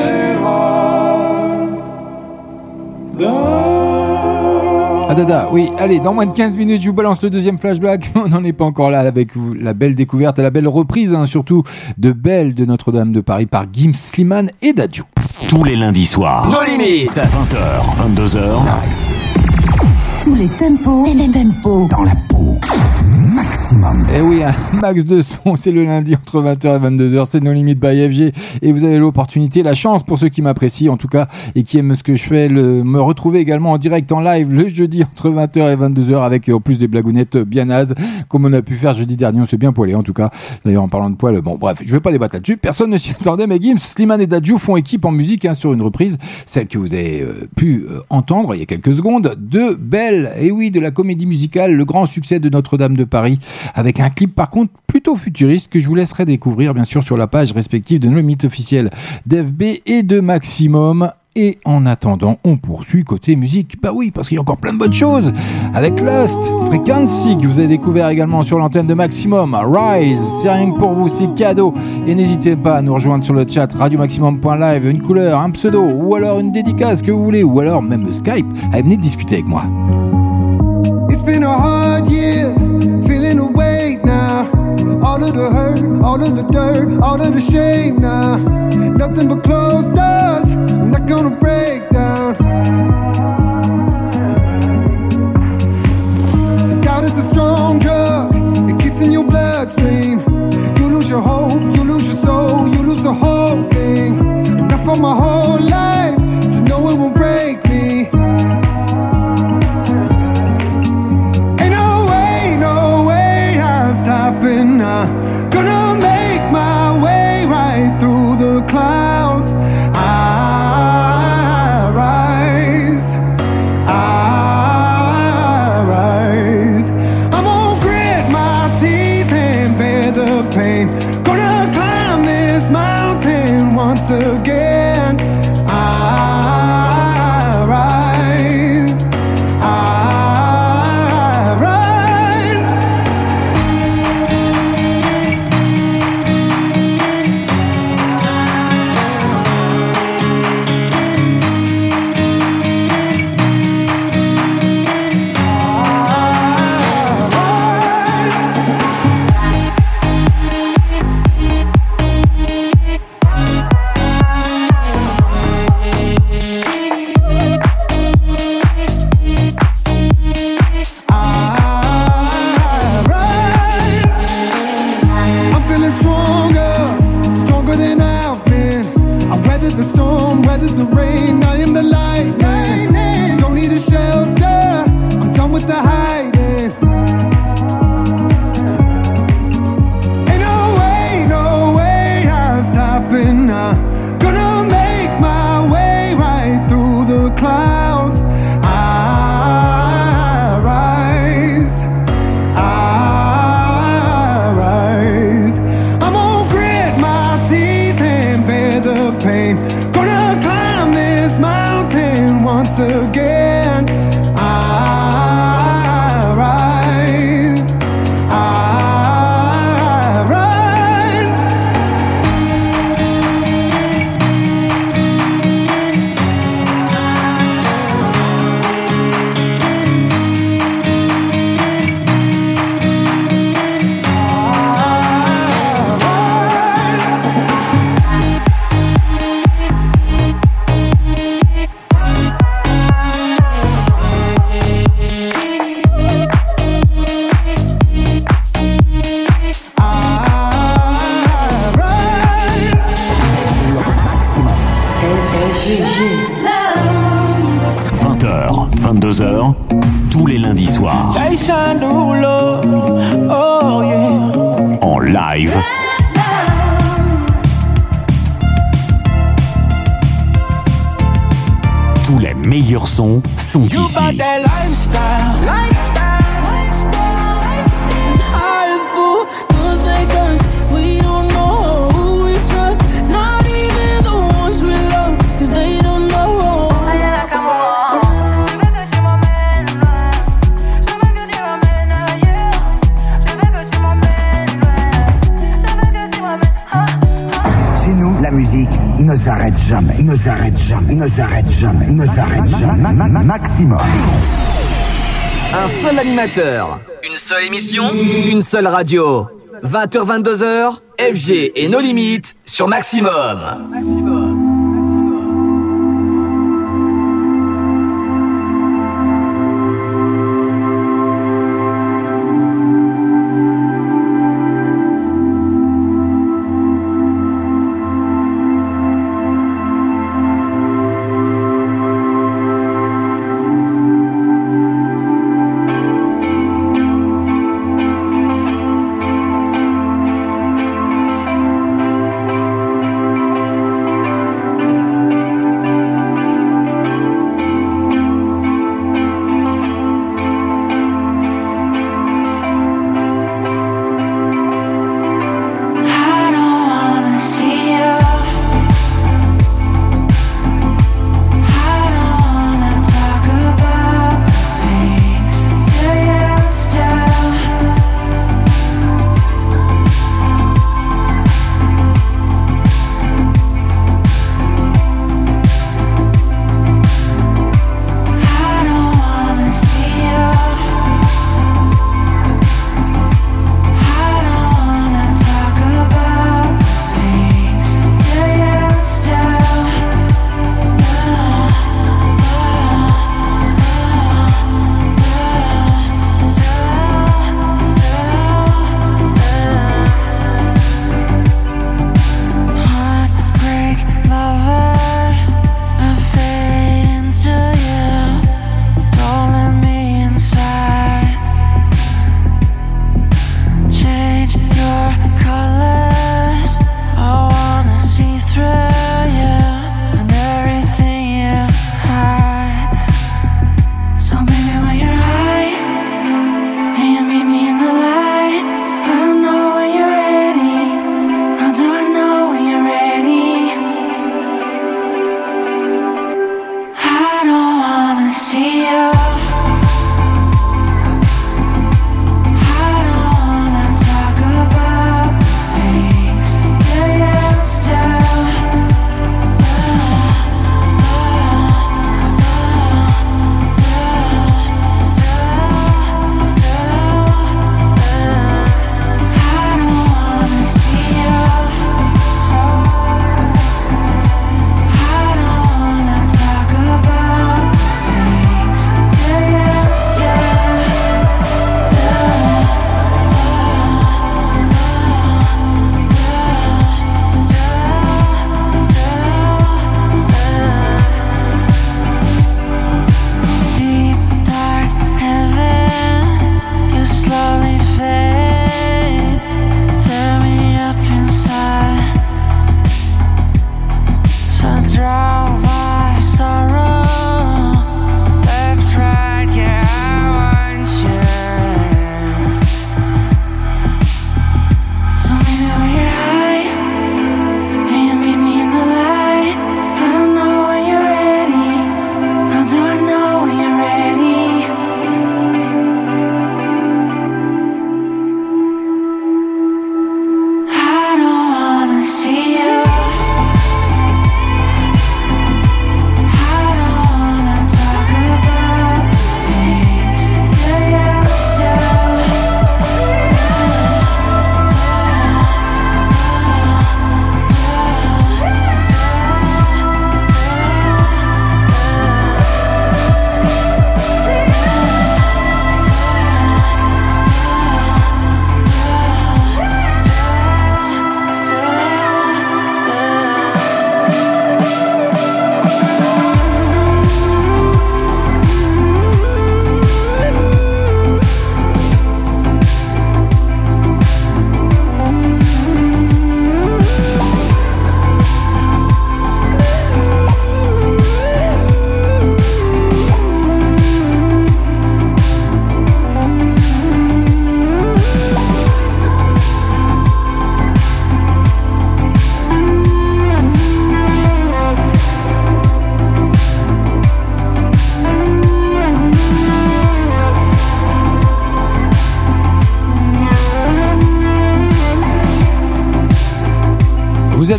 Ah 5.09 5.15
dada, 5.15 5.51
oui, 5.53 5.69
allez, 5.79 6.01
dans 6.01 6.15
moins 6.15 6.25
de 6.25 6.31
15 6.31 6.57
minutes, 6.57 6.81
je 6.81 6.87
vous 6.87 6.95
balance 6.95 7.21
le 7.23 7.29
deuxième 7.29 7.59
flashback. 7.59 8.13
On 8.15 8.29
n'en 8.29 8.43
est 8.45 8.55
pas 8.55 8.65
encore 8.65 8.91
là 8.91 9.01
avec 9.01 9.37
vous. 9.37 9.53
La 9.53 9.75
belle 9.75 9.95
découverte 9.95 10.39
et 10.39 10.43
la 10.43 10.49
belle 10.49 10.67
reprise, 10.67 11.13
hein, 11.13 11.27
surtout 11.27 11.65
de 11.99 12.13
Belle 12.13 12.55
de 12.55 12.65
Notre-Dame 12.65 13.13
de 13.13 13.21
Paris 13.21 13.45
par 13.45 13.67
Gims 13.71 13.93
Sliman 13.93 14.51
et 14.63 14.73
Dadju. 14.73 15.03
Tous 15.51 15.65
les 15.65 15.77
lundis 15.77 16.07
soirs. 16.07 16.49
Nos 16.49 16.65
limites. 16.65 17.11
20h, 17.11 18.15
22h. 18.17 18.41
Tous 20.25 20.35
les 20.35 20.49
tempos, 20.49 21.09
les 21.15 21.31
tempos 21.31 21.89
dans 21.91 22.05
la 22.05 22.15
peau. 22.31 22.59
Et 24.15 24.23
oui, 24.23 24.43
un 24.43 24.55
max 24.81 25.05
de 25.05 25.21
son, 25.21 25.55
c'est 25.55 25.71
le 25.71 25.85
lundi 25.85 26.15
entre 26.15 26.41
20h 26.41 26.77
et 26.77 26.91
22h, 26.91 27.27
c'est 27.29 27.43
nos 27.43 27.53
limites 27.53 27.79
by 27.79 28.09
FG. 28.09 28.33
Et 28.63 28.73
vous 28.73 28.85
avez 28.85 28.97
l'opportunité, 28.97 29.63
la 29.63 29.75
chance 29.75 30.03
pour 30.03 30.19
ceux 30.19 30.29
qui 30.29 30.41
m'apprécient 30.41 30.93
en 30.93 30.97
tout 30.97 31.09
cas 31.09 31.29
et 31.55 31.63
qui 31.63 31.77
aiment 31.77 31.95
ce 31.95 32.03
que 32.03 32.15
je 32.15 32.23
fais, 32.23 32.49
le, 32.49 32.83
me 32.85 33.01
retrouver 33.01 33.41
également 33.41 33.73
en 33.73 33.79
direct 33.79 34.11
en 34.13 34.21
live 34.21 34.51
le 34.51 34.69
jeudi 34.69 35.03
entre 35.03 35.29
20h 35.29 35.73
et 35.73 35.77
22h 35.77 36.25
avec 36.25 36.49
en 36.49 36.61
plus 36.61 36.79
des 36.79 36.89
blagounettes 36.89 37.37
bien 37.37 37.67
nazes, 37.67 37.95
comme 38.29 38.47
on 38.47 38.53
a 38.55 38.63
pu 38.63 38.77
faire 38.77 38.95
jeudi 38.95 39.15
dernier, 39.15 39.43
on 39.43 39.47
s'est 39.47 39.59
bien 39.59 39.73
poilé 39.73 39.95
en 39.95 40.03
tout 40.03 40.15
cas. 40.15 40.31
D'ailleurs, 40.65 40.83
en 40.83 40.89
parlant 40.89 41.11
de 41.11 41.17
poil, 41.17 41.39
bon 41.43 41.57
bref, 41.57 41.83
je 41.85 41.93
vais 41.93 42.01
pas 42.01 42.13
débattre 42.13 42.37
là-dessus, 42.37 42.57
personne 42.57 42.91
ne 42.91 42.97
s'y 42.97 43.11
attendait, 43.11 43.47
mais 43.47 43.61
Gims, 43.61 43.79
Slimane 43.79 44.23
et 44.23 44.27
Dadju 44.27 44.59
font 44.59 44.77
équipe 44.77 45.05
en 45.05 45.11
musique 45.11 45.45
hein, 45.45 45.55
sur 45.55 45.75
une 45.75 45.83
reprise, 45.83 46.17
celle 46.47 46.67
que 46.67 46.79
vous 46.79 46.95
avez 46.95 47.21
euh, 47.21 47.47
pu 47.57 47.85
euh, 47.89 48.01
entendre 48.09 48.55
il 48.55 48.61
y 48.61 48.63
a 48.63 48.67
quelques 48.67 48.95
secondes, 48.95 49.37
de 49.39 49.75
Belle, 49.75 50.33
et 50.41 50.51
oui, 50.51 50.71
de 50.71 50.81
la 50.81 50.91
comédie 50.91 51.27
musicale, 51.27 51.75
le 51.75 51.85
grand 51.85 52.07
succès 52.07 52.41
de 52.41 52.49
Notre-Dame 52.49 52.97
de 52.97 53.05
Paris, 53.05 53.39
avec 53.77 54.01
un 54.01 54.11
clip 54.11 54.35
par 54.35 54.51
contre 54.51 54.73
plutôt 54.89 55.15
futuriste 55.15 55.71
que 55.71 55.79
je 55.79 55.87
vous 55.87 55.95
laisserai 55.95 56.25
découvrir 56.25 56.75
bien 56.75 56.85
sûr 56.85 57.03
sur 57.03 57.17
la 57.17 57.29
page 57.29 57.53
respective 57.53 58.01
de 58.01 58.09
nos 58.09 58.23
mythes 58.23 58.45
officiels 58.45 58.91
d'FB 59.27 59.63
et 59.85 60.03
de 60.03 60.19
Maximum. 60.19 61.13
Et 61.39 61.59
en 61.67 61.85
attendant, 61.85 62.39
on 62.45 62.57
poursuit 62.57 63.05
côté 63.05 63.37
musique. 63.37 63.77
Bah 63.83 63.91
oui, 63.95 64.11
parce 64.11 64.29
qu'il 64.29 64.37
y 64.37 64.39
a 64.39 64.41
encore 64.41 64.57
plein 64.57 64.73
de 64.73 64.79
bonnes 64.79 64.95
choses. 64.95 65.35
Avec 65.75 66.01
Lost, 66.01 66.41
Frequency, 66.65 67.37
que 67.37 67.47
vous 67.47 67.59
avez 67.59 67.69
découvert 67.69 68.09
également 68.09 68.43
sur 68.43 68.59
l'antenne 68.59 68.87
de 68.87 68.95
Maximum. 68.95 69.55
Rise, 69.55 70.19
c'est 70.41 70.51
rien 70.51 70.73
que 70.73 70.79
pour 70.79 70.95
vous, 70.95 71.09
c'est 71.09 71.35
cadeau. 71.35 71.75
Et 72.07 72.15
n'hésitez 72.15 72.57
pas 72.57 72.77
à 72.77 72.81
nous 72.81 72.95
rejoindre 72.95 73.23
sur 73.23 73.35
le 73.35 73.45
chat 73.47 73.71
radiomaximum.live, 73.71 74.87
une 74.87 75.03
couleur, 75.03 75.39
un 75.39 75.51
pseudo, 75.51 75.83
ou 75.83 76.15
alors 76.15 76.41
une 76.41 76.53
dédicace 76.53 77.03
que 77.03 77.11
vous 77.11 77.23
voulez, 77.23 77.43
ou 77.43 77.61
alors 77.61 77.83
même 77.83 78.11
Skype. 78.11 78.47
Allez, 78.73 78.85
venez 78.85 78.97
discuter 78.97 79.35
avec 79.35 79.47
moi. 79.47 79.65
It's 81.11 81.23
been 81.23 81.43
a 81.43 81.51
hard. 81.51 81.87
All 85.09 85.23
of 85.23 85.33
the 85.35 85.49
hurt, 85.57 86.03
all 86.03 86.21
of 86.23 86.35
the 86.35 86.43
dirt, 86.57 87.01
all 87.01 87.21
of 87.23 87.33
the 87.33 87.41
shame 87.41 88.01
now. 88.01 88.39
Nothing 89.03 89.29
but 89.29 89.45
closed 89.45 89.95
doors, 89.95 90.51
I'm 90.51 90.91
not 90.91 91.07
gonna 91.07 91.35
break 91.45 91.89
down. 91.91 92.35
So 96.69 96.75
doubt 96.83 97.05
is 97.05 97.17
a 97.17 97.23
strong 97.23 97.79
drug, 97.79 98.35
it 98.71 98.79
gets 98.79 99.01
in 99.01 99.13
your 99.13 99.25
bloodstream. 99.25 100.19
You 100.77 100.89
lose 100.95 101.09
your 101.09 101.21
hope, 101.21 101.63
you 101.77 101.85
lose 101.85 102.07
your 102.09 102.17
soul, 102.17 102.69
you 102.75 102.83
lose 102.83 103.03
the 103.05 103.15
whole 103.15 103.63
thing. 103.63 104.19
Enough 104.59 104.85
for 104.85 104.97
my 104.97 105.15
whole 105.15 105.61
life 105.61 105.96
Un 305.67 305.69
seul 305.69 305.99
animateur, 305.99 306.79
une 307.03 307.17
seule 307.17 307.47
émission, 307.47 307.83
une 307.93 308.41
seule 308.41 308.69
radio. 308.69 309.27
20h 309.65 310.23
22h, 310.23 310.77
FG 311.13 311.51
et 311.57 311.67
nos 311.67 311.81
limites 311.81 312.37
sur 312.45 312.69
Maximum. 312.69 313.41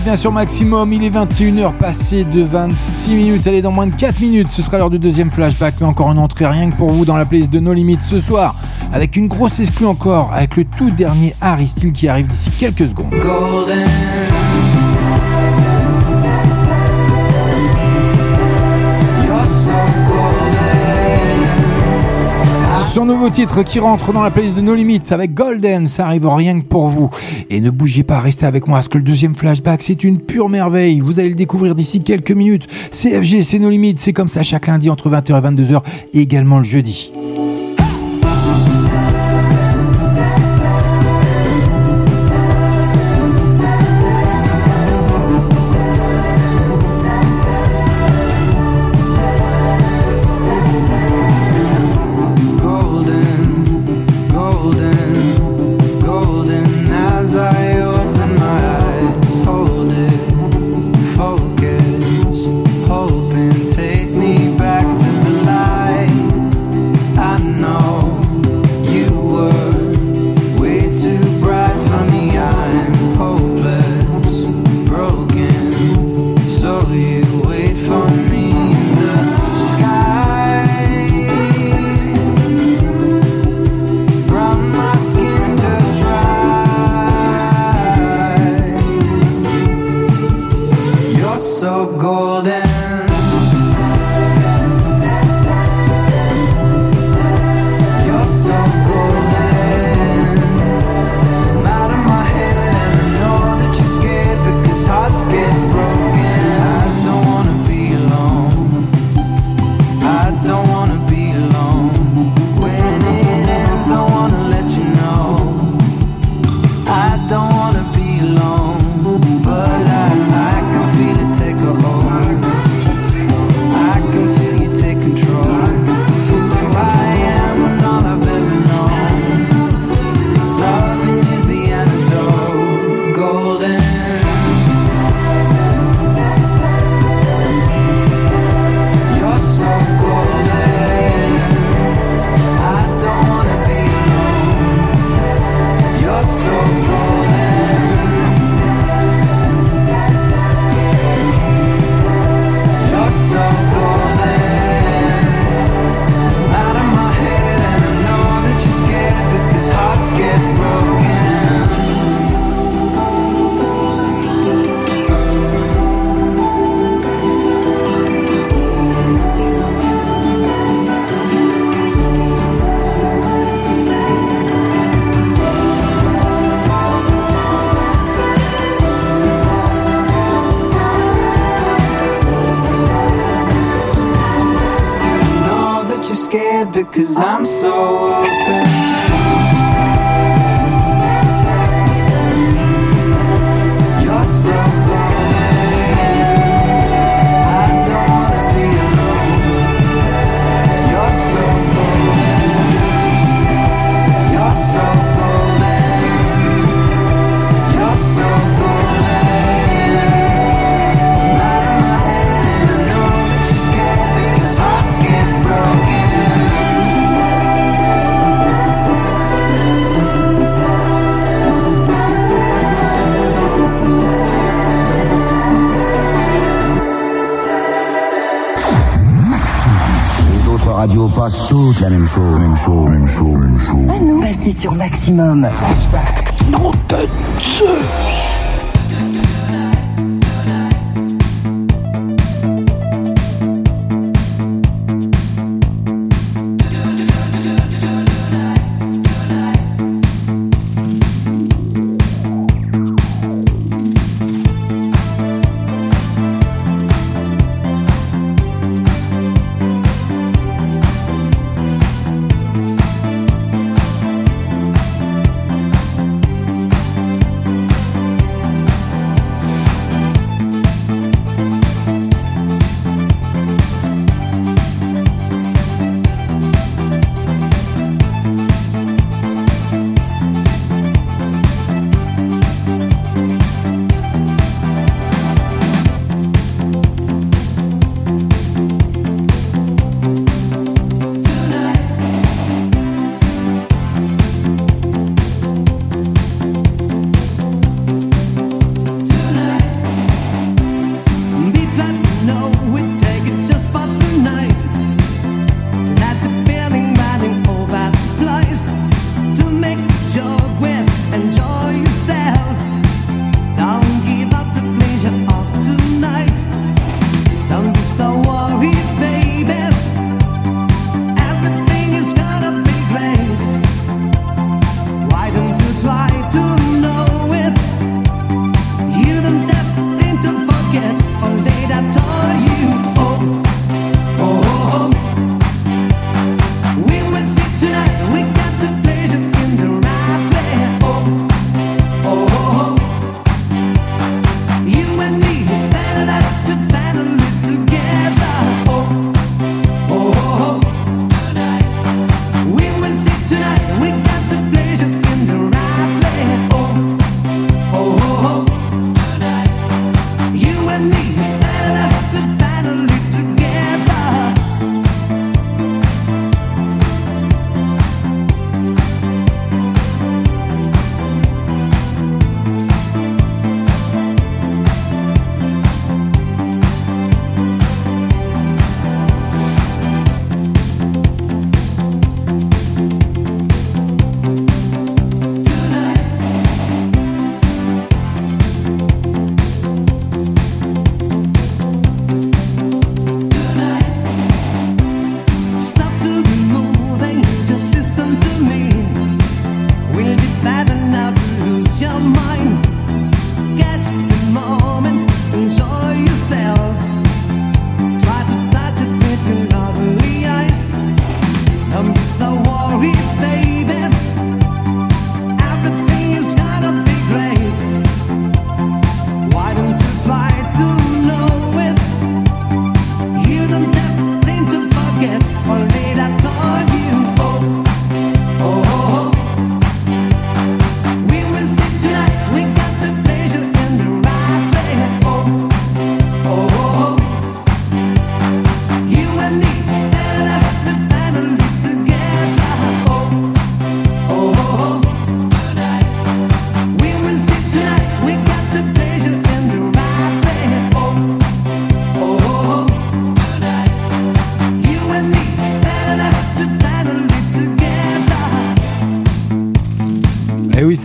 Bien 0.08 0.16
sur 0.16 0.32
Maximum, 0.32 0.94
il 0.94 1.04
est 1.04 1.10
21h 1.10 1.74
passé 1.74 2.24
de 2.24 2.42
26 2.42 3.12
minutes. 3.14 3.46
Allez, 3.46 3.62
dans 3.62 3.72
moins 3.72 3.88
de 3.88 3.94
4 3.94 4.22
minutes, 4.22 4.48
ce 4.50 4.62
sera 4.62 4.78
l'heure 4.78 4.90
du 4.90 5.00
deuxième 5.00 5.30
flashback. 5.32 5.76
Mais 5.82 5.86
encore 5.86 6.10
une 6.14 6.18
entrée 6.18 6.48
rien 6.48 6.72
que 6.72 6.78
pour 6.78 6.90
vous 6.92 7.04
dans 7.04 7.18
la 7.18 7.26
playlist 7.26 7.50
de 7.50 7.60
No 7.60 7.74
Limits 7.74 7.98
ce 8.00 8.18
soir. 8.18 8.56
Avec 8.94 9.18
une 9.18 9.28
grosse 9.28 9.60
exclue 9.60 9.86
encore, 9.86 10.32
avec 10.34 10.56
le 10.56 10.64
tout 10.64 10.92
dernier 10.92 11.36
Harry 11.42 11.68
Style 11.68 11.92
qui 11.92 12.08
arrive 12.08 12.28
d'ici 12.28 12.50
quelques 12.52 12.88
secondes. 12.88 13.14
Son 22.98 23.06
nouveau 23.06 23.30
titre 23.30 23.62
qui 23.62 23.80
rentre 23.80 24.12
dans 24.12 24.24
la 24.24 24.32
playlist 24.32 24.56
de 24.56 24.62
No 24.62 24.74
Limits 24.74 25.12
avec 25.12 25.36
Golden, 25.36 25.86
ça 25.86 26.08
arrive 26.08 26.28
rien 26.28 26.60
que 26.60 26.66
pour 26.66 26.88
vous. 26.88 27.12
Et 27.52 27.62
ne 27.62 27.70
bougez 27.70 28.02
pas, 28.02 28.20
restez 28.20 28.48
avec 28.48 28.66
moi 28.66 28.78
parce 28.80 28.88
que 28.88 28.98
le 28.98 29.04
deuxième 29.04 29.36
flashback 29.36 29.84
c'est 29.84 30.04
une 30.04 30.20
pure 30.20 30.50
merveille. 30.50 31.00
Vous 31.00 31.20
allez 31.20 31.30
le 31.30 31.36
découvrir 31.36 31.76
d'ici 31.76 32.02
quelques 32.02 32.32
minutes. 32.32 32.68
CFG, 32.90 33.44
c'est 33.44 33.60
No 33.60 33.70
Limits, 33.70 33.98
c'est 34.00 34.14
comme 34.14 34.30
ça 34.30 34.42
chaque 34.42 34.66
lundi 34.66 34.90
entre 34.90 35.12
20h 35.12 35.30
et 35.30 35.48
22h 35.48 35.84
et 36.16 36.22
également 36.22 36.58
le 36.58 36.64
jeudi. 36.64 37.12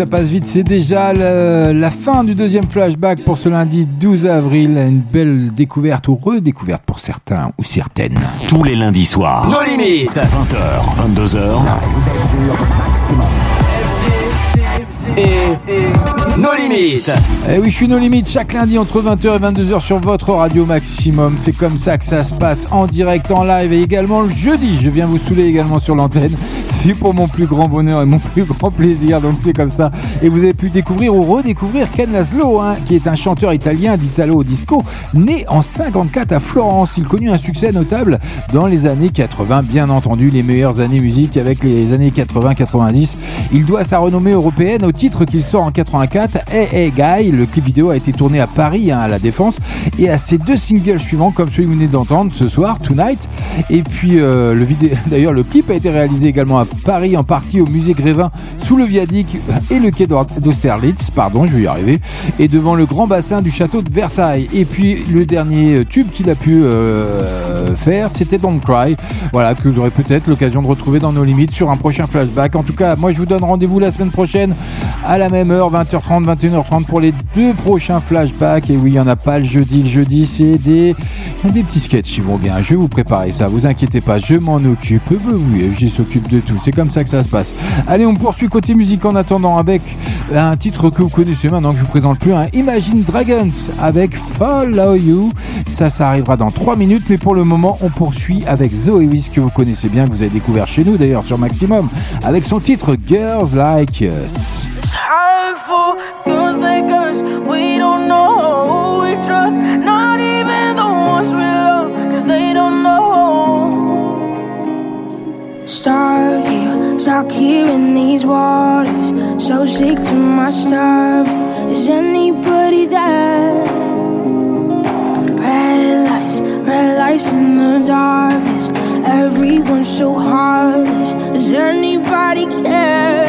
Ça 0.03 0.07
passe 0.07 0.27
vite. 0.27 0.49
C'est 0.49 0.65
déjà 0.65 1.13
le- 1.13 1.71
la 1.73 1.91
fin 1.93 2.25
du 2.25 2.35
deuxième 2.35 2.65
flashback 2.69 3.21
pour 3.23 3.39
ce 3.39 3.49
lundi 3.49 3.87
12 3.87 4.27
avril. 4.27 4.71
Une 4.77 4.99
belle 5.01 5.53
découverte 5.55 6.09
ou 6.09 6.17
redécouverte 6.21 6.83
pour 6.85 6.99
certains 6.99 7.53
ou 7.57 7.63
certaines. 7.63 8.19
Tous 8.49 8.65
les 8.65 8.75
lundis 8.75 9.05
soirs. 9.05 9.49
Nos 9.49 9.63
limites. 9.63 10.11
20h, 10.17 10.97
22h. 10.97 11.39
Et 15.17 16.39
nos 16.41 16.55
limites. 16.55 17.13
Eh 17.49 17.59
oui, 17.59 17.71
je 17.71 17.75
suis 17.77 17.87
nos 17.89 17.99
limites 17.99 18.29
chaque 18.29 18.53
lundi 18.55 18.79
entre 18.79 19.01
20h 19.03 19.37
et 19.37 19.39
22h 19.39 19.81
sur 19.81 19.99
votre 20.01 20.31
radio 20.33 20.65
maximum. 20.67 21.37
C'est 21.39 21.53
comme 21.57 21.77
ça 21.77 21.97
que 21.99 22.05
ça 22.05 22.25
se 22.25 22.35
passe 22.35 22.67
en 22.73 22.87
direct, 22.87 23.31
en 23.31 23.45
live 23.45 23.73
et 23.73 23.83
également 23.83 24.23
le 24.23 24.31
jeudi. 24.31 24.79
Je 24.81 24.89
viens 24.89 25.07
vous 25.07 25.19
saouler 25.19 25.45
également 25.45 25.79
sur 25.79 25.95
l'antenne. 25.95 26.33
Pour 26.99 27.15
mon 27.15 27.29
plus 27.29 27.47
grand 27.47 27.69
bonheur 27.69 28.03
et 28.03 28.07
mon 28.07 28.19
plus 28.35 28.43
grand 28.43 28.73
plaisir. 28.73 29.21
Donc 29.21 29.35
c'est 29.41 29.53
comme 29.53 29.71
ça. 29.71 29.93
Et 30.21 30.29
vous 30.29 30.39
avez 30.39 30.53
pu 30.53 30.69
découvrir 30.69 31.15
ou 31.15 31.23
redécouvrir 31.23 31.89
Ken 31.93 32.11
Laszlo, 32.11 32.59
hein, 32.59 32.75
qui 32.87 32.97
est 32.97 33.07
un 33.07 33.15
chanteur 33.15 33.53
italien 33.53 33.97
d'Italo 33.97 34.43
Disco, 34.43 34.83
né 35.15 35.45
en 35.49 35.63
54 35.63 36.33
à 36.33 36.41
Florence. 36.41 36.95
Il 36.97 37.05
connut 37.05 37.31
un 37.31 37.39
succès 37.39 37.71
notable 37.71 38.19
dans 38.53 38.67
les 38.67 38.89
années 38.89 39.11
80, 39.11 39.63
bien 39.63 39.91
entendu, 39.91 40.31
les 40.31 40.43
meilleures 40.43 40.81
années 40.81 40.99
musique 40.99 41.37
avec 41.37 41.63
les 41.63 41.93
années 41.93 42.11
80-90. 42.11 43.17
Il 43.53 43.65
doit 43.65 43.85
sa 43.85 43.99
renommée 43.99 44.33
européenne 44.33 44.85
au 44.85 44.93
titre 44.93 45.25
qu'il 45.25 45.43
sort 45.43 45.63
en 45.63 45.71
84, 45.71 46.53
Hey 46.53 46.69
Hey 46.73 46.91
Guy. 46.91 47.31
Le 47.31 47.47
clip 47.47 47.65
vidéo 47.65 47.91
a 47.91 47.97
été 47.97 48.13
tourné 48.13 48.41
à 48.41 48.49
Paris, 48.49 48.91
hein, 48.91 48.99
à 48.99 49.09
la 49.09 49.21
Défense, 49.21 49.59
et 50.01 50.11
à 50.11 50.19
ses 50.19 50.37
deux 50.37 50.57
singles 50.57 50.99
suivants, 50.99 51.31
comme 51.31 51.49
celui 51.51 51.65
que 51.65 51.69
vous 51.69 51.77
venez 51.77 51.87
d'entendre 51.87 52.33
ce 52.35 52.49
soir, 52.49 52.81
Tonight. 52.81 53.29
Et 53.71 53.83
puis 53.83 54.19
euh, 54.19 54.67
d'ailleurs, 55.07 55.33
le 55.33 55.45
clip 55.45 55.71
a 55.71 55.75
été 55.75 55.89
réalisé 55.89 56.27
également 56.27 56.59
à 56.59 56.67
Paris, 56.85 57.17
en 57.17 57.25
partie 57.25 57.61
au 57.61 57.67
musée 57.67 57.95
Grévin, 57.95 58.31
sous 58.65 58.77
le 58.77 58.85
viaduc 58.85 59.27
et 59.71 59.79
le 59.79 59.91
quai 59.91 60.07
d'Austerlitz, 60.07 61.11
pardon, 61.11 61.47
je 61.47 61.57
vais 61.57 61.63
y 61.63 61.67
arriver, 61.67 62.01
et 62.39 62.49
devant 62.49 62.75
le 62.75 62.87
grand 62.87 63.07
bassin 63.07 63.43
du 63.43 63.51
château 63.51 63.83
de 63.83 63.93
Versailles. 63.93 64.49
Et 64.53 64.65
puis 64.65 65.05
le 65.13 65.27
dernier 65.27 65.85
tube 65.85 66.11
qu'il 66.11 66.31
a 66.31 66.35
pu 66.35 66.63
euh, 66.63 67.75
faire, 67.77 68.11
c'était 68.11 68.39
Don't 68.39 68.61
Cry. 68.61 68.97
Voilà, 69.33 69.55
que 69.55 69.69
vous 69.69 69.79
aurez 69.79 69.91
peut-être 69.91 70.27
l'occasion 70.27 70.63
de 70.63 70.67
retrouver 70.67 71.01
dans 71.01 71.13
nos 71.13 71.25
limites 71.25 71.53
sur 71.53 71.71
un 71.71 71.77
prochain 71.77 72.07
flashback. 72.07 72.57
En 72.57 72.63
tout 72.63 72.75
cas, 72.75 72.97
moi 72.97 73.13
je 73.13 73.19
vous 73.19 73.27
donne 73.27 73.45
rendez-vous 73.45 73.79
la 73.79 73.91
semaine 73.91 74.11
prochaine 74.11 74.55
à 75.05 75.19
la 75.19 75.29
même 75.29 75.51
heure, 75.51 75.73
20h30, 75.73 76.25
21h30 76.25 76.85
pour 76.85 77.01
les 77.01 77.13
deux 77.35 77.53
prochains 77.55 78.01
flashbacks. 78.01 78.71
Et 78.71 78.77
oui, 78.77 78.91
il 78.91 78.93
n'y 78.93 79.01
en 79.01 79.07
a 79.07 79.17
pas 79.17 79.39
le 79.39 79.45
jeudi. 79.45 79.83
Le 79.83 79.89
jeudi, 79.89 80.27
c'est 80.27 80.59
des, 80.59 80.95
petits 81.43 81.81
sketchs 81.81 82.13
qui 82.13 82.21
vont 82.21 82.37
bien. 82.37 82.61
Je 82.61 82.71
vais 82.71 82.77
vous 82.77 82.89
préparer 82.89 83.33
ça, 83.33 83.49
vous 83.49 83.67
inquiétez 83.67 84.01
pas, 84.01 84.19
je 84.19 84.35
m'en 84.35 84.57
occupe. 84.57 85.03
Oui, 85.11 85.71
j'y 85.77 85.89
s'occupe 85.89 86.29
de 86.29 86.41
tout. 86.41 86.59
C'est 86.63 86.71
comme 86.71 86.91
ça 86.91 87.03
que 87.03 87.11
ça 87.11 87.25
se 87.25 87.29
passe. 87.29 87.53
Allez, 87.89 88.07
on 88.07 88.15
poursuit 88.15 88.49
côté 88.49 88.75
musique 88.75 89.05
en 89.05 89.17
attendant 89.17 89.59
avec 89.59 89.83
un 90.33 90.57
titre 90.57 90.91
que 90.91 91.03
vous 91.03 91.09
connaissez 91.09 91.49
maintenant 91.49 91.73
que 91.73 91.79
je 91.79 91.83
vous 91.83 91.89
présente 91.89 92.21
plus, 92.21 92.33
un 92.33 92.47
Imagine 92.53 93.03
Dragons 93.03 93.51
avec 93.81 94.15
Follow 94.15 94.95
You. 94.95 95.33
Ça, 95.69 95.91
ça 95.91 96.11
arrivera 96.11 96.37
dans 96.37 96.53
3 96.53 96.77
minutes, 96.77 97.05
mais 97.11 97.19
pour 97.19 97.35
le 97.35 97.43
moment, 97.43 97.79
on 97.83 97.89
poursuit 97.89 98.45
avec 98.47 98.73
Zoé 98.73 99.07
Wiz 99.07 99.29
que 99.29 99.41
vous 99.41 99.51
connaissez 99.51 99.89
bien, 99.89 100.07
que 100.07 100.13
vous 100.13 100.23
avez 100.23 100.31
découvert 100.31 100.69
chez 100.69 100.85
nous 100.85 100.97
d'ailleurs 100.97 101.25
sur 101.25 101.37
Maximum, 101.37 101.89
avec 102.23 102.45
son 102.45 102.61
titre 102.61 102.97
Girls 103.09 103.57
Like 103.57 104.01
Us. 104.01 104.69
It's 115.85 116.22
Stuck 117.03 117.33
here, 117.33 117.67
in 117.67 117.95
these 117.97 118.25
waters. 118.25 119.45
So 119.45 119.67
sick 119.67 119.97
to 119.97 120.15
my 120.15 120.53
stomach. 120.53 121.27
Is 121.73 121.89
anybody 121.89 122.87
there? 122.87 123.65
Red 125.35 126.09
lights, 126.09 126.41
red 126.41 126.99
lights 126.99 127.33
in 127.33 127.59
the 127.59 127.85
darkness. 127.85 128.69
Everyone's 129.05 129.89
so 129.99 130.15
heartless. 130.15 131.13
Does 131.35 131.51
anybody 131.51 132.47
care? 132.63 133.25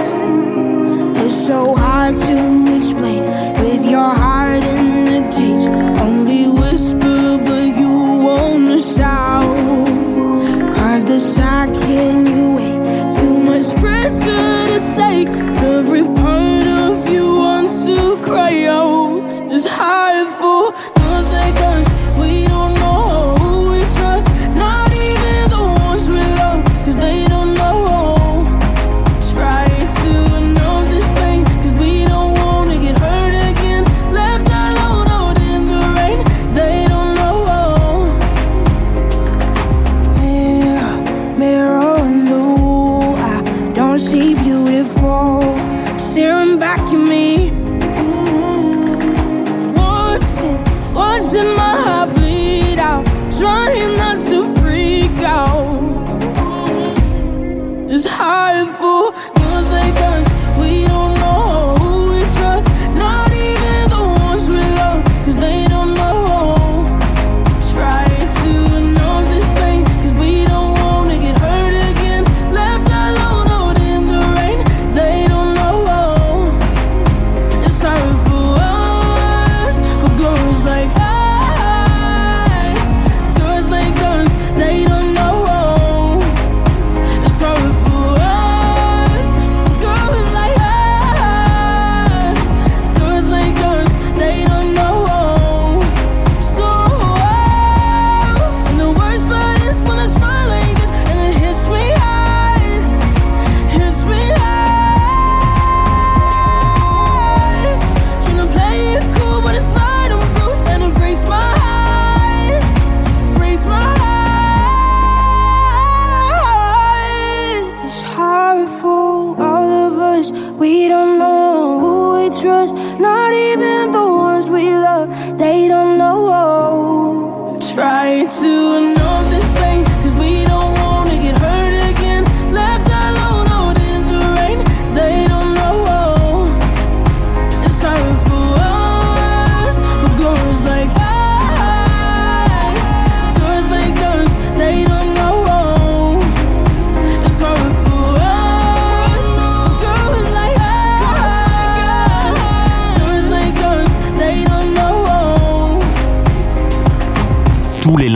It's 1.25 1.47
so 1.47 1.73
hard 1.73 2.15
to 2.15 2.77
explain 2.77 3.23
with 3.63 3.89
your 3.89 4.13
heart 4.23 4.63
in 4.63 5.05
the 5.05 5.21
cage. 5.35 5.67
Only 5.99 6.47
whisper, 6.47 7.39
but 7.43 7.65
you 7.81 7.93
won't 8.21 8.79
shout. 8.83 9.41
Cause 10.75 11.05
the 11.05 11.17
too 11.17 12.21
much 12.21 12.32
pressure 14.03 14.67
to 14.73 14.95
take. 14.97 15.30
Every 15.63 16.03
part 16.03 16.67
of 16.67 17.09
you 17.09 17.25
wants 17.38 17.85
to 17.85 18.17
cry 18.17 18.65
out. 18.65 19.21
It's 19.49 19.65
hard 19.65 20.27
for 20.39 20.73
girls 21.59 21.93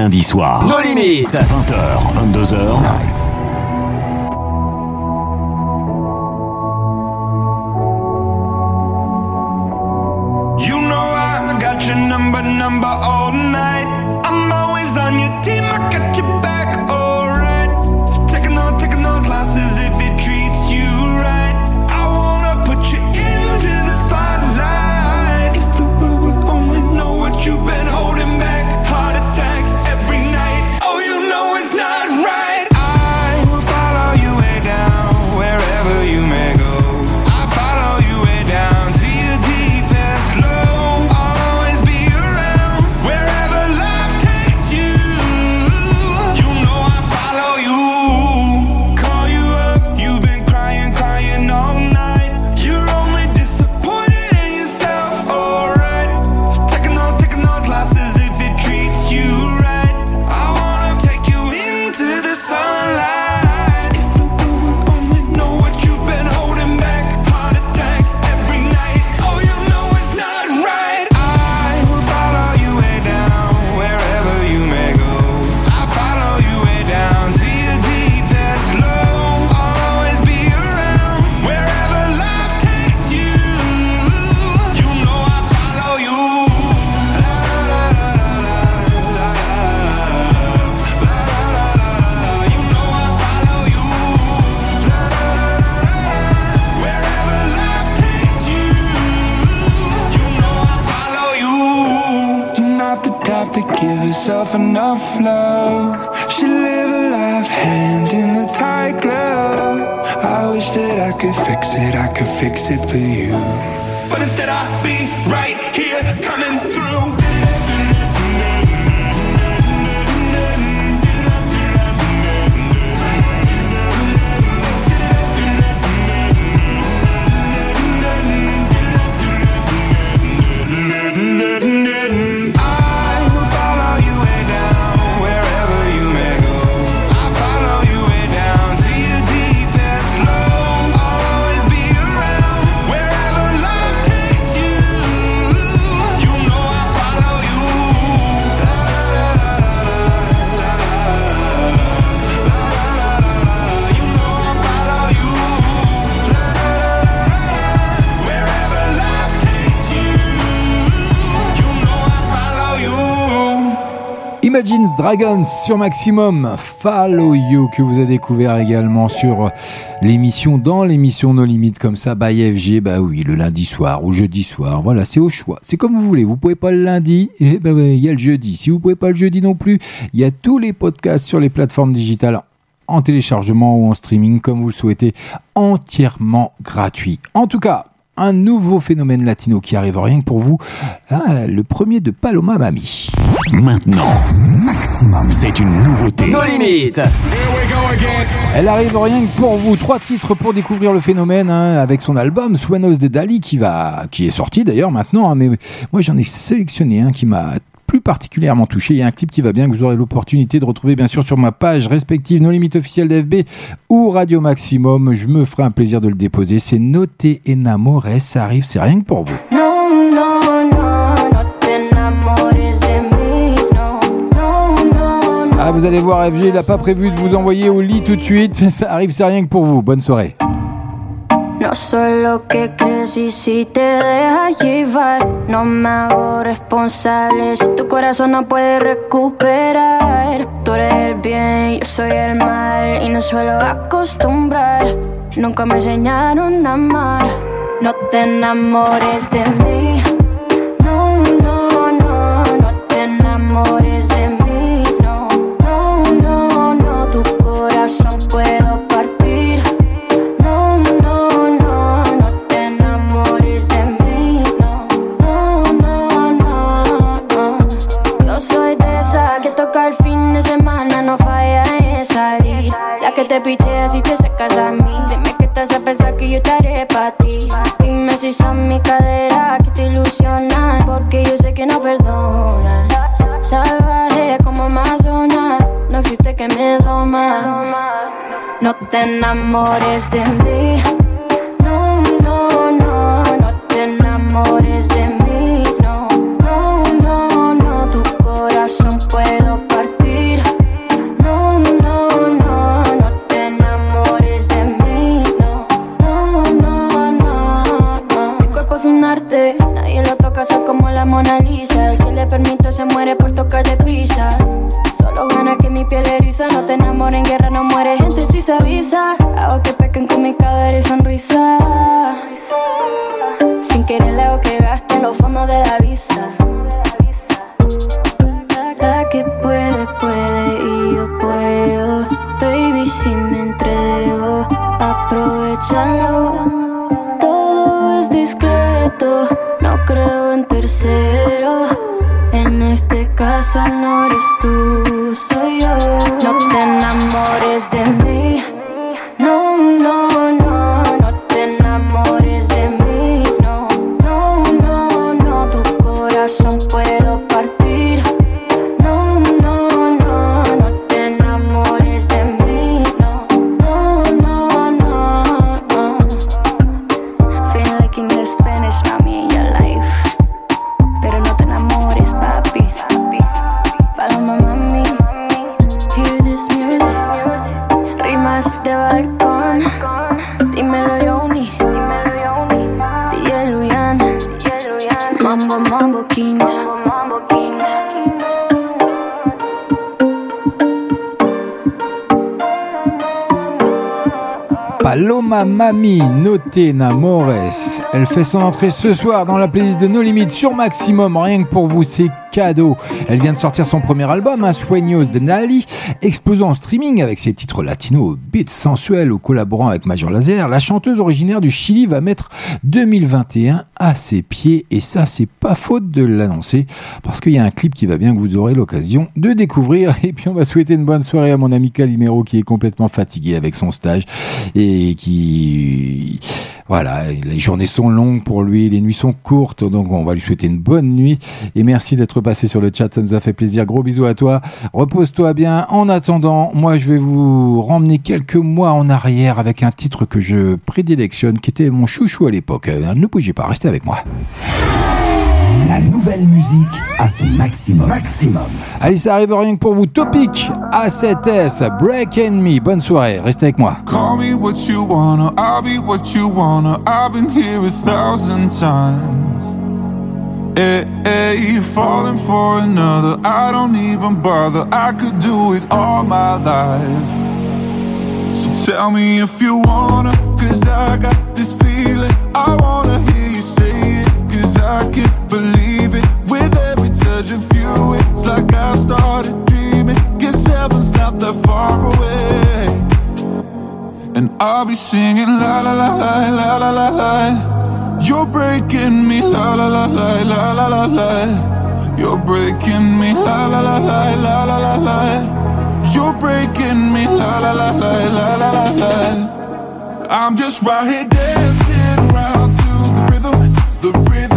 Lundis 0.07 0.27
soirs. 0.27 0.63
Nos 0.63 0.81
limites. 0.85 1.33
20h, 1.33 2.13
22h. 2.13 3.26
Dragons 164.97 165.43
sur 165.43 165.77
Maximum, 165.77 166.55
Follow 166.57 167.35
You, 167.35 167.69
que 167.75 167.83
vous 167.83 167.97
avez 167.97 168.07
découvert 168.07 168.57
également 168.57 169.07
sur 169.07 169.51
l'émission, 170.01 170.57
dans 170.57 170.83
l'émission 170.83 171.35
No 171.35 171.45
Limites, 171.45 171.77
comme 171.77 171.95
ça, 171.95 172.15
by 172.15 172.57
FG, 172.57 172.81
bah 172.81 172.99
oui, 172.99 173.21
le 173.21 173.35
lundi 173.35 173.63
soir 173.63 174.03
ou 174.03 174.11
jeudi 174.11 174.41
soir, 174.41 174.81
voilà, 174.81 175.05
c'est 175.05 175.19
au 175.19 175.29
choix, 175.29 175.59
c'est 175.61 175.77
comme 175.77 175.93
vous 175.93 176.01
voulez, 176.07 176.23
vous 176.23 176.35
pouvez 176.35 176.55
pas 176.55 176.71
le 176.71 176.83
lundi, 176.83 177.29
et 177.39 177.59
bah 177.59 177.73
ouais, 177.73 177.95
il 177.95 178.03
y 178.03 178.09
a 178.09 178.13
le 178.13 178.17
jeudi, 178.17 178.55
si 178.55 178.71
vous 178.71 178.79
pouvez 178.79 178.95
pas 178.95 179.09
le 179.09 179.13
jeudi 179.13 179.39
non 179.39 179.53
plus, 179.53 179.77
il 180.13 180.19
y 180.19 180.23
a 180.23 180.31
tous 180.31 180.57
les 180.57 180.73
podcasts 180.73 181.25
sur 181.25 181.39
les 181.39 181.49
plateformes 181.49 181.93
digitales 181.93 182.41
en 182.87 183.01
téléchargement 183.03 183.77
ou 183.77 183.89
en 183.89 183.93
streaming, 183.93 184.39
comme 184.39 184.61
vous 184.61 184.69
le 184.69 184.73
souhaitez, 184.73 185.13
entièrement 185.53 186.53
gratuit. 186.63 187.19
En 187.35 187.45
tout 187.45 187.59
cas, 187.59 187.85
un 188.17 188.33
nouveau 188.33 188.79
phénomène 188.79 189.23
latino 189.25 189.59
qui 189.59 189.75
arrive 189.75 189.99
rien 189.99 190.21
que 190.21 190.25
pour 190.25 190.39
vous, 190.39 190.57
Ah, 191.11 191.45
le 191.45 191.63
premier 191.63 191.99
de 191.99 192.09
Paloma 192.09 192.57
Mami. 192.57 193.09
Maintenant, 193.61 194.13
maximum, 194.65 195.29
c'est 195.29 195.59
une 195.59 195.71
nouveauté. 195.83 196.27
Nos 196.29 196.43
limites. 196.43 196.99
Elle 198.55 198.67
arrive 198.67 198.97
rien 198.97 199.21
que 199.25 199.37
pour 199.39 199.55
vous. 199.57 199.75
Trois 199.77 199.99
titres 199.99 200.33
pour 200.35 200.53
découvrir 200.53 200.91
le 200.91 200.99
phénomène 200.99 201.49
hein, 201.49 201.77
avec 201.77 202.01
son 202.01 202.15
album 202.17 202.55
Suenos 202.55 202.97
de 202.99 203.07
Dali 203.07 203.39
qui 203.39 203.57
va, 203.57 204.05
qui 204.11 204.25
est 204.25 204.29
sorti 204.31 204.63
d'ailleurs 204.63 204.91
maintenant. 204.91 205.29
hein, 205.29 205.35
mais 205.35 205.49
moi 205.93 206.01
j'en 206.01 206.17
ai 206.17 206.23
sélectionné 206.23 207.01
un 207.01 207.11
qui 207.11 207.25
m'a 207.25 207.53
plus 207.85 208.01
particulièrement 208.01 208.65
touché. 208.65 208.95
Il 208.95 208.97
y 208.97 209.01
a 209.03 209.07
un 209.07 209.11
clip 209.11 209.31
qui 209.31 209.41
va 209.41 209.53
bien 209.53 209.69
que 209.69 209.75
vous 209.75 209.83
aurez 209.83 209.95
l'opportunité 209.95 210.59
de 210.59 210.65
retrouver 210.65 210.95
bien 210.95 211.07
sûr 211.07 211.23
sur 211.23 211.37
ma 211.37 211.51
page 211.53 211.87
respective 211.87 212.41
No 212.41 212.51
Limites 212.51 212.75
officielle 212.75 213.07
d'FB 213.07 213.47
ou 213.89 214.09
Radio 214.09 214.41
Maximum. 214.41 215.13
Je 215.13 215.27
me 215.27 215.45
ferai 215.45 215.63
un 215.63 215.71
plaisir 215.71 216.01
de 216.01 216.09
le 216.09 216.15
déposer. 216.15 216.59
C'est 216.59 216.79
Noté 216.79 217.41
Enamores. 217.47 218.19
Ça 218.19 218.43
arrive, 218.43 218.65
c'est 218.65 218.79
rien 218.81 218.99
que 218.99 219.05
pour 219.05 219.23
vous. 219.23 219.33
No, 219.53 219.57
Ah, 225.67 225.71
vous 225.71 225.83
allez 225.83 225.99
voir, 225.99 226.25
FG, 226.27 226.45
il 226.45 226.53
n'a 226.53 226.63
pas 226.63 226.77
prévu 226.77 227.11
de 227.11 227.15
vous 227.17 227.35
envoyer 227.35 227.67
au 227.67 227.81
lit 227.81 228.01
tout 228.01 228.15
de 228.15 228.21
suite. 228.21 228.55
Ça 228.69 228.89
arrive, 228.89 229.11
c'est 229.11 229.25
rien 229.25 229.43
que 229.43 229.49
pour 229.49 229.65
vous. 229.65 229.81
Bonne 229.81 229.99
soirée. 229.99 230.37
No 231.59 231.73
soy 231.73 232.23
lo 232.23 232.47
que 232.47 232.69
crees 232.77 233.17
y 233.17 233.29
si 233.29 233.65
te 233.65 233.81
dejas 233.81 234.57
llevar, 234.61 235.27
no 235.49 235.65
me 235.65 235.89
hago 235.89 236.41
responsable. 236.41 237.57
Si 237.57 237.67
tu 237.75 237.85
corazón 237.89 238.31
no 238.31 238.47
puede 238.47 238.79
recuperar, 238.79 240.47
tú 240.63 240.71
eres 240.71 240.93
el 240.93 241.15
bien, 241.15 241.79
yo 241.81 241.85
soy 241.85 242.11
el 242.11 242.37
mal 242.37 243.03
y 243.03 243.09
no 243.09 243.19
suelo 243.19 243.59
acostumbrar. 243.59 244.85
Nunca 245.35 245.65
me 245.65 245.75
enseñaron 245.75 246.65
a 246.65 246.73
amar. 246.75 247.25
No 247.81 247.93
te 248.09 248.21
enamores 248.21 249.29
de 249.31 249.43
mí. 249.65 250.06
Te 273.41 274.01
te 274.01 274.17
secas 274.17 274.57
a 274.57 274.71
mí. 274.71 274.97
Dime 275.09 275.35
que 275.37 275.47
te 275.47 275.59
hace 275.59 275.79
pensar 275.79 276.15
que 276.15 276.29
yo 276.29 276.37
estaré 276.37 276.85
para 276.87 277.11
ti. 277.11 277.47
Dime 277.79 278.17
si 278.17 278.33
son 278.33 278.67
mi 278.67 278.79
cadera 278.79 279.57
que 279.63 279.71
te 279.71 279.83
ilusionan. 279.83 280.85
Porque 280.85 281.23
yo 281.23 281.37
sé 281.37 281.53
que 281.53 281.65
no 281.65 281.79
perdonan. 281.79 282.87
Salvaje 283.41 284.37
como 284.43 284.63
Amazona, 284.63 285.59
no 285.91 285.99
existe 285.99 286.35
que 286.35 286.47
me 286.47 286.77
doma. 286.79 288.11
No 288.59 288.75
te 288.89 289.03
enamores 289.03 290.09
de 290.09 290.25
mí. 290.25 291.06
Se 312.77 312.85
muere 312.85 313.15
por 313.15 313.31
tocar 313.31 313.63
prisa. 313.77 314.37
Solo 315.01 315.27
gana 315.27 315.55
que 315.55 315.67
mi 315.67 315.83
piel 315.85 316.05
eriza. 316.05 316.47
No 316.49 316.61
te 316.61 316.73
enamores 316.73 317.17
en 317.17 317.23
guerra, 317.23 317.49
no 317.49 317.63
muere 317.63 317.97
gente 317.97 318.27
si 318.27 318.39
se 318.39 318.53
avisa. 318.53 319.15
Hago 319.35 319.63
que 319.63 319.73
pequen 319.73 320.05
con 320.05 320.21
mi 320.21 320.35
cadera 320.35 320.77
y 320.77 320.83
sonrisa. 320.83 321.57
Sin 323.67 323.83
querer 323.83 324.13
le 324.13 324.21
hago 324.21 324.39
que 324.41 324.57
gaste 324.59 324.99
los 324.99 325.17
fondos 325.17 325.47
de 325.47 325.57
la 325.57 325.77
visa. 325.79 326.29
La 328.79 329.09
que 329.09 329.23
puede, 329.41 329.87
puede 329.99 330.45
y 330.71 330.95
yo 330.95 331.07
puedo. 331.19 332.05
Baby, 332.39 332.85
si 332.85 333.09
me 333.09 333.39
entrego, 333.39 334.47
aprovechalo 334.79 336.16
no 343.65 344.05
eres 344.05 344.23
tú, 344.41 345.15
soy 345.15 345.61
yo. 345.61 345.77
No 346.23 346.47
te 346.49 346.61
enamores 346.61 347.69
de 347.71 347.85
mí, 348.03 348.26
Mami 395.57 395.97
Noté 395.97 396.71
Namores. 396.71 397.81
Elle 397.91 398.05
fait 398.05 398.23
son 398.23 398.41
entrée 398.41 398.69
ce 398.69 398.93
soir 398.93 399.25
dans 399.25 399.39
la 399.39 399.47
playlist 399.47 399.79
de 399.79 399.87
No 399.87 400.03
Limites 400.03 400.29
sur 400.29 400.53
Maximum. 400.53 401.17
Rien 401.17 401.41
que 401.41 401.47
pour 401.47 401.65
vous, 401.65 401.81
c'est 401.81 402.11
Elle 402.37 403.19
vient 403.19 403.33
de 403.33 403.37
sortir 403.37 403.65
son 403.65 403.81
premier 403.81 404.03
album, 404.03 404.43
hein, 404.43 404.53
Sueños 404.53 405.05
de 405.05 405.17
Nali, 405.17 405.65
explosant 406.03 406.49
en 406.49 406.53
streaming 406.53 407.01
avec 407.01 407.17
ses 407.17 407.33
titres 407.33 407.63
latinos 407.63 408.15
beats 408.31 408.49
sensuels 408.49 409.11
ou 409.11 409.17
collaborant 409.17 409.69
avec 409.69 409.87
Major 409.87 410.11
Laser. 410.11 410.47
La 410.47 410.59
chanteuse 410.59 410.99
originaire 410.99 411.41
du 411.41 411.49
Chili 411.49 411.87
va 411.87 411.99
mettre 411.99 412.29
2021 412.63 413.65
à 413.75 413.95
ses 413.95 414.21
pieds 414.21 414.67
et 414.69 414.81
ça, 414.81 415.07
c'est 415.07 415.25
pas 415.25 415.55
faute 415.55 415.89
de 415.89 416.05
l'annoncer 416.05 416.67
parce 417.01 417.21
qu'il 417.21 417.31
y 417.31 417.39
a 417.39 417.43
un 417.43 417.49
clip 417.49 417.73
qui 417.73 417.87
va 417.87 417.97
bien 417.97 418.13
que 418.15 418.19
vous 418.19 418.37
aurez 418.37 418.53
l'occasion 418.53 419.07
de 419.15 419.33
découvrir. 419.33 419.95
Et 420.03 420.13
puis 420.13 420.29
on 420.29 420.33
va 420.33 420.45
souhaiter 420.45 420.75
une 420.75 420.85
bonne 420.85 421.03
soirée 421.03 421.31
à 421.31 421.37
mon 421.37 421.51
ami 421.51 421.71
Calimero 421.71 422.23
qui 422.23 422.37
est 422.37 422.43
complètement 422.43 422.87
fatigué 422.87 423.35
avec 423.35 423.55
son 423.55 423.71
stage 423.71 424.03
et 424.53 424.93
qui 424.93 426.19
voilà, 426.69 427.03
les 427.09 427.39
journées 427.39 427.65
sont 427.65 427.89
longues 427.89 428.23
pour 428.23 428.43
lui, 428.43 428.69
les 428.69 428.81
nuits 428.81 428.93
sont 428.93 429.13
courtes, 429.13 429.63
donc 429.63 429.91
on 429.91 430.03
va 430.03 430.13
lui 430.13 430.21
souhaiter 430.21 430.47
une 430.47 430.57
bonne 430.57 430.95
nuit. 430.95 431.17
Et 431.55 431.63
merci 431.63 431.95
d'être 431.95 432.21
passé 432.21 432.47
sur 432.47 432.61
le 432.61 432.71
chat, 432.73 432.93
ça 432.93 433.01
nous 433.01 433.13
a 433.13 433.19
fait 433.19 433.33
plaisir. 433.33 433.65
Gros 433.65 433.83
bisous 433.83 434.05
à 434.05 434.13
toi. 434.13 434.41
Repose-toi 434.73 435.33
bien. 435.33 435.65
En 435.69 435.89
attendant, 435.89 436.51
moi 436.53 436.77
je 436.77 436.89
vais 436.91 436.97
vous 436.97 437.61
ramener 437.61 437.99
quelques 437.99 438.35
mois 438.35 438.71
en 438.73 438.89
arrière 438.89 439.39
avec 439.39 439.63
un 439.63 439.71
titre 439.71 440.05
que 440.05 440.19
je 440.19 440.55
prédilectionne, 440.55 441.39
qui 441.39 441.49
était 441.49 441.69
mon 441.69 441.85
chouchou 441.85 442.27
à 442.27 442.31
l'époque. 442.31 442.67
Ne 442.67 443.07
bougez 443.07 443.33
pas, 443.33 443.47
restez 443.47 443.67
avec 443.67 443.85
moi. 443.85 444.03
La 445.67 445.81
nouvelle 445.81 446.25
musique 446.25 446.81
à 446.97 447.09
son 447.09 447.25
maximum. 447.25 447.89
Maximum. 447.89 448.43
Allez, 448.79 448.95
ça 448.95 449.15
arrive 449.15 449.33
rien 449.33 449.55
que 449.55 449.59
pour 449.59 449.73
vous. 449.73 449.85
Topic 449.85 450.49
A7S, 450.71 451.77
Break 451.77 452.17
and 452.17 452.35
Me. 452.35 452.61
Bonne 452.61 452.79
soirée, 452.79 453.19
restez 453.19 453.47
avec 453.47 453.59
moi. 453.59 453.75
Call 453.85 454.17
me 454.17 454.33
what 454.33 454.53
you 454.69 454.85
wanna, 454.87 455.33
I'll 455.37 455.61
be 455.61 455.77
what 455.85 456.15
you 456.15 456.29
wanna. 456.29 456.79
I've 456.87 457.11
been 457.11 457.29
here 457.29 457.59
a 457.59 457.69
thousand 457.69 458.49
times. 458.49 459.27
Hey, 460.55 460.85
hey, 461.03 461.59
falling 461.59 462.17
for 462.17 462.59
another, 462.59 463.17
I 463.25 463.51
don't 463.51 463.75
even 463.75 464.15
bother. 464.21 464.65
I 464.71 464.93
could 464.93 465.19
do 465.19 465.53
it 465.53 465.63
all 465.69 466.03
my 466.05 466.37
life. 466.37 467.27
So 468.33 468.71
tell 468.71 468.89
me 468.89 469.19
if 469.19 469.41
you 469.41 469.61
wanna, 469.65 470.15
cause 470.39 470.65
I 470.65 470.97
got 470.97 471.35
this 471.35 471.53
feeling. 471.53 472.13
I 472.33 472.55
wanna 472.61 472.99
hear 473.11 473.31
you 473.31 473.41
say 473.41 473.66
I 474.57 474.89
can't 474.91 475.29
believe 475.29 475.95
it. 475.95 476.05
With 476.29 476.55
every 476.71 476.89
touch 476.89 477.31
of 477.31 477.43
you, 477.55 477.95
it's 477.99 478.25
like 478.25 478.53
I 478.53 478.75
started 478.77 479.45
dreaming. 479.45 479.97
Guess 480.17 480.47
heaven's 480.47 480.91
not 480.93 481.19
that 481.19 481.35
far 481.45 481.79
away. 481.91 482.67
And 484.15 484.29
I'll 484.41 484.65
be 484.65 484.75
singing 484.75 485.39
la 485.39 485.61
la 485.61 485.73
la 485.73 485.89
la 485.95 486.29
la 486.29 486.57
la 486.57 486.69
la 486.71 486.89
la. 486.89 487.99
You're 488.01 488.25
breaking 488.25 489.07
me 489.07 489.21
la 489.21 489.53
la 489.55 489.67
la 489.67 489.85
la 489.85 490.21
la 490.23 490.51
la 490.53 490.67
la 490.67 490.85
la. 490.85 491.95
You're 491.97 492.17
breaking 492.17 492.99
me 492.99 493.13
la 493.13 493.47
la 493.47 493.61
la 493.61 493.77
la 493.77 494.13
la 494.15 494.43
la 494.45 494.57
la 494.57 494.75
la. 494.75 494.99
You're 495.93 496.13
breaking 496.13 496.93
me 496.93 497.05
la 497.05 497.39
la 497.39 497.51
la 497.51 497.71
la 497.71 497.93
la 498.17 498.35
la 498.35 498.51
la 498.51 498.65
la. 498.71 500.07
I'm 500.09 500.35
just 500.37 500.61
right 500.63 500.87
here 500.87 501.07
dancing 501.07 501.99
around 502.11 502.53
to 502.61 502.69
the 502.95 503.03
rhythm, 503.11 503.53
the 503.81 503.91
rhythm 504.09 504.36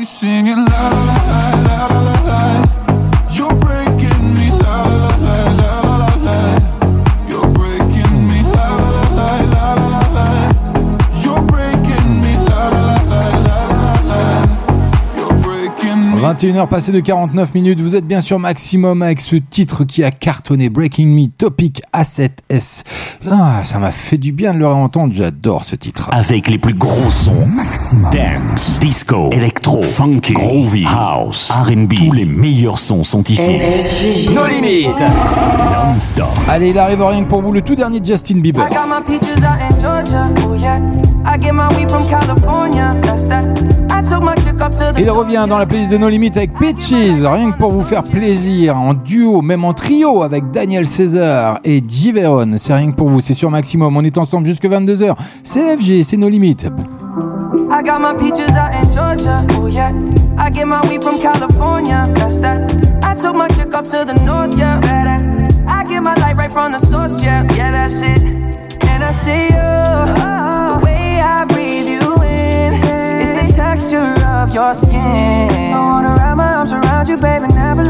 we 0.00 0.06
singing 0.06 0.64
la 0.64 0.88
la 0.88 1.04
la 1.08 1.19
21h 16.40 16.68
passé 16.68 16.90
de 16.90 17.00
49 17.00 17.54
minutes, 17.54 17.82
vous 17.82 17.94
êtes 17.94 18.06
bien 18.06 18.22
sûr 18.22 18.38
maximum 18.38 19.02
avec 19.02 19.20
ce 19.20 19.36
titre 19.36 19.84
qui 19.84 20.02
a 20.04 20.10
cartonné 20.10 20.70
Breaking 20.70 21.08
Me 21.08 21.26
Topic 21.26 21.82
A7S. 21.92 22.82
Ah, 23.30 23.60
ça 23.62 23.78
m'a 23.78 23.92
fait 23.92 24.16
du 24.16 24.32
bien 24.32 24.54
de 24.54 24.58
le 24.58 24.66
réentendre, 24.66 25.12
j'adore 25.14 25.64
ce 25.64 25.76
titre. 25.76 26.08
Avec 26.12 26.48
les 26.48 26.56
plus 26.56 26.72
gros 26.72 27.10
sons, 27.10 27.44
maximum. 27.46 28.10
Dance, 28.10 28.80
disco, 28.80 29.28
électro, 29.32 29.82
funky, 29.82 30.32
groovy, 30.32 30.86
house, 30.86 31.50
R&B, 31.50 31.92
tous 31.94 32.12
les 32.12 32.24
meilleurs 32.24 32.78
sons 32.78 33.02
sont 33.02 33.24
ici. 33.24 33.58
Nos 34.34 34.46
limites. 34.46 34.98
Non-stop. 34.98 36.26
Allez, 36.48 36.70
il 36.70 36.78
arrive 36.78 37.02
rien 37.02 37.22
que 37.22 37.28
pour 37.28 37.42
vous 37.42 37.52
le 37.52 37.60
tout 37.60 37.74
dernier 37.74 38.00
Justin 38.02 38.38
Bieber. 38.38 38.62
I 38.62 38.74
got 38.74 38.86
my 38.88 39.02
peaches 39.04 39.44
out 39.44 39.60
in 39.60 39.78
Georgia. 39.78 40.30
Oh 40.48 40.54
yeah. 40.54 40.80
I 41.26 41.36
get 41.36 41.52
my 41.52 41.68
weed 41.76 41.90
from 41.90 42.08
California. 42.08 42.98
That's 43.02 43.26
that. 43.28 43.44
I 43.90 44.02
took 44.02 44.22
my 44.22 44.34
chick 44.36 44.58
up 44.60 44.74
to 44.74 44.92
the. 44.94 45.00
Il 45.00 45.10
revient 45.10 45.44
dans 45.46 45.58
la 45.58 45.66
playlist 45.66 45.90
de 45.90 45.98
No 45.98 46.08
Avec 46.36 46.52
Peaches, 46.52 46.92
rien 47.22 47.50
que 47.50 47.58
pour 47.58 47.72
vous 47.72 47.82
faire 47.82 48.04
plaisir, 48.04 48.76
en 48.76 48.94
duo, 48.94 49.42
même 49.42 49.64
en 49.64 49.74
trio 49.74 50.22
avec 50.22 50.50
Daniel 50.52 50.86
César 50.86 51.58
et 51.64 51.82
Giveron. 51.86 52.52
C'est 52.56 52.72
rien 52.72 52.92
que 52.92 52.96
pour 52.96 53.08
vous, 53.08 53.20
c'est 53.20 53.34
sur 53.34 53.50
Maximum. 53.50 53.96
On 53.96 54.04
est 54.04 54.16
ensemble 54.16 54.46
jusque 54.46 54.64
22h. 54.64 55.16
C'est 55.42 55.76
FG, 55.76 56.02
c'est 56.02 56.16
No 56.16 56.28
Limit. 56.28 56.56
I 57.70 57.82
got 57.82 58.00
my 58.00 58.14
peaches 58.14 58.50
out 58.56 58.72
in 58.74 58.90
Georgia. 58.92 59.44
Oh. 59.58 59.66
I 59.66 60.50
get 60.50 60.66
my 60.66 60.80
weed 60.88 61.02
from 61.02 61.20
California. 61.20 62.08
I 63.02 63.14
took 63.14 63.34
my 63.34 63.48
up 63.74 63.86
to 63.88 64.04
the 64.04 64.14
north. 64.24 64.56
Yeah. 64.56 64.80
I 65.68 65.84
get 65.84 66.00
my 66.00 66.14
light 66.14 66.36
right 66.36 66.52
from 66.52 66.72
the 66.72 66.78
source. 66.78 67.22
Yeah. 67.22 67.42
That's 67.44 69.26
it. 69.26 69.50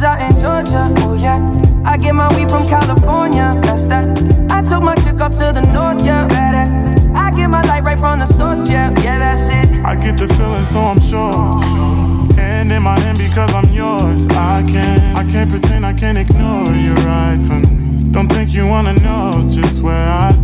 peaches 0.00 0.02
out 0.02 0.20
in 0.20 0.40
Georgia. 0.40 0.92
Oh 1.04 1.14
yeah. 1.14 1.38
I 1.84 1.96
get 1.96 2.14
my 2.14 2.28
weed 2.36 2.48
from 2.48 2.66
California. 2.66 3.58
That's 3.62 3.84
that. 3.86 4.50
I 4.50 4.62
took 4.62 4.82
my 4.82 4.94
chick 4.96 5.20
up 5.20 5.32
to 5.32 5.52
the 5.52 5.62
north. 5.72 6.04
Yeah. 6.04 6.26
I 7.14 7.30
get 7.30 7.48
my 7.50 7.62
light 7.62 7.84
right 7.84 7.98
from 7.98 8.18
the 8.18 8.26
source. 8.26 8.68
Yeah. 8.68 8.90
Yeah, 9.02 9.18
that's 9.18 9.48
it. 9.48 9.84
I 9.84 9.94
get 9.96 10.16
the 10.18 10.28
feeling, 10.28 10.64
so 10.64 10.80
I'm 10.80 11.00
sure. 11.00 12.34
Hand 12.36 12.72
in 12.72 12.82
my 12.82 12.98
hand 13.00 13.18
because 13.18 13.52
I'm 13.54 13.70
yours. 13.72 14.26
I 14.28 14.64
can't, 14.66 15.16
I 15.16 15.24
can't 15.30 15.50
pretend, 15.50 15.86
I 15.86 15.92
can't 15.92 16.18
ignore 16.18 16.72
you 16.72 16.94
right 17.06 17.40
from 17.42 17.62
me. 17.62 18.10
Don't 18.10 18.28
think 18.28 18.54
you 18.54 18.66
wanna 18.66 18.94
know 18.94 19.44
just 19.48 19.82
where 19.82 20.08
I've 20.08 20.43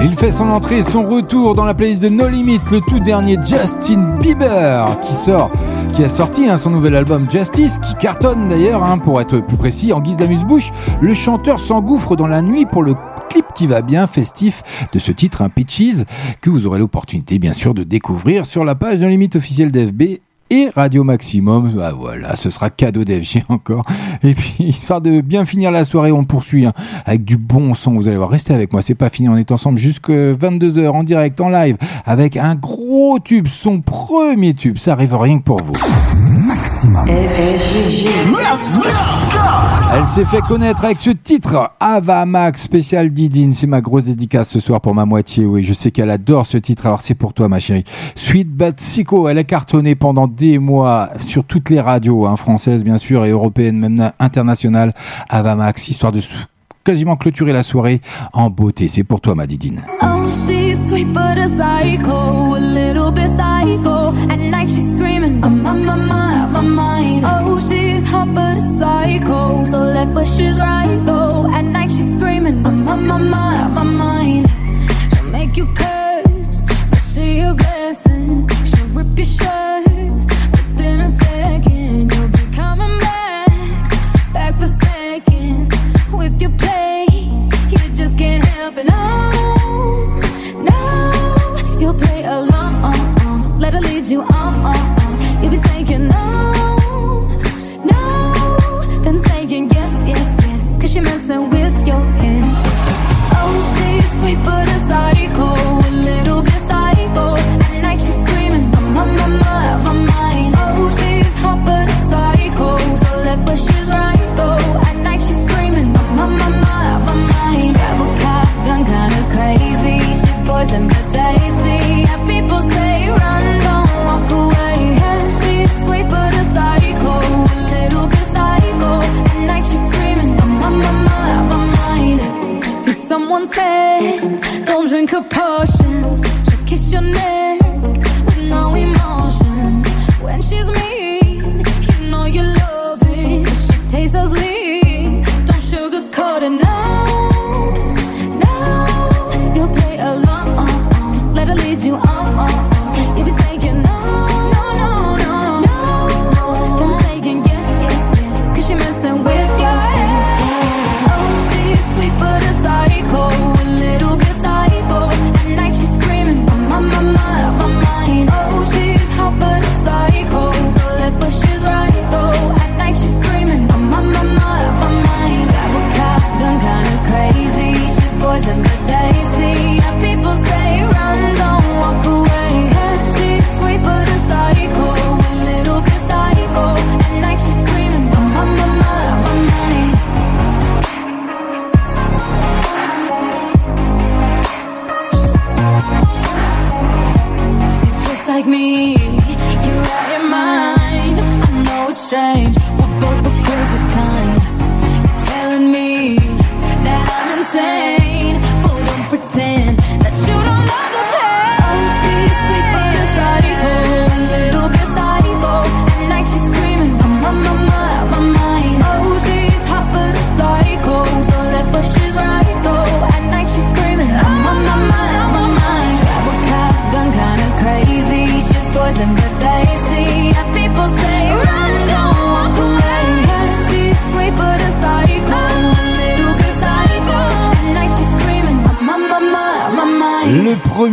Il 0.00 0.16
fait 0.16 0.30
son 0.30 0.48
entrée, 0.48 0.80
son 0.80 1.02
retour 1.08 1.54
dans 1.54 1.64
la 1.64 1.74
playlist 1.74 2.00
de 2.00 2.08
No 2.08 2.28
Limit, 2.28 2.60
le 2.70 2.80
tout 2.80 3.00
dernier 3.00 3.36
Justin 3.42 4.16
Bieber 4.20 4.86
qui 5.00 5.12
sort, 5.12 5.50
qui 5.94 6.04
a 6.04 6.08
sorti 6.08 6.48
hein, 6.48 6.56
son 6.56 6.70
nouvel 6.70 6.94
album 6.94 7.28
Justice, 7.28 7.78
qui 7.78 7.94
cartonne 7.96 8.48
d'ailleurs, 8.48 8.84
hein, 8.84 8.98
pour 8.98 9.20
être 9.20 9.40
plus 9.40 9.56
précis, 9.56 9.92
en 9.92 10.00
guise 10.00 10.16
d'amuse-bouche. 10.16 10.70
Le 11.00 11.14
chanteur 11.14 11.58
s'engouffre 11.58 12.14
dans 12.14 12.28
la 12.28 12.42
nuit 12.42 12.64
pour 12.64 12.84
le 12.84 12.94
clip 13.28 13.46
qui 13.54 13.66
va 13.66 13.82
bien 13.82 14.06
festif 14.06 14.62
de 14.92 14.98
ce 15.00 15.10
titre, 15.10 15.42
un 15.42 15.48
Peaches, 15.48 16.04
que 16.40 16.48
vous 16.48 16.66
aurez 16.66 16.78
l'opportunité 16.78 17.38
bien 17.38 17.52
sûr 17.52 17.74
de 17.74 17.82
découvrir 17.82 18.46
sur 18.46 18.64
la 18.64 18.76
page 18.76 19.00
No 19.00 19.08
Limit 19.08 19.30
officielle 19.34 19.72
d'FB 19.72 20.20
et 20.50 20.70
Radio 20.74 21.04
Maximum. 21.04 21.80
Ah, 21.82 21.92
voilà, 21.92 22.36
ce 22.36 22.50
sera 22.50 22.70
cadeau 22.70 23.04
d'FG 23.04 23.44
encore. 23.48 23.84
Et 24.22 24.34
puis, 24.34 24.54
histoire 24.64 25.00
de 25.00 25.20
bien 25.20 25.44
finir 25.44 25.70
la 25.70 25.84
soirée, 25.84 26.12
on 26.12 26.24
poursuit 26.24 26.66
hein, 26.66 26.72
avec 27.06 27.24
du 27.24 27.36
bon 27.36 27.74
son. 27.74 27.94
Vous 27.94 28.08
allez 28.08 28.16
voir, 28.16 28.30
restez 28.30 28.54
avec 28.54 28.72
moi, 28.72 28.82
c'est 28.82 28.94
pas 28.94 29.08
fini. 29.08 29.28
On 29.28 29.36
est 29.36 29.50
ensemble 29.52 29.78
jusque 29.78 30.10
22h 30.10 30.88
en 30.88 31.04
direct, 31.04 31.40
en 31.40 31.48
live, 31.48 31.76
avec 32.04 32.36
un 32.36 32.54
gros 32.54 33.18
tube, 33.18 33.46
son 33.46 33.80
premier 33.80 34.54
tube. 34.54 34.78
Ça 34.78 34.92
arrive 34.92 35.14
rien 35.14 35.38
que 35.38 35.44
pour 35.44 35.62
vous. 35.62 35.74
Maximum. 36.26 37.08
Elle 39.90 40.04
s'est 40.04 40.26
fait 40.26 40.42
connaître 40.42 40.84
avec 40.84 40.98
ce 40.98 41.10
titre, 41.10 41.72
Ava 41.80 42.26
Max, 42.26 42.62
spécial 42.62 43.10
Didine. 43.10 43.54
C'est 43.54 43.66
ma 43.66 43.80
grosse 43.80 44.04
dédicace 44.04 44.50
ce 44.50 44.60
soir 44.60 44.80
pour 44.82 44.94
ma 44.94 45.06
moitié. 45.06 45.46
Oui, 45.46 45.62
je 45.62 45.72
sais 45.72 45.90
qu'elle 45.90 46.10
adore 46.10 46.46
ce 46.46 46.58
titre, 46.58 46.86
alors 46.86 47.00
c'est 47.00 47.14
pour 47.14 47.32
toi, 47.32 47.48
ma 47.48 47.58
chérie. 47.58 47.84
Sweet 48.14 48.48
But 48.48 48.78
Sicko, 48.80 49.28
elle 49.28 49.38
a 49.38 49.44
cartonné 49.44 49.94
pendant 49.94 50.28
des 50.28 50.58
mois 50.58 51.10
sur 51.26 51.44
toutes 51.44 51.70
les 51.70 51.80
radios, 51.80 52.26
hein, 52.26 52.36
françaises 52.36 52.84
bien 52.84 52.98
sûr, 52.98 53.24
et 53.24 53.30
européennes, 53.30 53.78
même 53.78 54.12
internationales. 54.18 54.92
Ava 55.30 55.56
Max, 55.56 55.88
histoire 55.88 56.12
de 56.12 56.20
quasiment 56.84 57.16
clôturer 57.16 57.52
la 57.52 57.62
soirée 57.62 58.00
en 58.34 58.50
beauté. 58.50 58.88
C'est 58.88 59.04
pour 59.04 59.22
toi, 59.22 59.34
ma 59.34 59.46
Didine. 59.46 59.82
Oh, 60.02 60.30
she's 60.30 60.78
sweet 60.86 61.08
but 61.08 61.38
a 61.38 61.46
psycho, 61.46 62.54
a 62.54 62.60
little 62.60 63.10
bit 63.10 63.28
psycho. 63.28 64.12
At 64.30 64.38
night 64.38 64.68
she's 64.68 64.92
screaming. 64.92 65.40
Oh, 65.42 65.48
hot 68.08 68.28
but 68.34 68.56
a 68.56 68.66
psycho, 68.78 69.64
so 69.66 69.78
left 69.80 70.14
but 70.14 70.26
she's 70.26 70.56
right 70.58 70.98
though. 71.04 71.46
At 71.52 71.64
night 71.64 71.90
she's 71.90 72.14
screaming, 72.14 72.64
I'm 72.66 72.88
on 72.88 73.06
my 73.06 73.18
mind. 73.18 73.47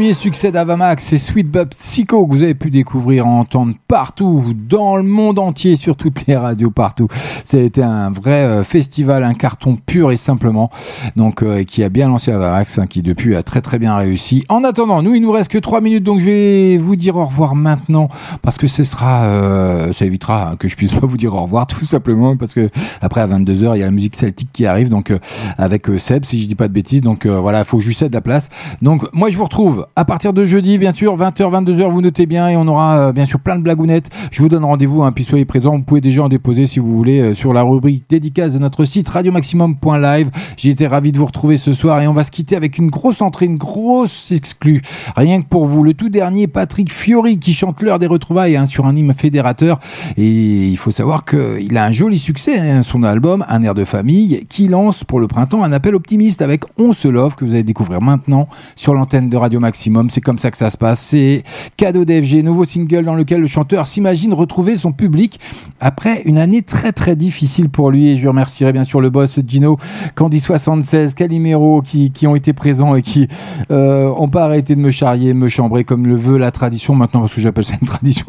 Premier 0.06 0.14
succès 0.14 0.52
d'Avamax, 0.52 1.04
c'est 1.04 1.18
Sweet 1.18 1.50
But 1.50 1.70
Psycho, 1.70 2.28
que 2.28 2.32
vous 2.32 2.44
avez 2.44 2.54
pu 2.54 2.70
découvrir, 2.70 3.26
entendre 3.26 3.74
partout, 3.88 4.54
dans 4.54 4.98
le 4.98 5.02
monde 5.04 5.40
entier, 5.40 5.76
sur 5.76 5.96
toutes 5.96 6.28
les 6.28 6.36
radios, 6.36 6.70
partout. 6.70 7.08
Ça 7.44 7.58
a 7.58 7.62
été 7.62 7.82
un 7.82 8.12
vrai 8.12 8.44
euh, 8.44 8.64
festival, 8.64 9.24
un 9.24 9.34
carton 9.34 9.80
pur 9.84 10.12
et 10.12 10.18
simplement, 10.18 10.70
donc 11.16 11.42
euh, 11.42 11.64
qui 11.64 11.84
a 11.84 11.90
bien 11.90 12.08
lancé 12.08 12.32
Avamax, 12.32 12.78
hein, 12.78 12.86
qui 12.86 13.02
depuis 13.02 13.36
a 13.36 13.42
très 13.42 13.62
très 13.62 13.80
bien 13.80 13.96
réussi. 13.96 14.46
En 14.48 14.64
attendant, 14.64 15.02
nous, 15.02 15.16
il 15.16 15.24
nous 15.24 15.32
reste 15.32 15.50
que 15.50 15.58
3 15.58 15.82
minutes, 15.82 16.04
donc 16.04 16.20
je 16.20 16.26
vais 16.26 16.78
vous 16.78 16.96
dire 16.96 17.16
au 17.16 17.26
revoir 17.26 17.56
maintenant, 17.56 18.08
parce 18.44 18.60
que 18.60 18.68
ce 18.68 18.84
sera, 18.84 19.26
euh, 19.26 19.92
ça 19.92 20.06
évitera 20.06 20.52
hein, 20.52 20.56
que 20.56 20.68
je 20.68 20.76
puisse 20.76 20.94
pas 20.94 21.08
vous 21.08 21.18
dire 21.18 21.34
au 21.34 21.42
revoir, 21.42 21.66
tout 21.66 21.84
simplement, 21.84 22.38
parce 22.38 22.54
que 22.54 22.70
après 23.02 23.22
à 23.22 23.28
22h, 23.28 23.76
il 23.76 23.80
y 23.80 23.82
a 23.82 23.86
la 23.86 23.92
musique 23.92 24.18
celtique 24.18 24.50
qui 24.54 24.68
arrive, 24.68 24.90
donc 24.90 25.12
avec 25.58 25.88
Seb, 25.98 26.26
si 26.26 26.40
je 26.44 26.48
dis 26.48 26.54
pas 26.54 26.68
de 26.68 26.74
bêtises, 26.74 27.02
donc 27.02 27.26
voilà, 27.26 27.60
il 27.60 27.66
faut 27.66 27.78
que 27.78 27.84
je 27.84 27.88
lui 27.88 27.96
cède 27.96 28.14
la 28.14 28.22
place. 28.22 28.50
Donc 28.84 29.12
moi, 29.12 29.32
je 29.32 29.38
vous 29.38 29.46
retrouve 29.46 29.88
à 29.98 30.04
partir 30.04 30.34
de 30.34 30.44
jeudi, 30.44 30.78
bien 30.78 30.92
sûr, 30.92 31.16
20h, 31.16 31.64
22h, 31.64 31.90
vous 31.90 32.02
notez 32.02 32.26
bien, 32.26 32.50
et 32.50 32.58
on 32.58 32.68
aura 32.68 32.98
euh, 32.98 33.12
bien 33.14 33.26
sûr 33.26 33.40
plein 33.40 33.56
de 33.56 33.62
blagounettes. 33.62 34.10
Je 34.30 34.42
vous 34.42 34.50
donne 34.50 34.66
rendez-vous, 34.66 35.04
hein, 35.04 35.14
puis 35.14 35.24
soyez 35.24 35.46
présents. 35.46 35.78
Vous 35.78 35.84
pouvez 35.84 36.02
déjà 36.02 36.24
en 36.24 36.28
déposer 36.28 36.66
si 36.66 36.80
vous 36.80 36.98
voulez 36.98 37.22
euh, 37.22 37.34
sur 37.34 37.54
la 37.54 37.64
rubrique 37.64 38.04
dédicace 38.10 38.52
de 38.52 38.60
notre 38.60 38.84
site 38.84 39.08
radiomaximum.live. 39.08 40.30
J'ai 40.58 40.72
été 40.72 40.86
ravi 40.86 41.14
de 41.14 41.18
vous 41.18 41.26
retrouver 41.26 41.56
ce 41.56 41.72
soir 41.72 42.02
et 42.02 42.08
on 42.08 42.14
va 42.14 42.26
se 42.26 42.32
quitter 42.32 42.58
avec 42.58 42.78
une 42.78 42.90
grosse 42.90 43.22
entrée, 43.22 43.46
une 43.46 43.56
grosse 43.56 44.34
exclue. 44.34 44.82
Rien 45.16 45.42
que 45.42 45.48
pour 45.48 45.66
vous, 45.66 45.82
le 45.82 45.94
tout 45.94 46.10
dernier 46.10 46.48
Patrick 46.48 46.92
Fiori 46.92 47.40
qui 47.40 47.54
chante 47.54 47.82
l'heure 47.82 48.00
des 48.00 48.08
retrouvailles 48.08 48.58
hein, 48.58 48.66
sur 48.66 48.88
un 48.88 48.96
hymne 48.98 49.14
fédérateur. 49.14 49.80
Et 50.18 50.68
il 50.68 50.78
faut 50.78 50.92
savoir 50.92 51.24
qu'il 51.24 51.78
a 51.78 51.86
un 51.86 51.92
joli 51.92 52.20
succès, 52.20 52.60
hein, 52.60 52.84
son 52.84 53.04
album 53.04 53.46
Un 53.48 53.64
air 53.64 53.74
de 53.74 53.86
famille, 53.86 54.46
qui 54.50 54.68
lance 54.68 55.06
pour 55.06 55.22
le 55.22 55.28
printemps 55.28 55.64
un 55.64 55.72
appel 55.72 55.96
optimiste 55.96 56.42
avec 56.42 56.66
On 56.78 56.92
se 56.92 57.08
love 57.08 57.36
que 57.36 57.46
vous 57.46 57.52
allez 57.52 57.64
découvrir 57.64 58.02
maintenant 58.02 58.50
sur 58.76 58.94
l'antenne 58.94 59.30
de 59.30 59.38
Radio 59.38 59.62
Maximum. 59.62 59.85
C'est 60.10 60.22
comme 60.22 60.40
ça 60.40 60.52
que 60.52 60.58
ça 60.58 60.70
se 60.70 60.78
passe. 60.78 61.00
C'est 61.00 61.44
cadeau 61.78 62.06
d'FG, 62.06 62.44
nouveau 62.44 62.66
single 62.66 63.06
dans 63.06 63.16
lequel 63.16 63.42
le 63.42 63.48
chanteur 63.48 63.88
s'imagine 63.88 64.34
retrouver 64.34 64.76
son 64.76 64.92
public 64.92 65.40
après 65.80 66.22
une 66.26 66.38
année 66.38 66.62
très 66.62 66.92
très 66.92 67.16
difficile 67.16 67.70
pour 67.70 67.92
lui. 67.92 68.10
Et 68.10 68.18
je 68.18 68.28
remercierai 68.28 68.74
bien 68.74 68.84
sûr 68.84 69.02
le 69.02 69.10
boss 69.10 69.40
Gino, 69.46 69.78
Candy76, 70.16 71.14
Calimero 71.14 71.82
qui, 71.82 72.12
qui 72.12 72.28
ont 72.28 72.36
été 72.36 72.54
présents 72.54 72.96
et 72.96 73.02
qui 73.02 73.28
euh, 73.72 74.08
ont 74.18 74.30
pas 74.30 74.44
arrêté 74.46 74.76
de 74.76 74.82
me 74.82 74.92
charrier, 74.92 75.34
me 75.34 75.48
chambrer 75.48 75.84
comme 75.84 76.08
le 76.08 76.16
veut 76.16 76.38
la 76.38 76.52
tradition 76.52 76.96
maintenant 76.96 77.22
parce 77.22 77.34
que 77.34 77.42
j'appelle 77.42 77.66
ça 77.66 77.76
une 77.82 77.88
tradition 77.88 78.26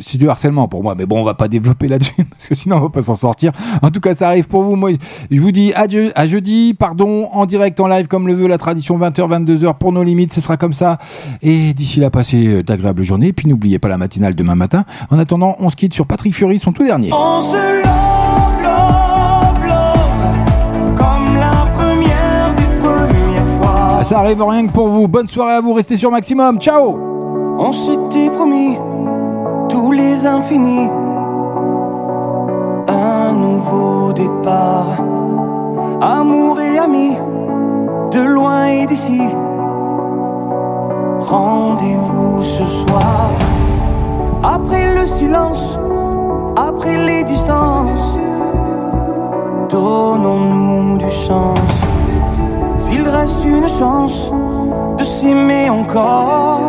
c'est 0.00 0.18
du 0.18 0.28
harcèlement 0.28 0.68
pour 0.68 0.82
moi. 0.82 0.94
Mais 0.94 1.06
bon, 1.06 1.20
on 1.20 1.24
va 1.24 1.34
pas 1.34 1.48
développer 1.48 1.88
là-dessus 1.88 2.24
parce 2.30 2.46
que 2.46 2.54
sinon 2.54 2.76
on 2.76 2.80
va 2.80 2.88
pas 2.88 3.02
s'en 3.02 3.14
sortir. 3.14 3.52
En 3.82 3.90
tout 3.90 4.00
cas, 4.00 4.14
ça 4.14 4.28
arrive 4.28 4.48
pour 4.48 4.62
vous. 4.62 4.76
Moi, 4.76 4.92
je 5.30 5.40
vous 5.40 5.52
dis 5.52 5.72
à, 5.74 5.86
à 6.14 6.26
jeudi, 6.26 6.74
pardon, 6.74 7.28
en 7.32 7.46
direct, 7.46 7.80
en 7.80 7.88
live 7.88 8.08
comme 8.08 8.26
le 8.26 8.34
veut 8.34 8.46
la 8.46 8.58
tradition 8.58 8.98
20h, 8.98 9.44
22h 9.44 9.78
pour 9.78 9.92
nos 9.92 10.02
limites. 10.02 10.32
Ce 10.32 10.40
sera 10.40 10.51
comme 10.56 10.72
ça. 10.72 10.98
Et 11.42 11.74
d'ici 11.74 12.00
là, 12.00 12.10
passez 12.10 12.46
euh, 12.46 12.62
d'agréables 12.62 13.02
journées. 13.02 13.32
Puis 13.32 13.48
n'oubliez 13.48 13.78
pas 13.78 13.88
la 13.88 13.98
matinale 13.98 14.34
demain 14.34 14.54
matin. 14.54 14.84
En 15.10 15.18
attendant, 15.18 15.56
on 15.58 15.70
se 15.70 15.76
quitte 15.76 15.94
sur 15.94 16.06
Patrick 16.06 16.34
Fury, 16.34 16.58
son 16.58 16.72
tout 16.72 16.84
dernier. 16.84 17.10
On 17.12 17.42
se 17.42 17.84
love, 17.84 18.62
love, 18.62 19.66
love, 19.66 20.94
comme 20.96 21.36
la 21.36 21.66
première 21.74 22.54
des 22.54 22.78
premières 22.80 23.46
fois. 23.58 24.04
Ça 24.04 24.20
arrive 24.20 24.42
rien 24.42 24.66
que 24.66 24.72
pour 24.72 24.88
vous. 24.88 25.08
Bonne 25.08 25.28
soirée 25.28 25.54
à 25.54 25.60
vous. 25.60 25.72
Restez 25.74 25.96
sur 25.96 26.10
Maximum. 26.10 26.60
Ciao 26.60 26.98
On 27.58 27.72
s'était 27.72 28.30
promis 28.30 28.76
tous 29.68 29.92
les 29.92 30.26
infinis. 30.26 30.88
Un 32.88 33.32
nouveau 33.32 34.12
départ. 34.12 34.98
Amour 36.00 36.60
et 36.60 36.78
amis, 36.78 37.16
de 38.12 38.20
loin 38.20 38.66
et 38.66 38.86
d'ici. 38.86 39.22
Rendez-vous 41.28 42.42
ce 42.42 42.66
soir. 42.66 43.30
Après 44.42 44.94
le 44.94 45.06
silence, 45.06 45.78
après 46.56 46.96
les 46.98 47.24
distances. 47.24 48.16
Donnons-nous 49.70 50.98
du 50.98 51.10
sens. 51.10 51.58
S'il 52.78 53.08
reste 53.08 53.44
une 53.44 53.68
chance 53.68 54.30
de 54.98 55.04
s'aimer 55.04 55.70
encore. 55.70 56.60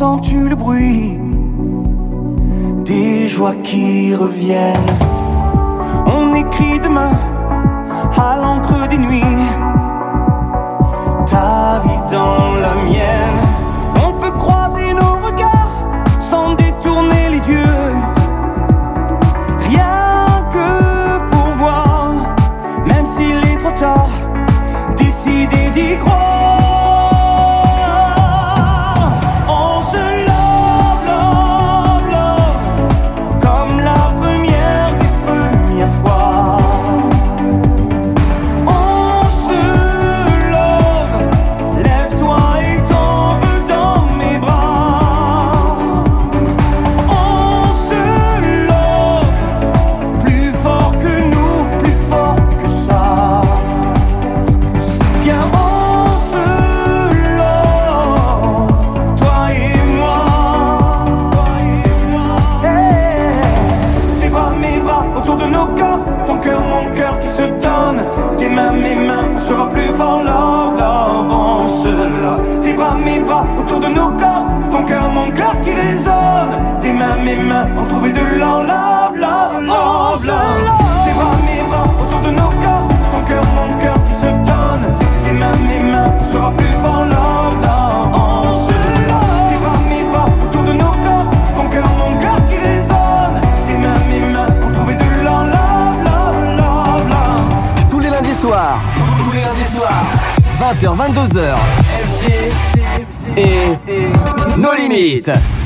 Entends-tu 0.00 0.48
le 0.48 0.54
bruit 0.54 1.18
des 2.84 3.26
joies 3.26 3.56
qui 3.64 4.14
reviennent? 4.14 4.92
On 6.06 6.32
écrit 6.36 6.78
demain 6.78 7.18
à 8.16 8.36
l'encre 8.36 8.86
des 8.86 8.96
nuits 8.96 9.48
ta 11.26 11.80
vie 11.82 12.12
dans 12.12 12.54
la 12.54 12.74
mienne. 12.84 13.40
On 14.06 14.12
peut 14.20 14.30
croiser 14.38 14.94
nos 14.94 15.16
regards 15.26 15.72
sans 16.20 16.54
détourner 16.54 17.30
les 17.30 17.50
yeux. 17.50 18.17
22h. 101.26 101.56
Et 103.36 104.56
nos 104.56 104.74
limites. 104.74 105.57